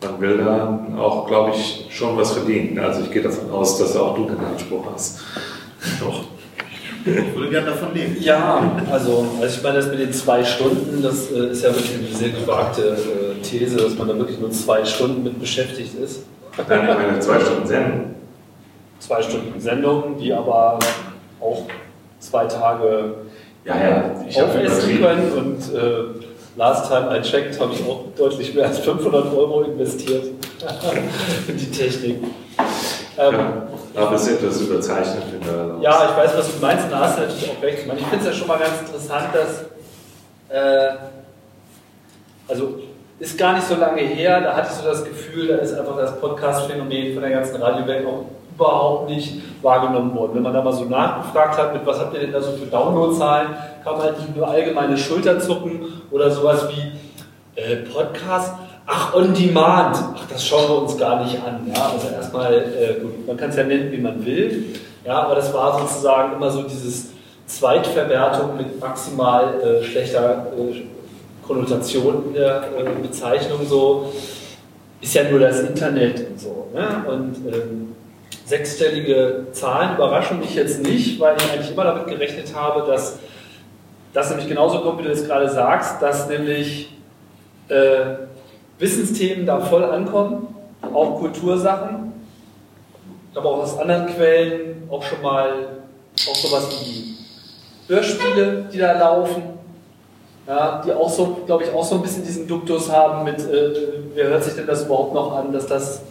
man 0.02 0.20
will 0.20 0.38
da 0.38 0.80
auch, 0.98 1.28
glaube 1.28 1.52
ich, 1.52 1.86
schon 1.90 2.18
was 2.18 2.32
verdienen. 2.32 2.80
Also 2.80 3.02
ich 3.02 3.12
gehe 3.12 3.22
davon 3.22 3.52
aus, 3.52 3.78
dass 3.78 3.96
auch 3.96 4.16
du 4.16 4.26
den 4.26 4.40
Anspruch 4.40 4.86
hast. 4.94 5.20
Doch. 6.00 6.26
Ich 7.04 7.36
würde 7.36 7.50
gerne 7.50 7.68
davon 7.68 7.94
leben. 7.96 8.16
Ja, 8.20 8.78
also, 8.92 9.26
also 9.42 9.58
ich 9.58 9.64
meine, 9.64 9.78
das 9.78 9.88
mit 9.88 10.00
den 10.00 10.14
zwei 10.14 10.44
Stunden, 10.44 11.02
das 11.02 11.32
äh, 11.32 11.48
ist 11.48 11.64
ja 11.64 11.70
wirklich 11.70 11.98
eine 11.98 12.16
sehr 12.16 12.30
gewagte 12.30 12.82
äh, 12.90 13.42
These, 13.42 13.78
dass 13.78 13.98
man 13.98 14.08
da 14.08 14.18
wirklich 14.18 14.40
nur 14.40 14.52
zwei 14.52 14.86
Stunden 14.86 15.24
mit 15.24 15.40
beschäftigt 15.40 15.96
ist. 15.96 16.26
Nein, 16.68 16.88
ich 16.90 17.08
meine 17.08 17.20
zwei 17.20 17.40
Stunden 17.40 17.66
Sendung. 17.66 18.16
Zwei 19.00 19.22
Stunden 19.24 19.60
Sendung, 19.60 20.18
die 20.20 20.32
aber 20.32 20.78
auch 21.40 21.64
zwei 22.20 22.46
Tage 22.46 23.16
ja, 23.66 23.76
ja, 23.76 24.26
ich 24.28 24.42
aufessen 24.42 25.02
können 25.02 25.32
und 25.32 25.76
äh, 25.76 26.21
Last 26.58 26.88
time 26.88 27.18
I 27.18 27.22
checked, 27.22 27.60
habe 27.60 27.74
ich 27.74 27.82
auch 27.88 28.04
deutlich 28.18 28.54
mehr 28.54 28.66
als 28.66 28.80
500 28.80 29.34
Euro 29.34 29.62
investiert 29.62 30.26
in 31.48 31.58
die 31.58 31.72
Technik. 31.72 32.18
Ähm, 33.18 33.36
ja, 33.96 34.02
aber 34.02 34.16
es 34.16 34.28
ist 34.28 34.42
etwas 34.42 34.62
überzeichnet. 34.62 35.24
In 35.34 35.48
der 35.48 35.78
ja, 35.82 36.10
ich 36.10 36.18
weiß, 36.18 36.38
was 36.38 36.54
du 36.54 36.60
meinst, 36.62 36.86
und 36.86 36.92
da 36.92 37.00
hast 37.00 37.18
du 37.18 37.22
natürlich 37.22 37.52
auch 37.52 37.64
recht. 37.64 37.80
Ich, 37.80 37.88
meine, 37.88 38.00
ich 38.00 38.06
finde 38.06 38.26
es 38.26 38.32
ja 38.32 38.38
schon 38.38 38.48
mal 38.48 38.60
ganz 38.60 38.82
interessant, 38.82 39.28
dass, 39.34 39.66
äh, 40.50 40.96
also 42.48 42.80
ist 43.20 43.38
gar 43.38 43.54
nicht 43.54 43.68
so 43.68 43.76
lange 43.76 44.02
her, 44.02 44.42
da 44.42 44.56
hatte 44.56 44.70
ich 44.72 44.78
so 44.78 44.84
das 44.84 45.04
Gefühl, 45.04 45.48
da 45.48 45.58
ist 45.58 45.74
einfach 45.74 45.96
das 45.96 46.20
Podcast-Phänomen 46.20 47.14
von 47.14 47.22
der 47.22 47.32
ganzen 47.32 47.62
Radiowelt 47.62 48.06
auch 48.06 48.26
überhaupt 48.62 49.10
nicht 49.10 49.42
wahrgenommen 49.64 50.16
worden. 50.16 50.36
Wenn 50.36 50.44
man 50.44 50.54
da 50.54 50.62
mal 50.62 50.72
so 50.72 50.86
nachgefragt 50.86 51.58
hat, 51.58 51.74
mit 51.74 51.86
was 51.86 52.00
habt 52.00 52.14
ihr 52.14 52.20
denn 52.20 52.32
da 52.32 52.42
so 52.42 52.52
für 52.52 52.68
Downloadzahlen, 52.68 53.50
kam 53.84 53.98
halt 53.98 54.36
nur 54.36 54.48
allgemeine 54.48 54.96
Schulterzucken 54.96 55.82
oder 56.12 56.30
sowas 56.30 56.68
wie 56.70 57.60
äh, 57.60 57.78
Podcast. 57.78 58.54
Ach, 58.86 59.16
on 59.16 59.34
demand. 59.34 59.96
Ach, 60.16 60.26
das 60.30 60.46
schauen 60.46 60.68
wir 60.68 60.82
uns 60.84 60.98
gar 60.98 61.24
nicht 61.24 61.38
an. 61.44 61.72
Ja, 61.74 61.92
also 61.94 62.08
erstmal, 62.08 62.54
äh, 62.54 62.96
man 63.26 63.38
kann 63.38 63.50
es 63.50 63.56
ja 63.56 63.64
nennen, 63.64 63.92
wie 63.92 63.98
man 63.98 64.24
will. 64.26 64.76
Ja, 65.06 65.24
aber 65.24 65.36
das 65.36 65.52
war 65.54 65.80
sozusagen 65.80 66.34
immer 66.34 66.52
so 66.52 66.64
dieses 66.64 67.10
Zweitverwertung 67.48 68.58
mit 68.58 68.80
maximal 68.80 69.56
äh, 69.62 69.84
schlechter 69.84 70.48
äh, 70.58 70.82
Konnotation 71.46 72.26
in 72.28 72.34
der 72.34 72.64
äh, 72.78 73.02
Bezeichnung 73.02 73.60
so. 73.68 74.12
Ist 75.02 75.16
ja 75.16 75.24
nur 75.24 75.40
das 75.40 75.62
Internet 75.62 76.28
und 76.30 76.40
so. 76.40 76.68
Ne? 76.76 77.04
Und 77.08 77.38
ähm, 77.52 77.91
sechsstellige 78.46 79.48
Zahlen 79.52 79.96
überraschen 79.96 80.40
mich 80.40 80.56
jetzt 80.56 80.82
nicht, 80.82 81.20
weil 81.20 81.38
ich 81.38 81.52
eigentlich 81.52 81.72
immer 81.72 81.84
damit 81.84 82.08
gerechnet 82.08 82.54
habe, 82.56 82.90
dass 82.90 83.20
das 84.14 84.30
nämlich 84.30 84.48
genauso 84.48 84.82
kommt, 84.82 85.00
wie 85.00 85.04
du 85.04 85.12
es 85.12 85.26
gerade 85.26 85.50
sagst, 85.50 86.02
dass 86.02 86.28
nämlich 86.28 86.94
äh, 87.70 88.02
Wissensthemen 88.78 89.46
da 89.46 89.60
voll 89.60 89.86
ankommen, 89.86 90.48
auch 90.82 91.20
Kultursachen, 91.20 92.12
aber 93.36 93.50
auch 93.50 93.60
aus 93.60 93.80
anderen 93.80 94.08
Quellen 94.08 94.84
auch 94.90 95.04
schon 95.04 95.22
mal 95.22 95.68
auch 96.30 96.36
sowas 96.36 96.68
wie 96.72 97.16
Hörspiele, 97.88 98.70
die 98.72 98.78
da 98.78 98.94
laufen, 98.94 99.44
ja, 100.48 100.82
die 100.86 100.92
auch 100.92 101.10
so, 101.10 101.38
glaube 101.46 101.64
ich, 101.64 101.72
auch 101.72 101.84
so 101.84 101.96
ein 101.96 102.02
bisschen 102.02 102.24
diesen 102.24 102.48
Duktus 102.48 102.92
haben 102.92 103.24
mit, 103.24 103.40
äh, 103.40 103.74
wer 104.14 104.28
hört 104.30 104.44
sich 104.44 104.56
denn 104.56 104.68
das 104.68 104.86
überhaupt 104.86 105.14
noch 105.14 105.36
an, 105.36 105.54
dass 105.54 105.68
das 105.68 106.02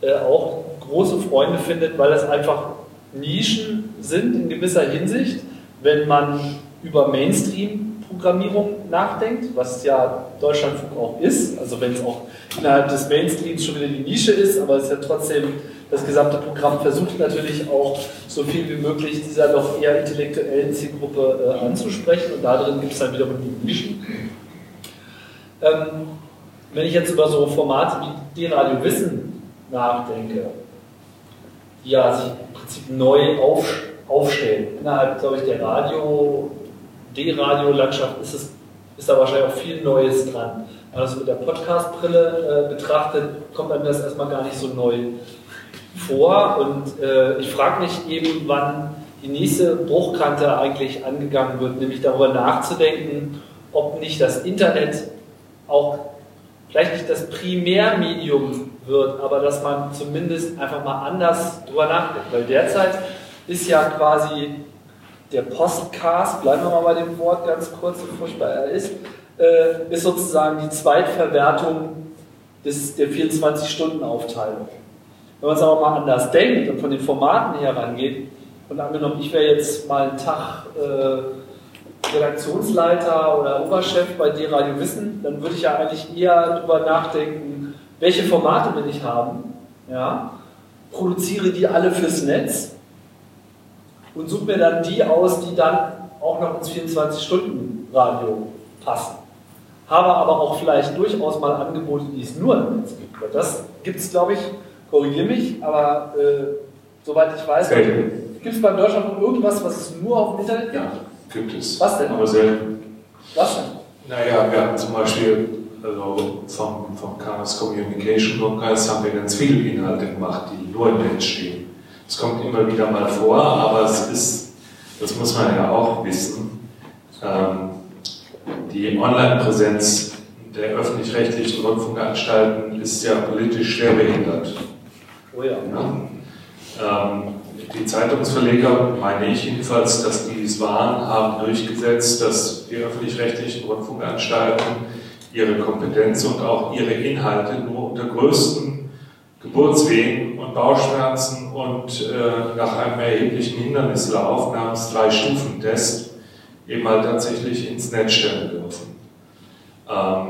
äh, 0.00 0.12
auch 0.12 0.64
große 0.80 1.18
Freunde 1.18 1.58
findet, 1.58 1.98
weil 1.98 2.10
das 2.10 2.28
einfach 2.28 2.70
Nischen 3.12 3.94
sind 4.00 4.34
in 4.34 4.48
gewisser 4.48 4.82
Hinsicht, 4.82 5.40
wenn 5.82 6.06
man 6.06 6.40
über 6.82 7.08
Mainstream-Programmierung 7.08 8.90
nachdenkt, 8.90 9.56
was 9.56 9.84
ja 9.84 10.26
Deutschlandfunk 10.40 10.96
auch 10.96 11.20
ist, 11.20 11.58
also 11.58 11.80
wenn 11.80 11.92
es 11.92 12.04
auch 12.04 12.22
innerhalb 12.58 12.88
des 12.88 13.08
Mainstreams 13.08 13.64
schon 13.64 13.76
wieder 13.76 13.88
die 13.88 14.00
Nische 14.00 14.32
ist, 14.32 14.60
aber 14.60 14.76
es 14.76 14.84
ist 14.84 14.90
ja 14.90 14.96
trotzdem 14.96 15.44
das 15.90 16.04
gesamte 16.04 16.36
Programm 16.38 16.80
versucht 16.80 17.18
natürlich 17.18 17.68
auch 17.68 17.98
so 18.28 18.44
viel 18.44 18.68
wie 18.68 18.76
möglich 18.80 19.22
dieser 19.26 19.48
doch 19.48 19.80
eher 19.80 20.00
intellektuellen 20.00 20.72
Zielgruppe 20.74 21.56
äh, 21.60 21.64
anzusprechen 21.64 22.34
und 22.34 22.42
da 22.42 22.62
drin 22.62 22.80
gibt 22.80 22.92
es 22.92 22.98
dann 22.98 23.12
wiederum 23.12 23.36
die 23.42 23.66
Nischen. 23.66 24.06
Ähm, 25.62 26.08
wenn 26.74 26.86
ich 26.86 26.92
jetzt 26.92 27.10
über 27.10 27.28
so 27.28 27.46
Formate 27.46 28.06
wie 28.36 28.40
D-Radio 28.42 28.84
Wissen 28.84 29.27
nachdenke, 29.70 30.50
die 31.84 31.90
ja 31.90 32.14
sich 32.14 32.30
im 32.30 32.52
Prinzip 32.52 32.90
neu 32.90 33.38
auf, 33.40 33.66
aufstellen, 34.08 34.78
innerhalb, 34.80 35.20
glaube 35.20 35.36
ich, 35.36 35.44
der 35.44 35.62
Radio, 35.62 36.50
D-Radio-Landschaft 37.16 38.20
ist, 38.22 38.34
es, 38.34 38.52
ist 38.96 39.08
da 39.08 39.18
wahrscheinlich 39.18 39.46
auch 39.46 39.56
viel 39.56 39.82
Neues 39.82 40.32
dran. 40.32 40.64
Wenn 40.90 41.00
man 41.00 41.08
das 41.08 41.16
mit 41.16 41.28
der 41.28 41.34
Podcast-Brille 41.34 42.66
äh, 42.66 42.74
betrachtet, 42.74 43.54
kommt 43.54 43.72
einem 43.72 43.84
das 43.84 44.00
erstmal 44.00 44.28
gar 44.28 44.42
nicht 44.42 44.56
so 44.56 44.68
neu 44.68 44.94
vor. 46.06 46.58
Und 46.58 47.02
äh, 47.02 47.38
ich 47.38 47.50
frage 47.50 47.82
mich 47.82 48.08
eben, 48.08 48.44
wann 48.46 48.94
die 49.22 49.28
nächste 49.28 49.76
Bruchkante 49.76 50.58
eigentlich 50.58 51.04
angegangen 51.04 51.60
wird, 51.60 51.80
nämlich 51.80 52.00
darüber 52.00 52.28
nachzudenken, 52.28 53.42
ob 53.72 54.00
nicht 54.00 54.20
das 54.20 54.44
Internet 54.44 55.08
auch 55.66 55.98
vielleicht 56.70 56.94
nicht 56.94 57.10
das 57.10 57.28
Primärmedium 57.28 58.67
wird, 58.88 59.20
aber 59.20 59.40
dass 59.40 59.62
man 59.62 59.92
zumindest 59.92 60.58
einfach 60.58 60.84
mal 60.84 61.06
anders 61.06 61.64
drüber 61.66 61.86
nachdenkt. 61.86 62.32
Weil 62.32 62.44
derzeit 62.44 62.98
ist 63.46 63.68
ja 63.68 63.84
quasi 63.90 64.56
der 65.32 65.42
Postcast, 65.42 66.42
bleiben 66.42 66.62
wir 66.62 66.70
mal 66.70 66.82
bei 66.82 66.94
dem 66.94 67.18
Wort 67.18 67.46
ganz 67.46 67.70
kurz, 67.72 68.00
so 68.00 68.06
furchtbar 68.18 68.48
er 68.48 68.70
ist, 68.70 68.92
äh, 69.38 69.92
ist 69.92 70.02
sozusagen 70.02 70.60
die 70.62 70.70
Zweitverwertung 70.70 72.12
des, 72.64 72.96
der 72.96 73.08
24-Stunden-Aufteilung. 73.08 74.68
Wenn 75.40 75.48
man 75.48 75.56
es 75.56 75.62
aber 75.62 75.80
mal 75.80 75.96
anders 75.98 76.30
denkt 76.30 76.70
und 76.70 76.80
von 76.80 76.90
den 76.90 77.00
Formaten 77.00 77.60
her 77.60 77.76
rangeht, 77.76 78.28
und 78.68 78.80
angenommen, 78.80 79.16
ich 79.20 79.32
wäre 79.32 79.54
jetzt 79.54 79.88
mal 79.88 80.10
einen 80.10 80.18
Tag 80.18 80.66
äh, 80.76 82.14
Redaktionsleiter 82.14 83.40
oder 83.40 83.64
Oberchef 83.64 84.16
bei 84.18 84.30
D-Radio 84.30 84.78
Wissen, 84.78 85.20
dann 85.22 85.40
würde 85.40 85.54
ich 85.54 85.62
ja 85.62 85.76
eigentlich 85.76 86.16
eher 86.16 86.46
darüber 86.46 86.80
nachdenken, 86.80 87.47
welche 88.00 88.22
Formate 88.24 88.74
will 88.76 88.88
ich 88.88 89.02
haben, 89.02 89.54
ja, 89.90 90.32
produziere 90.92 91.50
die 91.50 91.66
alle 91.66 91.90
fürs 91.90 92.22
Netz 92.22 92.72
und 94.14 94.28
suche 94.28 94.44
mir 94.44 94.58
dann 94.58 94.82
die 94.82 95.02
aus, 95.02 95.40
die 95.40 95.54
dann 95.54 95.92
auch 96.20 96.40
noch 96.40 96.58
ins 96.58 96.70
24-Stunden-Radio 96.70 98.48
passen. 98.84 99.16
habe 99.88 100.08
aber 100.08 100.40
auch 100.40 100.58
vielleicht 100.58 100.96
durchaus 100.96 101.40
mal 101.40 101.52
Angebote, 101.52 102.06
die 102.14 102.22
es 102.22 102.36
nur 102.36 102.56
im 102.56 102.80
Netz 102.80 102.90
gibt. 102.98 103.20
Weil 103.20 103.30
das 103.30 103.64
gibt 103.82 103.98
es, 103.98 104.10
glaube 104.10 104.34
ich, 104.34 104.38
korrigiere 104.90 105.26
mich, 105.26 105.62
aber 105.62 106.14
äh, 106.18 106.44
soweit 107.04 107.30
ich 107.36 107.46
weiß, 107.46 107.70
gibt 107.70 108.54
es 108.54 108.62
beim 108.62 108.76
Deutschlandfunk 108.76 109.20
irgendwas, 109.20 109.62
was 109.64 109.76
es 109.76 109.94
nur 110.00 110.16
auf 110.16 110.36
dem 110.36 110.40
Internet 110.40 110.72
gibt? 110.72 110.74
Ja, 110.74 110.92
gibt 111.32 111.54
es. 111.54 111.80
Was 111.80 111.98
denn? 111.98 112.10
Aber 112.10 112.26
selten. 112.26 113.04
Was 113.34 113.56
denn? 113.56 113.64
Naja, 114.08 114.50
wir 114.50 114.60
haben 114.60 114.76
zum 114.76 114.92
Beispiel 114.94 115.57
also 115.82 116.44
vom, 116.46 116.96
vom 116.96 117.18
Chaos 117.18 117.58
Communication 117.58 118.40
Kongress 118.40 118.90
haben 118.90 119.04
wir 119.04 119.12
ganz 119.12 119.34
viele 119.34 119.70
Inhalte 119.70 120.06
gemacht, 120.06 120.46
die 120.52 120.72
nur 120.72 120.88
im 120.88 120.98
Netz 120.98 121.24
stehen. 121.24 121.66
Es 122.06 122.16
kommt 122.16 122.44
immer 122.44 122.66
wieder 122.66 122.90
mal 122.90 123.08
vor, 123.08 123.42
aber 123.42 123.84
es 123.84 124.08
ist, 124.10 124.52
das 125.00 125.14
muss 125.16 125.36
man 125.36 125.54
ja 125.54 125.70
auch 125.70 126.04
wissen, 126.04 126.68
ähm, 127.22 127.70
die 128.72 128.98
Online-Präsenz 128.98 130.12
der 130.54 130.70
öffentlich-rechtlichen 130.70 131.64
Rundfunkanstalten 131.64 132.80
ist 132.80 133.04
ja 133.04 133.14
politisch 133.16 133.76
schwer 133.76 133.92
behindert. 133.92 134.54
Oh 135.36 135.42
ja. 135.42 135.52
ja. 135.52 137.12
Ähm, 137.12 137.34
die 137.74 137.84
Zeitungsverleger, 137.84 138.96
meine 138.98 139.26
ich 139.26 139.44
jedenfalls, 139.44 140.02
dass 140.02 140.28
die 140.28 140.44
es 140.44 140.58
waren, 140.58 141.06
haben 141.06 141.44
durchgesetzt, 141.44 142.22
dass 142.22 142.66
die 142.68 142.76
öffentlich-rechtlichen 142.76 143.68
Rundfunkanstalten 143.68 144.87
ihre 145.38 145.58
Kompetenz 145.60 146.24
und 146.24 146.40
auch 146.40 146.74
ihre 146.74 146.92
Inhalte 146.92 147.60
nur 147.60 147.92
unter 147.92 148.06
größten 148.06 148.90
Geburtswehen 149.40 150.36
und 150.36 150.52
Bauchschmerzen 150.52 151.52
und 151.52 152.10
äh, 152.10 152.56
nach 152.56 152.76
einem 152.76 152.98
erheblichen 152.98 153.58
Hindernislauf 153.58 154.52
namens 154.52 154.92
Drei-Stufen-Test 154.92 156.14
eben 156.66 156.86
halt 156.88 157.04
tatsächlich 157.04 157.70
ins 157.70 157.92
Netz 157.92 158.12
stellen 158.12 158.50
dürfen. 158.50 158.96
Ähm, 159.88 160.26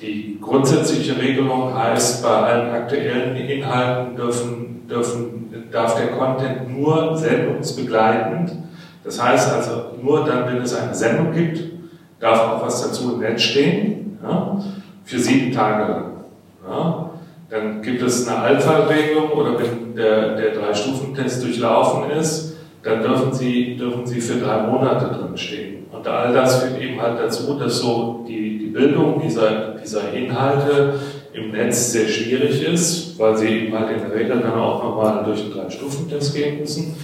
die 0.00 0.38
grundsätzliche 0.40 1.16
Regelung 1.16 1.72
heißt, 1.72 2.24
bei 2.24 2.28
allen 2.28 2.70
aktuellen 2.72 3.36
Inhalten 3.36 4.16
dürfen, 4.16 4.88
dürfen, 4.88 5.68
darf 5.70 5.96
der 5.96 6.08
Content 6.08 6.76
nur 6.76 7.16
sendungsbegleitend, 7.16 8.52
das 9.04 9.22
heißt 9.22 9.52
also 9.52 9.92
nur 10.02 10.24
dann, 10.24 10.46
wenn 10.46 10.60
es 10.60 10.74
eine 10.74 10.94
Sendung 10.94 11.32
gibt, 11.32 11.62
darf 12.18 12.40
auch 12.40 12.66
was 12.66 12.82
dazu 12.82 13.14
im 13.14 13.20
Netz 13.20 13.42
stehen, 13.42 13.93
ja, 14.24 14.64
für 15.04 15.18
sieben 15.18 15.52
Tage 15.52 15.92
lang. 15.92 16.04
Ja. 16.68 17.10
Dann 17.50 17.82
gibt 17.82 18.02
es 18.02 18.26
eine 18.26 18.38
Alpha-Regelung 18.38 19.30
oder 19.30 19.58
wenn 19.58 19.94
der, 19.94 20.34
der 20.34 20.54
Drei-Stufen-Test 20.54 21.42
durchlaufen 21.44 22.10
ist, 22.10 22.56
dann 22.82 23.02
dürfen 23.02 23.32
Sie, 23.32 23.76
dürfen 23.76 24.06
Sie 24.06 24.20
für 24.20 24.40
drei 24.40 24.62
Monate 24.62 25.06
drin 25.06 25.36
stehen. 25.36 25.86
Und 25.92 26.06
all 26.08 26.32
das 26.34 26.62
führt 26.62 26.80
eben 26.80 27.00
halt 27.00 27.18
dazu, 27.18 27.54
dass 27.58 27.78
so 27.78 28.24
die, 28.26 28.58
die 28.58 28.66
Bildung 28.66 29.20
dieser, 29.22 29.74
dieser 29.82 30.12
Inhalte 30.12 30.94
im 31.32 31.50
Netz 31.50 31.92
sehr 31.92 32.08
schwierig 32.08 32.62
ist, 32.66 33.18
weil 33.18 33.36
sie 33.36 33.48
eben 33.48 33.78
halt 33.78 33.90
in 33.90 34.08
der 34.08 34.14
Regel 34.14 34.40
dann 34.40 34.54
auch 34.54 34.82
nochmal 34.82 35.24
durch 35.24 35.42
einen 35.42 35.52
Drei-Stufen-Test 35.52 36.34
gehen 36.34 36.60
müssen. 36.60 36.94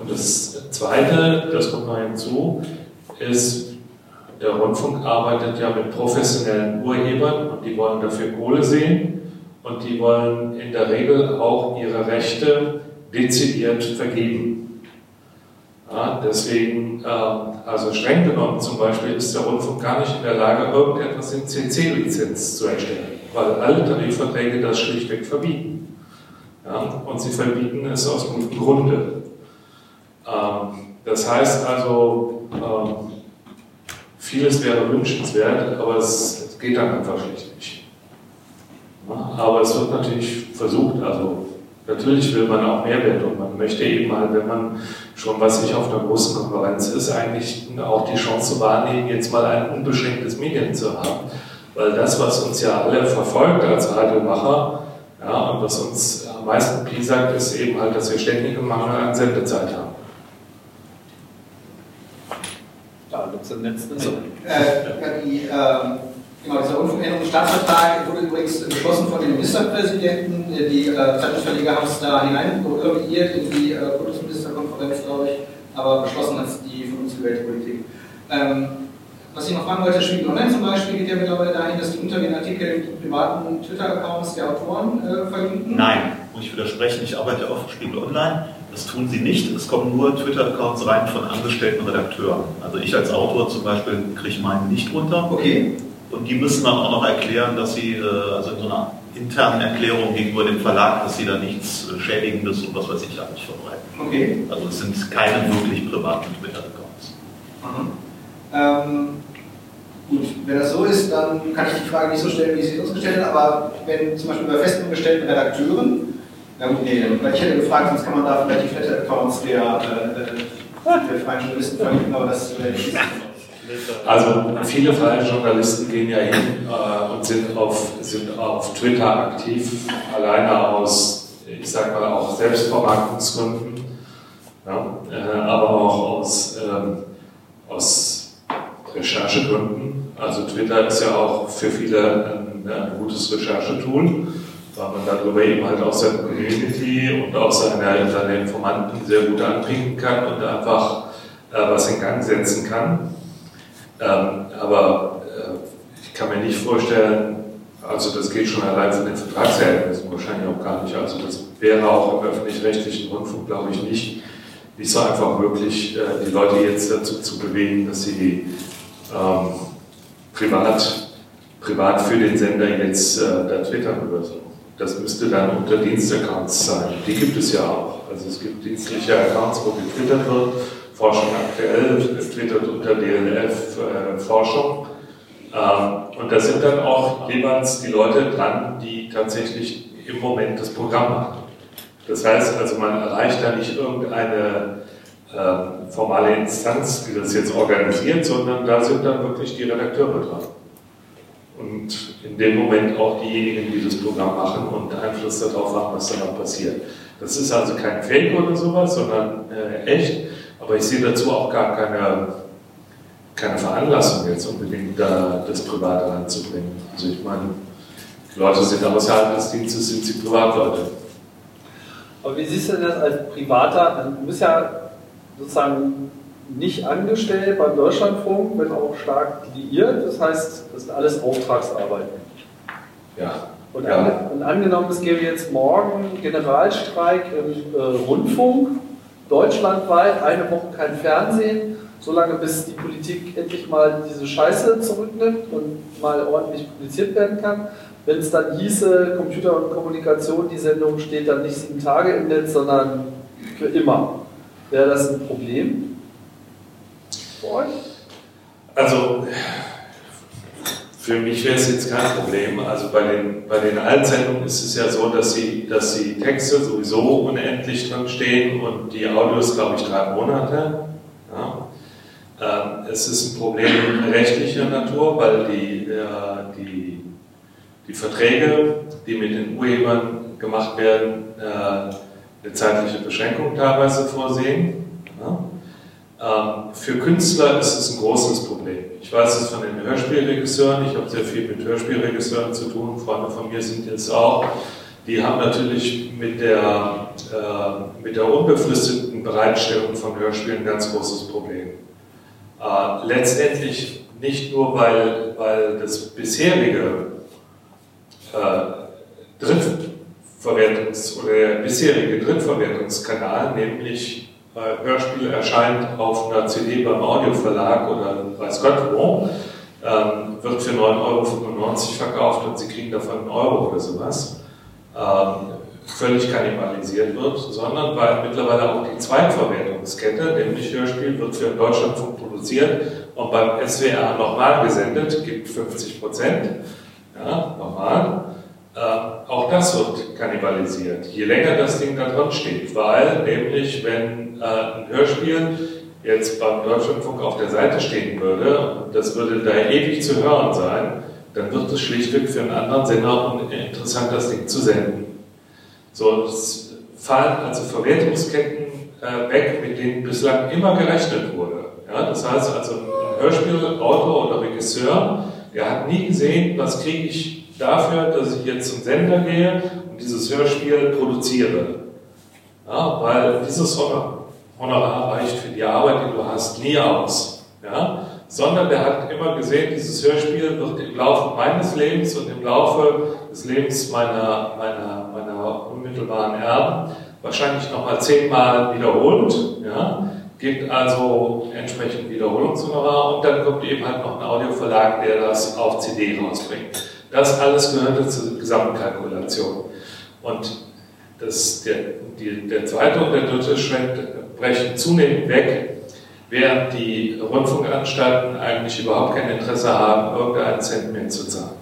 Und 0.00 0.10
das 0.10 0.70
Zweite, 0.70 1.48
das 1.52 1.72
kommt 1.72 1.86
noch 1.86 1.98
hinzu, 1.98 2.62
ist, 3.18 3.67
der 4.40 4.50
Rundfunk 4.50 5.04
arbeitet 5.04 5.58
ja 5.58 5.70
mit 5.70 5.90
professionellen 5.90 6.84
Urhebern 6.84 7.50
und 7.50 7.64
die 7.64 7.76
wollen 7.76 8.00
dafür 8.00 8.32
Kohle 8.32 8.62
sehen 8.62 9.32
und 9.62 9.82
die 9.82 9.98
wollen 9.98 10.58
in 10.60 10.72
der 10.72 10.88
Regel 10.88 11.38
auch 11.40 11.78
ihre 11.80 12.06
Rechte 12.06 12.80
dezidiert 13.12 13.82
vergeben. 13.82 14.82
Ja, 15.90 16.20
deswegen, 16.22 17.02
äh, 17.02 17.08
also 17.08 17.92
streng 17.92 18.24
genommen 18.24 18.60
zum 18.60 18.78
Beispiel, 18.78 19.14
ist 19.14 19.34
der 19.34 19.42
Rundfunk 19.42 19.82
gar 19.82 20.00
nicht 20.00 20.14
in 20.16 20.22
der 20.22 20.34
Lage, 20.34 20.70
irgendetwas 20.72 21.32
in 21.32 21.48
CC-Lizenz 21.48 22.58
zu 22.58 22.66
erstellen, 22.66 23.20
weil 23.32 23.54
alle 23.54 23.84
Tarifverträge 23.84 24.60
das 24.60 24.78
schlichtweg 24.78 25.24
verbieten. 25.24 25.96
Ja, 26.64 27.02
und 27.06 27.18
sie 27.18 27.30
verbieten 27.30 27.86
es 27.86 28.06
aus 28.06 28.28
gutem 28.28 28.58
Grunde. 28.58 29.22
Ähm, 30.26 30.96
das 31.06 31.30
heißt 31.30 31.66
also, 31.66 32.42
ähm, 32.52 33.17
vieles 34.18 34.64
wäre 34.64 34.90
wünschenswert, 34.90 35.78
aber 35.78 35.96
es, 35.96 36.56
geht 36.60 36.76
dann 36.76 36.98
einfach 36.98 37.14
schlicht 37.18 37.54
nicht. 37.54 37.84
Aber 39.08 39.60
es 39.60 39.78
wird 39.78 39.92
natürlich 39.92 40.46
versucht, 40.52 41.00
also 41.02 41.48
Natürlich 41.88 42.34
will 42.34 42.46
man 42.46 42.62
auch 42.66 42.84
Mehrwert 42.84 43.24
und 43.24 43.38
man 43.38 43.56
möchte 43.56 43.82
eben 43.82 44.08
mal, 44.10 44.28
wenn 44.30 44.46
man 44.46 44.78
schon, 45.14 45.40
was 45.40 45.64
ich 45.64 45.74
auf 45.74 45.90
einer 45.90 46.06
großen 46.06 46.36
Konferenz 46.36 46.88
ist, 46.88 47.10
eigentlich 47.10 47.66
auch 47.82 48.06
die 48.12 48.14
Chance 48.14 48.60
wahrnehmen, 48.60 49.08
jetzt 49.08 49.32
mal 49.32 49.46
ein 49.46 49.70
unbeschränktes 49.70 50.36
Medien 50.36 50.74
zu 50.74 50.92
haben. 50.98 51.30
Weil 51.74 51.92
das, 51.92 52.20
was 52.20 52.40
uns 52.40 52.60
ja 52.60 52.82
alle 52.82 53.06
verfolgt 53.06 53.64
als 53.64 53.96
Radiomacher, 53.96 54.82
ja, 55.18 55.50
und 55.50 55.62
was 55.62 55.78
uns 55.78 56.28
am 56.28 56.44
meisten 56.44 56.84
piesackt, 56.84 57.34
ist 57.34 57.58
eben 57.58 57.80
halt, 57.80 57.96
dass 57.96 58.12
wir 58.12 58.18
ständig 58.18 58.58
einen 58.58 58.68
Mangel 58.68 58.94
an 58.94 59.14
Sendezeit 59.14 59.74
haben. 59.74 59.87
Ja, 63.50 63.70
das 63.70 63.80
ist 63.82 63.90
letzte 63.90 63.94
also, 63.94 64.10
äh, 64.44 65.24
die, 65.24 65.48
äh, 65.48 65.98
Genau, 66.44 66.62
dieser 66.62 66.76
Rundfunkänderungsstaatsvertrag 66.76 68.08
wurde 68.08 68.26
übrigens 68.26 68.64
beschlossen 68.64 69.08
von 69.08 69.20
den 69.20 69.32
Ministerpräsidenten. 69.32 70.44
Die 70.56 70.86
äh, 70.86 70.94
Zeitungsverleger 70.94 71.76
haben 71.76 71.86
es 71.86 71.98
da 72.00 72.26
hinein 72.26 72.64
korrigiert 72.64 73.34
in 73.34 73.50
die 73.50 73.72
äh, 73.72 73.78
Bundesministerkonferenz, 73.98 75.04
glaube 75.04 75.28
ich, 75.28 75.78
aber 75.78 76.02
beschlossen 76.02 76.38
hat 76.38 76.46
es 76.46 76.60
die 76.62 76.84
von 76.84 77.00
uns 77.00 77.16
gewählte 77.16 77.42
Politik. 77.42 77.84
Ähm, 78.30 78.68
was 79.34 79.48
ich 79.48 79.56
noch 79.56 79.66
fragen 79.66 79.84
wollte, 79.84 80.00
Spiegel 80.00 80.28
Online 80.28 80.50
zum 80.50 80.62
Beispiel 80.62 80.98
geht 80.98 81.08
ja 81.08 81.16
mittlerweile 81.16 81.52
dahin, 81.52 81.78
dass 81.78 81.92
die 81.92 81.98
unter 81.98 82.18
den 82.18 82.34
Artikeln 82.34 82.82
die 82.82 83.06
privaten 83.06 83.62
Twitter-Accounts 83.62 84.34
der 84.36 84.50
Autoren 84.50 85.02
äh, 85.06 85.30
verlinken. 85.30 85.76
Nein, 85.76 86.12
muss 86.34 86.44
ich 86.44 86.52
widersprechen. 86.52 87.00
Ich 87.04 87.16
arbeite 87.16 87.50
auch 87.50 87.66
für 87.66 87.72
Spiegel 87.72 87.98
Online. 87.98 88.48
Das 88.72 88.86
tun 88.86 89.08
sie 89.08 89.18
nicht. 89.18 89.54
Es 89.54 89.66
kommen 89.66 89.96
nur 89.96 90.16
Twitter-Accounts 90.16 90.86
rein 90.86 91.08
von 91.08 91.24
angestellten 91.24 91.86
Redakteuren. 91.86 92.44
Also 92.62 92.78
ich 92.78 92.94
als 92.94 93.10
Autor 93.10 93.48
zum 93.48 93.64
Beispiel 93.64 94.02
kriege 94.14 94.40
meinen 94.40 94.68
nicht 94.70 94.92
runter. 94.92 95.30
Okay. 95.32 95.76
Und 96.10 96.26
die 96.28 96.34
müssen 96.34 96.64
dann 96.64 96.74
auch 96.74 96.90
noch 96.90 97.04
erklären, 97.04 97.56
dass 97.56 97.74
sie, 97.74 97.94
äh, 97.94 98.34
also 98.34 98.52
in 98.52 98.60
so 98.60 98.66
einer 98.66 98.92
internen 99.14 99.60
Erklärung 99.60 100.14
gegenüber 100.14 100.44
dem 100.44 100.60
Verlag, 100.60 101.04
dass 101.04 101.16
sie 101.16 101.26
da 101.26 101.38
nichts 101.38 101.88
äh, 101.90 102.00
Schädigendes 102.00 102.64
und 102.64 102.74
was 102.74 102.88
weiß 102.88 103.02
ich 103.02 103.20
eigentlich 103.20 103.44
verbreiten. 103.44 103.78
Okay. 103.98 104.44
Also 104.48 104.68
es 104.68 104.78
sind 104.78 105.10
keine 105.10 105.52
wirklich 105.52 105.90
privaten 105.90 106.28
Twitter-Accounts. 106.40 107.14
Ähm, 108.54 109.08
gut, 110.08 110.26
wenn 110.46 110.58
das 110.58 110.72
so 110.72 110.84
ist, 110.84 111.12
dann 111.12 111.52
kann 111.52 111.66
ich 111.66 111.82
die 111.82 111.88
Frage 111.88 112.12
nicht 112.12 112.22
so 112.22 112.30
stellen, 112.30 112.56
wie 112.56 112.60
ich 112.60 112.70
sie 112.70 112.78
uns 112.78 112.94
gestellt 112.94 113.24
habe, 113.24 113.38
aber 113.38 113.72
wenn 113.84 114.16
zum 114.16 114.28
Beispiel 114.28 114.46
bei 114.46 114.58
festangestellten 114.58 115.28
Redakteuren, 115.28 116.17
na 116.58 116.66
gut, 116.66 116.82
nee, 116.84 117.04
ich 117.34 117.40
hätte 117.40 117.56
gefragt, 117.56 117.90
sonst 117.90 118.04
kann 118.04 118.14
man 118.14 118.24
da 118.24 118.44
vielleicht 118.44 118.64
die 118.64 118.74
Flatter-Accounts 118.74 119.42
der, 119.42 119.62
äh, 119.62 121.10
der 121.12 121.20
freien 121.20 121.40
Journalisten 121.40 121.78
verlinken, 121.78 122.14
aber 122.14 122.26
das 122.26 122.52
äh, 122.58 122.74
ist 122.74 122.96
also 124.06 124.44
viele 124.64 124.92
freie 124.94 125.22
Journalisten 125.22 125.90
gehen 125.90 126.08
ja 126.08 126.18
hin 126.18 126.66
äh, 126.66 127.12
und 127.12 127.24
sind 127.24 127.56
auf, 127.56 127.92
sind 128.00 128.38
auf 128.38 128.72
Twitter 128.74 129.16
aktiv, 129.28 129.86
alleine 130.14 130.68
aus, 130.68 131.28
ich 131.46 131.70
sag 131.70 131.92
mal, 131.92 132.12
auch 132.12 132.34
Selbstvermarktungsgründen, 132.36 133.84
ja, 134.66 134.98
äh, 135.10 135.38
aber 135.40 135.70
auch 135.70 136.18
aus, 136.18 136.56
ähm, 136.62 136.98
aus 137.68 138.38
Recherchegründen. 138.94 140.12
Also 140.18 140.46
Twitter 140.46 140.86
ist 140.86 141.02
ja 141.02 141.14
auch 141.14 141.48
für 141.48 141.70
viele 141.70 142.44
ein, 142.64 142.70
ein 142.70 142.98
gutes 142.98 143.30
Recherchetool, 143.32 144.28
weil 144.78 144.90
man 144.90 145.06
darüber 145.06 145.42
eben 145.42 145.66
halt 145.66 145.82
auch 145.82 145.92
seine 145.92 146.18
Community 146.18 147.24
und 147.24 147.34
auch 147.36 147.50
seine, 147.50 148.10
seine 148.10 148.40
Informanten 148.40 149.04
sehr 149.04 149.22
gut 149.22 149.40
anbringen 149.40 149.96
kann 149.96 150.24
und 150.26 150.42
einfach 150.42 151.06
äh, 151.52 151.56
was 151.56 151.90
in 151.90 152.00
Gang 152.00 152.22
setzen 152.22 152.68
kann. 152.68 153.14
Ähm, 154.00 154.46
aber 154.58 155.22
äh, 155.26 156.02
ich 156.02 156.14
kann 156.14 156.28
mir 156.28 156.36
nicht 156.36 156.58
vorstellen, 156.58 157.36
also 157.82 158.16
das 158.16 158.30
geht 158.30 158.46
schon 158.46 158.62
allein 158.62 158.92
von 158.92 159.06
den 159.06 159.16
Vertragsverhältnissen 159.16 160.12
wahrscheinlich 160.12 160.48
auch 160.48 160.62
gar 160.62 160.84
nicht. 160.84 160.94
Also 160.94 161.18
das 161.24 161.40
wäre 161.58 161.88
auch 161.88 162.22
im 162.22 162.28
öffentlich-rechtlichen 162.28 163.10
Rundfunk, 163.10 163.46
glaube 163.46 163.70
ich, 163.72 163.82
nicht, 163.82 164.22
nicht 164.76 164.90
so 164.90 165.00
einfach 165.00 165.38
möglich, 165.40 165.96
äh, 165.96 166.24
die 166.24 166.30
Leute 166.30 166.56
jetzt 166.56 166.92
dazu 166.92 167.20
zu 167.20 167.38
bewegen, 167.40 167.88
dass 167.88 168.04
sie 168.04 168.46
ähm, 169.12 169.48
privat, 170.32 171.08
privat 171.60 172.00
für 172.02 172.16
den 172.16 172.38
Sender 172.38 172.68
jetzt 172.68 173.20
äh, 173.20 173.48
da 173.48 173.62
twittern 173.62 174.08
oder 174.08 174.22
so. 174.22 174.47
Das 174.78 174.98
müsste 175.00 175.28
dann 175.28 175.56
unter 175.56 175.78
Dienstaccounts 175.78 176.66
sein. 176.66 176.94
Die 177.06 177.14
gibt 177.14 177.36
es 177.36 177.52
ja 177.52 177.62
auch. 177.62 178.02
Also 178.10 178.28
es 178.28 178.40
gibt 178.40 178.64
dienstliche 178.64 179.18
Accounts, 179.18 179.60
wo 179.64 179.72
getwittert 179.72 180.30
wird 180.30 180.52
Forschung 180.94 181.28
aktuell, 181.34 182.16
es 182.18 182.30
twittert 182.30 182.66
unter 182.66 182.96
DLF 182.96 183.78
äh, 183.78 184.18
Forschung. 184.18 184.86
Ähm, 185.54 186.20
und 186.20 186.32
da 186.32 186.40
sind 186.40 186.62
dann 186.62 186.80
auch 186.80 187.30
jeweils 187.30 187.82
die 187.82 187.92
Leute 187.92 188.30
dran, 188.30 188.78
die 188.80 189.08
tatsächlich 189.08 189.90
im 190.06 190.20
Moment 190.20 190.58
das 190.58 190.70
Programm 190.70 191.12
machen. 191.12 191.42
Das 192.08 192.24
heißt 192.24 192.58
also, 192.58 192.78
man 192.78 193.00
erreicht 193.02 193.38
da 193.42 193.54
nicht 193.54 193.76
irgendeine 193.76 194.80
äh, 195.32 195.90
formale 195.90 196.36
Instanz, 196.36 197.06
die 197.06 197.18
das 197.18 197.34
jetzt 197.34 197.54
organisiert, 197.54 198.24
sondern 198.24 198.66
da 198.66 198.82
sind 198.82 199.04
dann 199.04 199.22
wirklich 199.22 199.56
die 199.56 199.64
Redakteure 199.64 200.20
dran. 200.20 200.40
Und 201.58 202.14
in 202.24 202.38
dem 202.38 202.56
Moment 202.56 202.98
auch 202.98 203.20
diejenigen, 203.20 203.72
die 203.72 203.84
das 203.84 203.96
Programm 203.96 204.36
machen 204.36 204.68
und 204.68 204.94
Einfluss 204.94 205.40
darauf 205.40 205.74
haben, 205.74 205.96
was 205.96 206.12
dann 206.12 206.28
auch 206.28 206.38
passiert. 206.38 206.82
Das 207.20 207.36
ist 207.36 207.50
also 207.50 207.74
kein 207.74 208.02
Fake 208.02 208.38
oder 208.38 208.54
sowas, 208.54 208.94
sondern 208.94 209.50
äh, 209.50 209.84
echt. 209.84 210.28
Aber 210.60 210.76
ich 210.76 210.82
sehe 210.82 211.00
dazu 211.00 211.32
auch 211.32 211.52
gar 211.52 211.74
keine, 211.76 212.28
keine 213.34 213.58
Veranlassung, 213.58 214.28
jetzt 214.28 214.46
unbedingt 214.46 214.98
da 214.98 215.44
das 215.46 215.62
Private 215.62 216.12
anzubringen. 216.12 216.76
Also 216.92 217.08
ich 217.08 217.24
meine, 217.24 217.50
die 218.34 218.38
Leute 218.38 218.62
sind 218.62 218.84
außerhalb 218.84 219.34
des 219.34 219.50
Dienstes, 219.50 219.88
sind 219.88 220.04
sie 220.04 220.12
Privatleute. 220.14 220.92
Aber 222.22 222.36
wie 222.36 222.44
siehst 222.44 222.68
du 222.68 222.72
denn 222.74 222.82
das 222.82 222.96
als 222.96 223.30
Privater? 223.32 224.12
Du 224.20 224.26
bist 224.26 224.40
ja 224.40 224.90
sozusagen 225.38 226.10
nicht 226.48 226.86
angestellt 226.86 227.58
beim 227.58 227.76
Deutschlandfunk, 227.76 228.58
wenn 228.58 228.72
auch 228.72 228.94
stark 229.02 229.42
liiert. 229.54 230.06
Das 230.06 230.20
heißt, 230.20 230.64
das 230.72 230.82
sind 230.82 230.94
alles 230.94 231.22
Auftragsarbeiten. 231.22 232.08
Ja. 233.16 233.48
Und, 233.72 233.84
ja. 233.84 233.96
ange 233.96 234.30
und 234.32 234.42
angenommen, 234.42 234.86
es 234.90 235.00
gäbe 235.00 235.20
jetzt 235.20 235.52
morgen 235.52 236.18
Generalstreik 236.22 237.26
im 237.32 237.78
äh, 237.78 237.82
Rundfunk, 238.06 238.80
deutschlandweit, 239.28 240.22
eine 240.22 240.50
Woche 240.50 240.68
kein 240.74 240.96
Fernsehen, 240.96 241.76
solange 242.00 242.34
bis 242.34 242.64
die 242.64 242.72
Politik 242.72 243.36
endlich 243.36 243.68
mal 243.68 244.02
diese 244.08 244.26
Scheiße 244.26 244.80
zurücknimmt 244.80 245.52
und 245.52 246.00
mal 246.00 246.26
ordentlich 246.26 246.66
publiziert 246.66 247.14
werden 247.14 247.42
kann. 247.42 247.68
Wenn 248.06 248.18
es 248.18 248.30
dann 248.30 248.58
hieße, 248.58 249.16
Computer 249.18 249.54
und 249.54 249.74
Kommunikation, 249.74 250.48
die 250.48 250.56
Sendung 250.56 250.98
steht 250.98 251.28
dann 251.28 251.42
nicht 251.42 251.56
sieben 251.56 251.82
Tage 251.82 252.12
im 252.12 252.28
Netz, 252.28 252.54
sondern 252.54 253.04
für 253.58 253.66
immer. 253.66 254.20
Wäre 254.70 254.88
das 254.88 255.12
ein 255.12 255.26
Problem 255.26 255.87
euch? 257.44 257.68
Also, 258.74 259.26
für 261.08 261.20
mich 261.20 261.42
wäre 261.44 261.54
es 261.54 261.70
jetzt 261.70 261.90
kein 261.90 262.18
Problem. 262.18 262.60
Also 262.60 262.90
bei 262.92 263.02
den, 263.02 263.48
bei 263.48 263.58
den 263.58 263.78
Altsendungen 263.78 264.44
ist 264.44 264.62
es 264.62 264.76
ja 264.76 264.88
so, 264.90 265.08
dass 265.08 265.34
sie, 265.34 265.66
dass 265.66 265.98
die 265.98 266.18
Texte 266.18 266.60
sowieso 266.62 267.00
unendlich 267.00 267.90
drin 267.90 268.06
stehen 268.06 268.60
und 268.60 268.92
die 268.92 269.08
Audios, 269.08 269.54
glaube 269.54 269.76
ich, 269.76 269.82
drei 269.84 270.14
Monate. 270.14 270.84
Ja. 271.34 271.68
Ähm, 272.40 272.86
es 272.92 273.08
ist 273.08 273.34
ein 273.34 273.38
Problem 273.40 273.70
rechtlicher 274.12 274.66
Natur, 274.66 275.16
weil 275.16 275.46
die, 275.46 275.90
äh, 275.90 276.54
die, 276.56 277.00
die 277.88 277.94
Verträge, 277.94 278.82
die 279.06 279.14
mit 279.14 279.32
den 279.32 279.56
Urhebern 279.56 280.38
gemacht 280.38 280.76
werden, 280.76 281.24
äh, 281.40 282.44
eine 282.44 282.52
zeitliche 282.52 282.98
Beschränkung 282.98 283.56
teilweise 283.56 284.04
vorsehen. 284.04 284.87
Ähm, 286.20 286.74
für 286.74 286.98
Künstler 286.98 287.60
ist 287.60 287.78
es 287.78 287.92
ein 287.92 288.00
großes 288.00 288.46
Problem. 288.46 288.84
Ich 289.00 289.12
weiß 289.12 289.40
es 289.40 289.50
von 289.50 289.62
den 289.62 289.80
Hörspielregisseuren, 289.80 290.86
ich 290.86 290.96
habe 290.96 291.08
sehr 291.08 291.24
viel 291.24 291.46
mit 291.46 291.64
Hörspielregisseuren 291.64 292.52
zu 292.52 292.64
tun, 292.70 292.98
Freunde 292.98 293.30
von 293.30 293.50
mir 293.50 293.62
sind 293.62 293.88
jetzt 293.88 294.10
auch. 294.10 294.44
Die 295.06 295.22
haben 295.22 295.38
natürlich 295.38 296.12
mit 296.18 296.40
der, 296.40 297.10
äh, 297.32 298.02
mit 298.02 298.16
der 298.16 298.26
unbefristeten 298.32 299.22
Bereitstellung 299.22 299.94
von 299.94 300.18
Hörspielen 300.18 300.58
ein 300.58 300.64
ganz 300.64 300.92
großes 300.92 301.28
Problem. 301.28 301.68
Äh, 302.60 303.06
letztendlich 303.06 304.04
nicht 304.20 304.52
nur, 304.52 304.74
weil, 304.74 305.34
weil 305.38 305.78
das 305.78 306.08
bisherige 306.08 307.12
äh, 308.32 309.42
Drittverwertungs- 309.42 311.22
oder 311.22 311.32
der 311.32 311.54
bisherige 311.62 312.18
Drittverwertungskanal, 312.24 313.54
nämlich 313.54 314.27
Hörspiel 314.82 315.30
erscheint 315.30 315.86
auf 315.98 316.32
einer 316.32 316.46
CD 316.46 316.84
beim 316.84 317.02
Audioverlag 317.02 317.88
oder 317.88 318.16
weiß 318.38 318.62
Gott 318.62 318.92
wo, 318.92 319.28
ähm, 319.84 320.38
wird 320.42 320.62
für 320.62 320.72
9,95 320.72 320.80
Euro 320.80 321.24
verkauft 321.24 322.46
und 322.46 322.58
Sie 322.58 322.68
kriegen 322.68 322.90
davon 322.90 323.20
einen 323.20 323.30
Euro 323.30 323.68
oder 323.68 323.80
sowas, 323.80 324.40
ähm, 324.96 325.52
völlig 325.86 326.32
kannibalisiert 326.32 327.14
wird, 327.14 327.38
sondern 327.38 327.96
weil 327.96 328.28
mittlerweile 328.28 328.72
auch 328.72 328.84
die 328.84 328.98
Zweitverwertungskette, 328.98 330.34
nämlich 330.36 330.72
Hörspiel, 330.72 331.18
wird 331.18 331.36
für 331.36 331.50
Deutschlandfunk 331.50 332.18
produziert 332.18 332.82
und 333.14 333.30
beim 333.30 333.66
SWR 333.66 334.16
nochmal 334.18 334.64
gesendet, 334.64 335.24
gibt 335.24 335.48
50 335.48 336.00
Prozent, 336.00 336.50
ja, 337.18 337.56
nochmal. 337.58 338.24
Äh, 338.78 339.30
auch 339.30 339.50
das 339.50 339.76
wird 339.76 340.16
kannibalisiert, 340.16 341.06
je 341.06 341.24
länger 341.24 341.56
das 341.56 341.80
Ding 341.80 341.96
da 341.96 342.10
drin 342.10 342.30
steht, 342.30 342.72
weil 342.76 343.24
nämlich, 343.24 343.82
wenn 343.82 344.40
äh, 344.40 344.44
ein 344.44 344.88
Hörspiel 344.88 345.58
jetzt 346.04 346.38
beim 346.38 346.62
Deutschlandfunk 346.62 347.20
auf 347.20 347.38
der 347.38 347.48
Seite 347.48 347.80
stehen 347.80 348.20
würde 348.20 348.84
das 348.92 349.16
würde 349.16 349.40
da 349.40 349.68
ewig 349.68 350.02
zu 350.02 350.22
hören 350.22 350.54
sein, 350.54 351.02
dann 351.34 351.52
wird 351.52 351.72
es 351.72 351.80
schlichtweg 351.80 352.28
für 352.28 352.40
einen 352.40 352.52
anderen 352.52 352.86
Sender 352.86 353.34
uninteressant, 353.34 354.12
das 354.12 354.30
Ding 354.30 354.46
zu 354.46 354.60
senden. 354.60 355.18
So, 355.92 356.24
es 356.24 356.76
fallen 356.96 357.38
also 357.46 357.62
Verwertungsketten 357.64 358.66
äh, 359.00 359.32
weg, 359.32 359.60
mit 359.60 359.78
denen 359.78 360.04
bislang 360.04 360.50
immer 360.50 360.76
gerechnet 360.76 361.36
wurde. 361.36 361.64
Ja, 361.92 362.06
das 362.06 362.30
heißt 362.30 362.56
also, 362.56 362.74
ein 362.74 363.22
Hörspielautor 363.22 364.28
oder 364.28 364.40
Regisseur, 364.42 365.24
der 365.52 365.68
hat 365.68 365.88
nie 365.88 366.06
gesehen, 366.06 366.56
was 366.56 366.82
kriege 366.82 367.08
ich 367.08 367.47
dafür, 367.58 368.10
dass 368.16 368.36
ich 368.36 368.44
jetzt 368.44 368.70
zum 368.70 368.82
Sender 368.82 369.18
gehe 369.20 369.62
und 369.90 370.00
dieses 370.00 370.34
Hörspiel 370.34 370.96
produziere. 370.98 371.78
Ja, 372.66 373.02
weil 373.02 373.40
dieses 373.46 373.78
Honorar 374.58 375.12
reicht 375.12 375.38
für 375.38 375.48
die 375.48 375.62
Arbeit, 375.62 376.06
die 376.06 376.16
du 376.16 376.24
hast, 376.24 376.62
nie 376.62 376.78
aus. 376.78 377.46
Ja? 377.62 378.04
Sondern 378.28 378.68
der 378.68 378.84
hat 378.84 379.10
immer 379.10 379.36
gesehen, 379.36 379.72
dieses 379.74 380.06
Hörspiel 380.06 380.58
wird 380.58 380.80
im 380.80 380.96
Laufe 380.96 381.34
meines 381.34 381.74
Lebens 381.74 382.14
und 382.16 382.30
im 382.30 382.44
Laufe 382.44 383.16
des 383.30 383.46
Lebens 383.46 383.90
meiner, 383.90 384.54
meiner, 384.58 385.08
meiner 385.14 385.66
unmittelbaren 385.68 386.40
Erben 386.40 386.92
wahrscheinlich 387.22 387.70
nochmal 387.70 388.00
zehnmal 388.00 388.76
wiederholt. 388.76 389.34
Ja? 389.64 390.10
Gibt 390.38 390.70
also 390.70 391.48
entsprechend 391.56 392.10
Wiederholungshonorar 392.10 393.16
und 393.16 393.24
dann 393.24 393.44
kommt 393.44 393.64
eben 393.64 393.86
halt 393.86 394.04
noch 394.04 394.20
ein 394.20 394.26
Audioverlag, 394.26 395.02
der 395.02 395.22
das 395.22 395.56
auf 395.56 395.80
CD 395.80 396.20
rausbringt. 396.20 396.97
Das 397.10 397.40
alles 397.40 397.74
gehörte 397.74 398.06
zur 398.06 398.38
Gesamtkalkulation. 398.38 399.64
Und 400.22 400.50
das, 401.18 401.62
der, 401.62 401.76
die, 402.18 402.46
der 402.46 402.66
zweite 402.66 403.04
und 403.04 403.12
der 403.12 403.22
dritte 403.22 403.56
Schritt 403.56 404.36
brechen 404.36 404.76
zunehmend 404.76 405.28
weg, 405.28 405.82
während 406.30 406.72
die 406.74 407.20
Rundfunkanstalten 407.20 408.36
eigentlich 408.36 408.84
überhaupt 408.84 409.16
kein 409.16 409.30
Interesse 409.30 409.76
haben, 409.76 410.16
irgendeinen 410.16 410.60
Cent 410.60 410.92
mehr 410.92 411.08
zu 411.08 411.26
zahlen. 411.26 411.56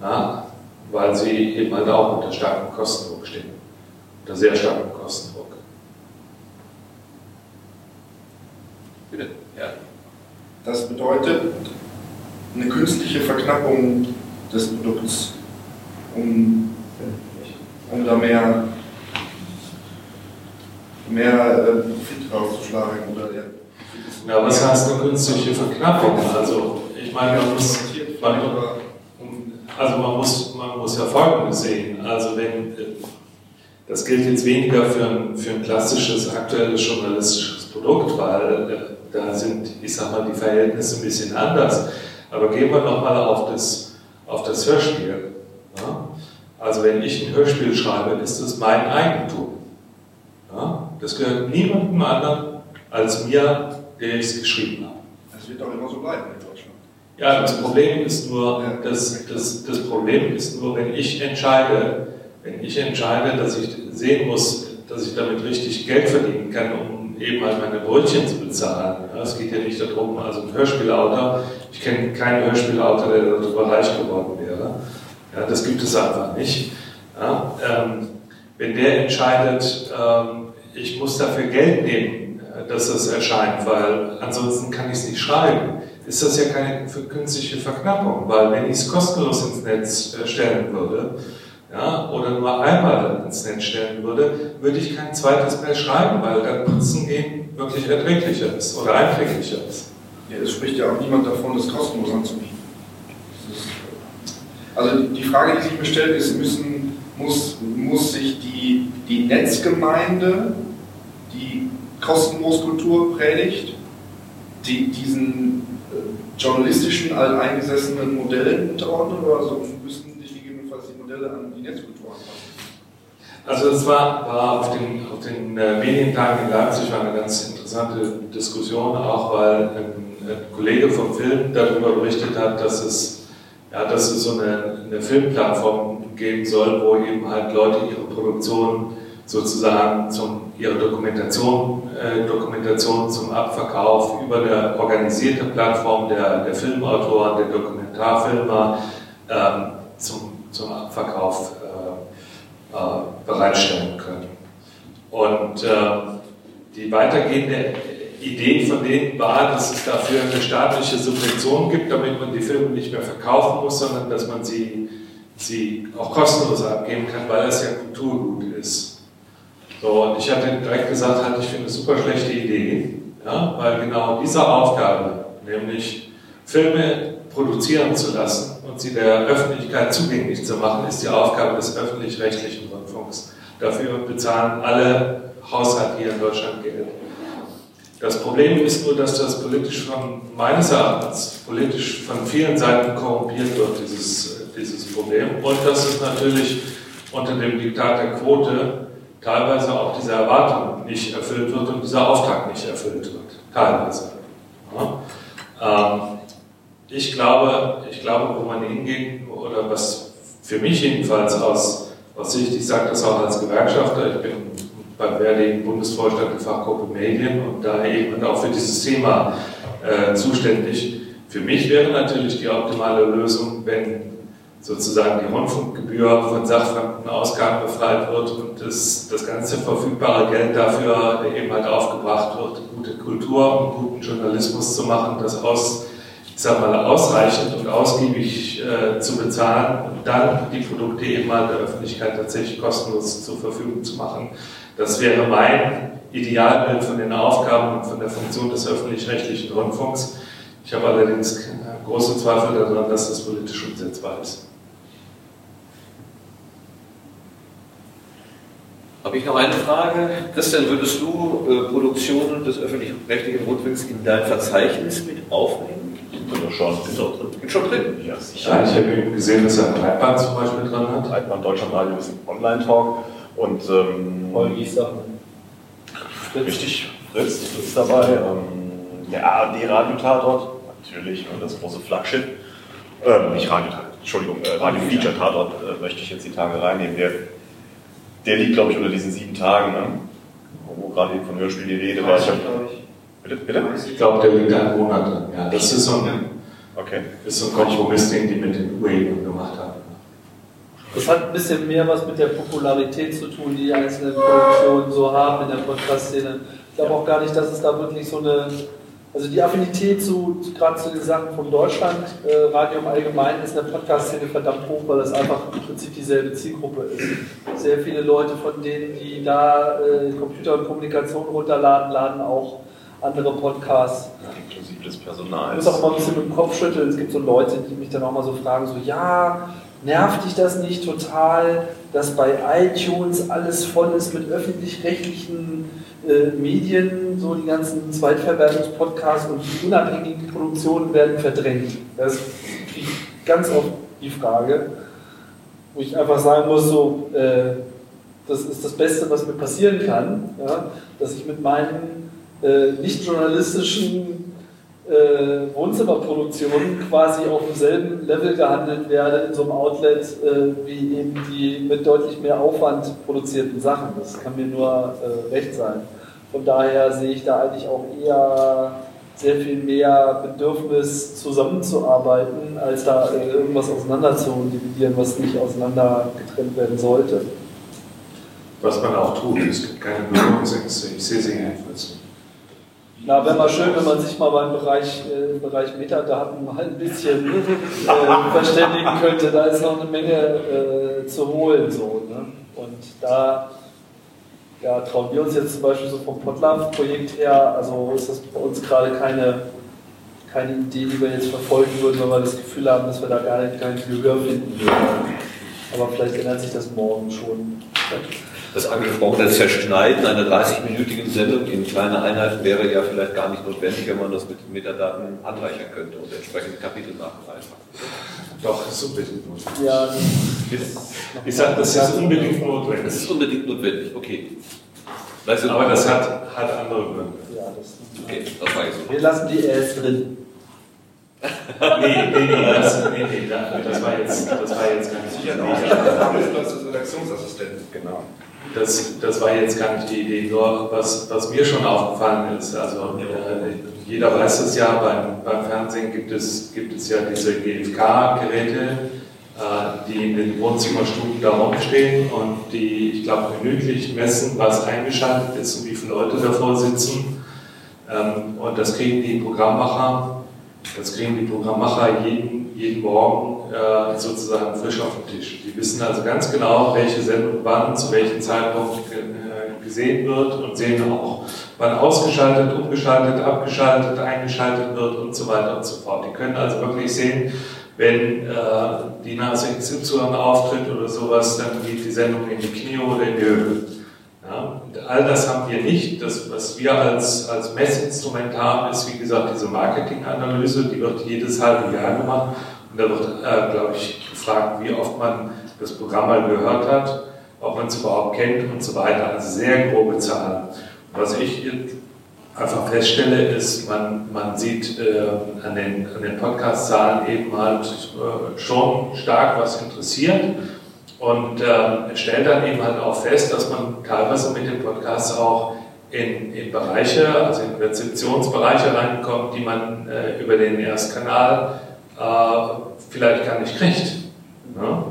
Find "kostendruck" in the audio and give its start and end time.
2.74-3.26, 4.92-5.56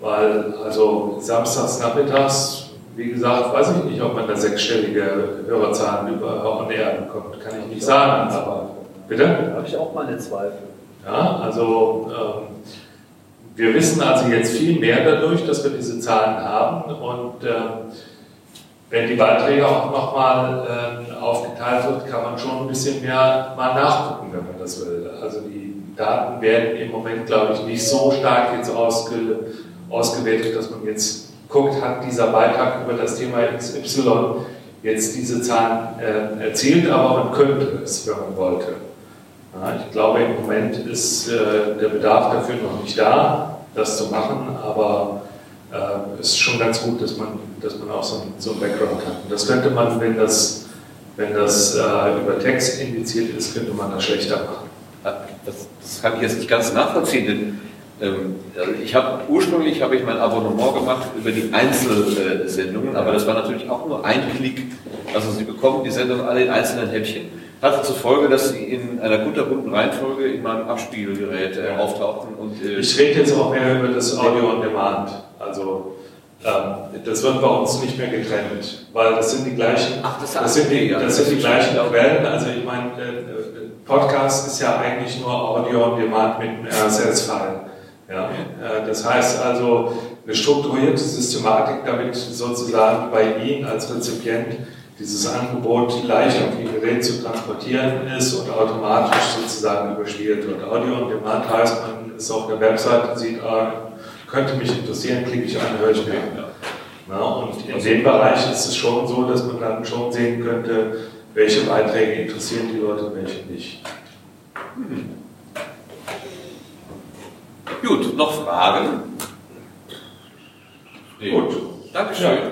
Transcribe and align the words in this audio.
Weil 0.00 0.54
also 0.64 1.18
samstags 1.20 1.78
nachmittags, 1.78 2.70
wie 2.96 3.10
gesagt, 3.10 3.54
weiß 3.54 3.72
ich 3.76 3.84
nicht, 3.84 4.02
ob 4.02 4.14
man 4.14 4.26
da 4.26 4.34
sechsstellige 4.34 5.44
Hörerzahlen 5.46 6.14
über 6.14 6.60
On 6.60 6.70
Air 6.70 7.02
bekommt, 7.02 7.40
kann 7.40 7.60
ich 7.60 7.74
nicht 7.74 7.82
sagen, 7.84 8.30
aber 8.32 8.70
bitte? 9.06 9.24
Da 9.24 9.56
habe 9.56 9.66
ich 9.66 9.76
auch 9.76 9.94
meine 9.94 10.18
Zweifel. 10.18 10.68
Ja, 11.06 11.40
also 11.42 12.10
ähm, 12.10 12.56
wir 13.54 13.74
wissen 13.74 14.02
also 14.02 14.28
jetzt 14.28 14.56
viel 14.56 14.78
mehr 14.78 15.04
dadurch, 15.04 15.46
dass 15.46 15.62
wir 15.62 15.70
diese 15.70 16.00
Zahlen 16.00 16.36
haben 16.36 16.92
und 16.94 17.44
ähm, 17.44 17.92
wenn 18.90 19.08
die 19.08 19.14
Beiträge 19.14 19.66
auch 19.66 19.90
nochmal 19.90 20.66
ähm, 20.68 21.16
aufgeteilt 21.16 21.84
wird, 21.84 22.06
kann 22.08 22.24
man 22.24 22.38
schon 22.38 22.62
ein 22.62 22.66
bisschen 22.66 23.00
mehr 23.00 23.54
mal 23.56 23.74
nachgucken, 23.74 24.32
wenn 24.32 24.44
man 24.44 24.58
das 24.58 24.84
will. 24.84 25.10
Also 25.22 25.40
die 25.40 25.61
Daten 25.96 26.40
werden 26.40 26.76
im 26.76 26.90
Moment, 26.90 27.26
glaube 27.26 27.54
ich, 27.54 27.62
nicht 27.64 27.86
so 27.86 28.10
stark 28.12 28.56
jetzt 28.56 28.74
ausge, 28.74 29.16
ausgewertet, 29.90 30.56
dass 30.56 30.70
man 30.70 30.84
jetzt 30.84 31.32
guckt, 31.48 31.80
hat 31.82 32.04
dieser 32.04 32.28
Beitrag 32.28 32.84
über 32.84 32.94
das 32.94 33.16
Thema 33.16 33.38
XY 33.56 34.46
jetzt 34.82 35.16
diese 35.16 35.42
Zahlen 35.42 36.00
äh, 36.00 36.48
erzielt, 36.48 36.90
aber 36.90 37.24
man 37.24 37.32
könnte 37.32 37.80
es, 37.84 38.06
wenn 38.06 38.14
man 38.14 38.36
wollte. 38.36 38.74
Ja, 39.54 39.76
ich 39.76 39.92
glaube, 39.92 40.20
im 40.20 40.40
Moment 40.40 40.78
ist 40.86 41.28
äh, 41.28 41.78
der 41.80 41.88
Bedarf 41.88 42.32
dafür 42.32 42.56
noch 42.56 42.82
nicht 42.82 42.98
da, 42.98 43.58
das 43.74 43.98
zu 43.98 44.06
machen, 44.06 44.56
aber 44.62 45.22
äh, 45.70 46.20
es 46.20 46.28
ist 46.28 46.38
schon 46.38 46.58
ganz 46.58 46.82
gut, 46.82 47.02
dass 47.02 47.16
man, 47.18 47.38
dass 47.60 47.78
man 47.78 47.90
auch 47.90 48.02
so 48.02 48.22
ein, 48.22 48.34
so 48.38 48.54
Background 48.54 49.06
hat. 49.06 49.22
Und 49.24 49.30
das 49.30 49.46
könnte 49.46 49.70
man, 49.70 50.00
wenn 50.00 50.16
das, 50.16 50.66
wenn 51.16 51.34
das 51.34 51.76
äh, 51.76 51.80
über 52.20 52.38
Text 52.40 52.80
indiziert 52.80 53.36
ist, 53.36 53.54
könnte 53.54 53.72
man 53.72 53.90
das 53.90 54.04
schlechter 54.04 54.36
machen. 54.36 55.31
Das, 55.44 55.54
das 55.80 56.02
kann 56.02 56.14
ich 56.16 56.22
jetzt 56.22 56.38
nicht 56.38 56.48
ganz 56.48 56.72
nachvollziehen, 56.72 57.26
denn 57.26 57.60
ähm, 58.00 58.36
also 58.58 58.72
ich 58.82 58.94
habe 58.94 59.20
ursprünglich 59.28 59.82
habe 59.82 59.96
ich 59.96 60.04
mein 60.04 60.18
Abonnement 60.18 60.74
gemacht 60.74 61.08
über 61.18 61.30
die 61.32 61.50
Einzelsendungen, 61.52 62.94
aber 62.96 63.12
das 63.12 63.26
war 63.26 63.34
natürlich 63.34 63.68
auch 63.68 63.86
nur 63.86 64.04
ein 64.04 64.20
Klick. 64.36 64.62
Also 65.14 65.30
Sie 65.32 65.44
bekommen 65.44 65.84
die 65.84 65.90
Sendung 65.90 66.20
alle 66.22 66.44
in 66.44 66.50
einzelnen 66.50 66.88
Häppchen. 66.90 67.22
Hatte 67.60 67.82
zur 67.82 67.94
Folge, 67.94 68.28
dass 68.28 68.48
sie 68.50 68.58
in 68.64 68.98
einer 69.00 69.18
kunterbunden 69.18 69.72
Reihenfolge 69.72 70.24
in 70.32 70.42
meinem 70.42 70.68
Abspielgerät 70.68 71.56
äh, 71.56 71.80
auftauchten. 71.80 72.34
Und, 72.34 72.60
äh, 72.60 72.78
Ich 72.80 72.98
rede 72.98 73.20
jetzt 73.20 73.32
auch 73.36 73.50
mehr 73.50 73.78
über 73.78 73.86
das 73.88 74.18
Audio 74.18 74.50
on 74.50 74.62
Demand. 74.62 75.10
Also 75.38 75.94
ähm, 76.44 77.00
das 77.04 77.22
wird 77.22 77.40
bei 77.40 77.46
uns 77.46 77.80
nicht 77.80 77.96
mehr 77.98 78.08
getrennt, 78.08 78.86
weil 78.92 79.14
das 79.14 79.30
sind 79.30 79.44
die 79.46 79.54
gleichen, 79.54 80.00
Ach, 80.02 80.20
das- 80.20 80.32
das 80.34 80.54
sind 80.54 80.72
die, 80.72 80.88
ja, 80.88 80.98
das 80.98 81.16
sind 81.18 81.30
die 81.30 81.34
das 81.36 81.44
gleichen 81.44 81.76
verstehe 81.76 82.00
ich. 82.00 82.06
Quellen. 82.08 82.26
Also 82.26 82.46
ich 82.48 82.64
meine, 82.64 82.86
äh, 83.00 83.61
Podcast 83.84 84.46
ist 84.46 84.60
ja 84.60 84.78
eigentlich 84.78 85.20
nur 85.20 85.32
Audio 85.32 85.84
on 85.84 86.00
Demand 86.00 86.38
mit 86.38 86.48
einem 86.48 86.66
RSS-File. 86.66 87.60
Ja, 88.08 88.28
äh, 88.28 88.86
das 88.86 89.08
heißt 89.08 89.42
also 89.42 89.92
eine 90.24 90.34
strukturierte 90.34 90.98
Systematik, 90.98 91.84
damit 91.84 92.14
sozusagen 92.14 93.10
bei 93.10 93.36
Ihnen 93.38 93.64
als 93.64 93.92
Rezipient 93.92 94.58
dieses 94.98 95.26
Angebot 95.26 96.04
leicht 96.04 96.36
auf 96.36 96.60
Ihr 96.62 96.80
Gerät 96.80 97.04
zu 97.04 97.22
transportieren 97.22 98.06
ist 98.16 98.34
und 98.34 98.50
automatisch 98.50 99.22
sozusagen 99.40 99.96
überspielt 99.96 100.46
wird. 100.46 100.62
Audio 100.62 100.94
on 100.94 101.08
Demand 101.08 101.48
heißt, 101.48 101.82
man 101.82 102.16
ist 102.16 102.30
auf 102.30 102.46
der 102.46 102.60
Webseite, 102.60 103.18
sieht, 103.18 103.42
ah, 103.42 103.92
könnte 104.30 104.54
mich 104.54 104.70
interessieren, 104.70 105.24
klicke 105.24 105.44
ich 105.44 105.58
an, 105.58 105.78
höre 105.80 105.90
ich 105.90 106.06
mir. 106.06 106.14
Na, 107.08 107.20
und 107.20 107.68
in 107.68 107.82
dem 107.82 108.04
Bereich 108.04 108.50
ist 108.50 108.66
es 108.66 108.76
schon 108.76 109.06
so, 109.08 109.24
dass 109.24 109.44
man 109.44 109.60
dann 109.60 109.84
schon 109.84 110.12
sehen 110.12 110.42
könnte, 110.42 110.96
welche 111.34 111.62
Beiträge 111.62 112.22
interessieren 112.22 112.68
die 112.72 112.78
Leute, 112.78 113.12
welche 113.14 113.46
nicht. 113.46 113.82
Gut, 117.82 118.16
noch 118.16 118.44
Fragen? 118.44 119.02
Gut. 121.18 121.56
Dankeschön. 121.92 122.26
Ja, 122.26 122.42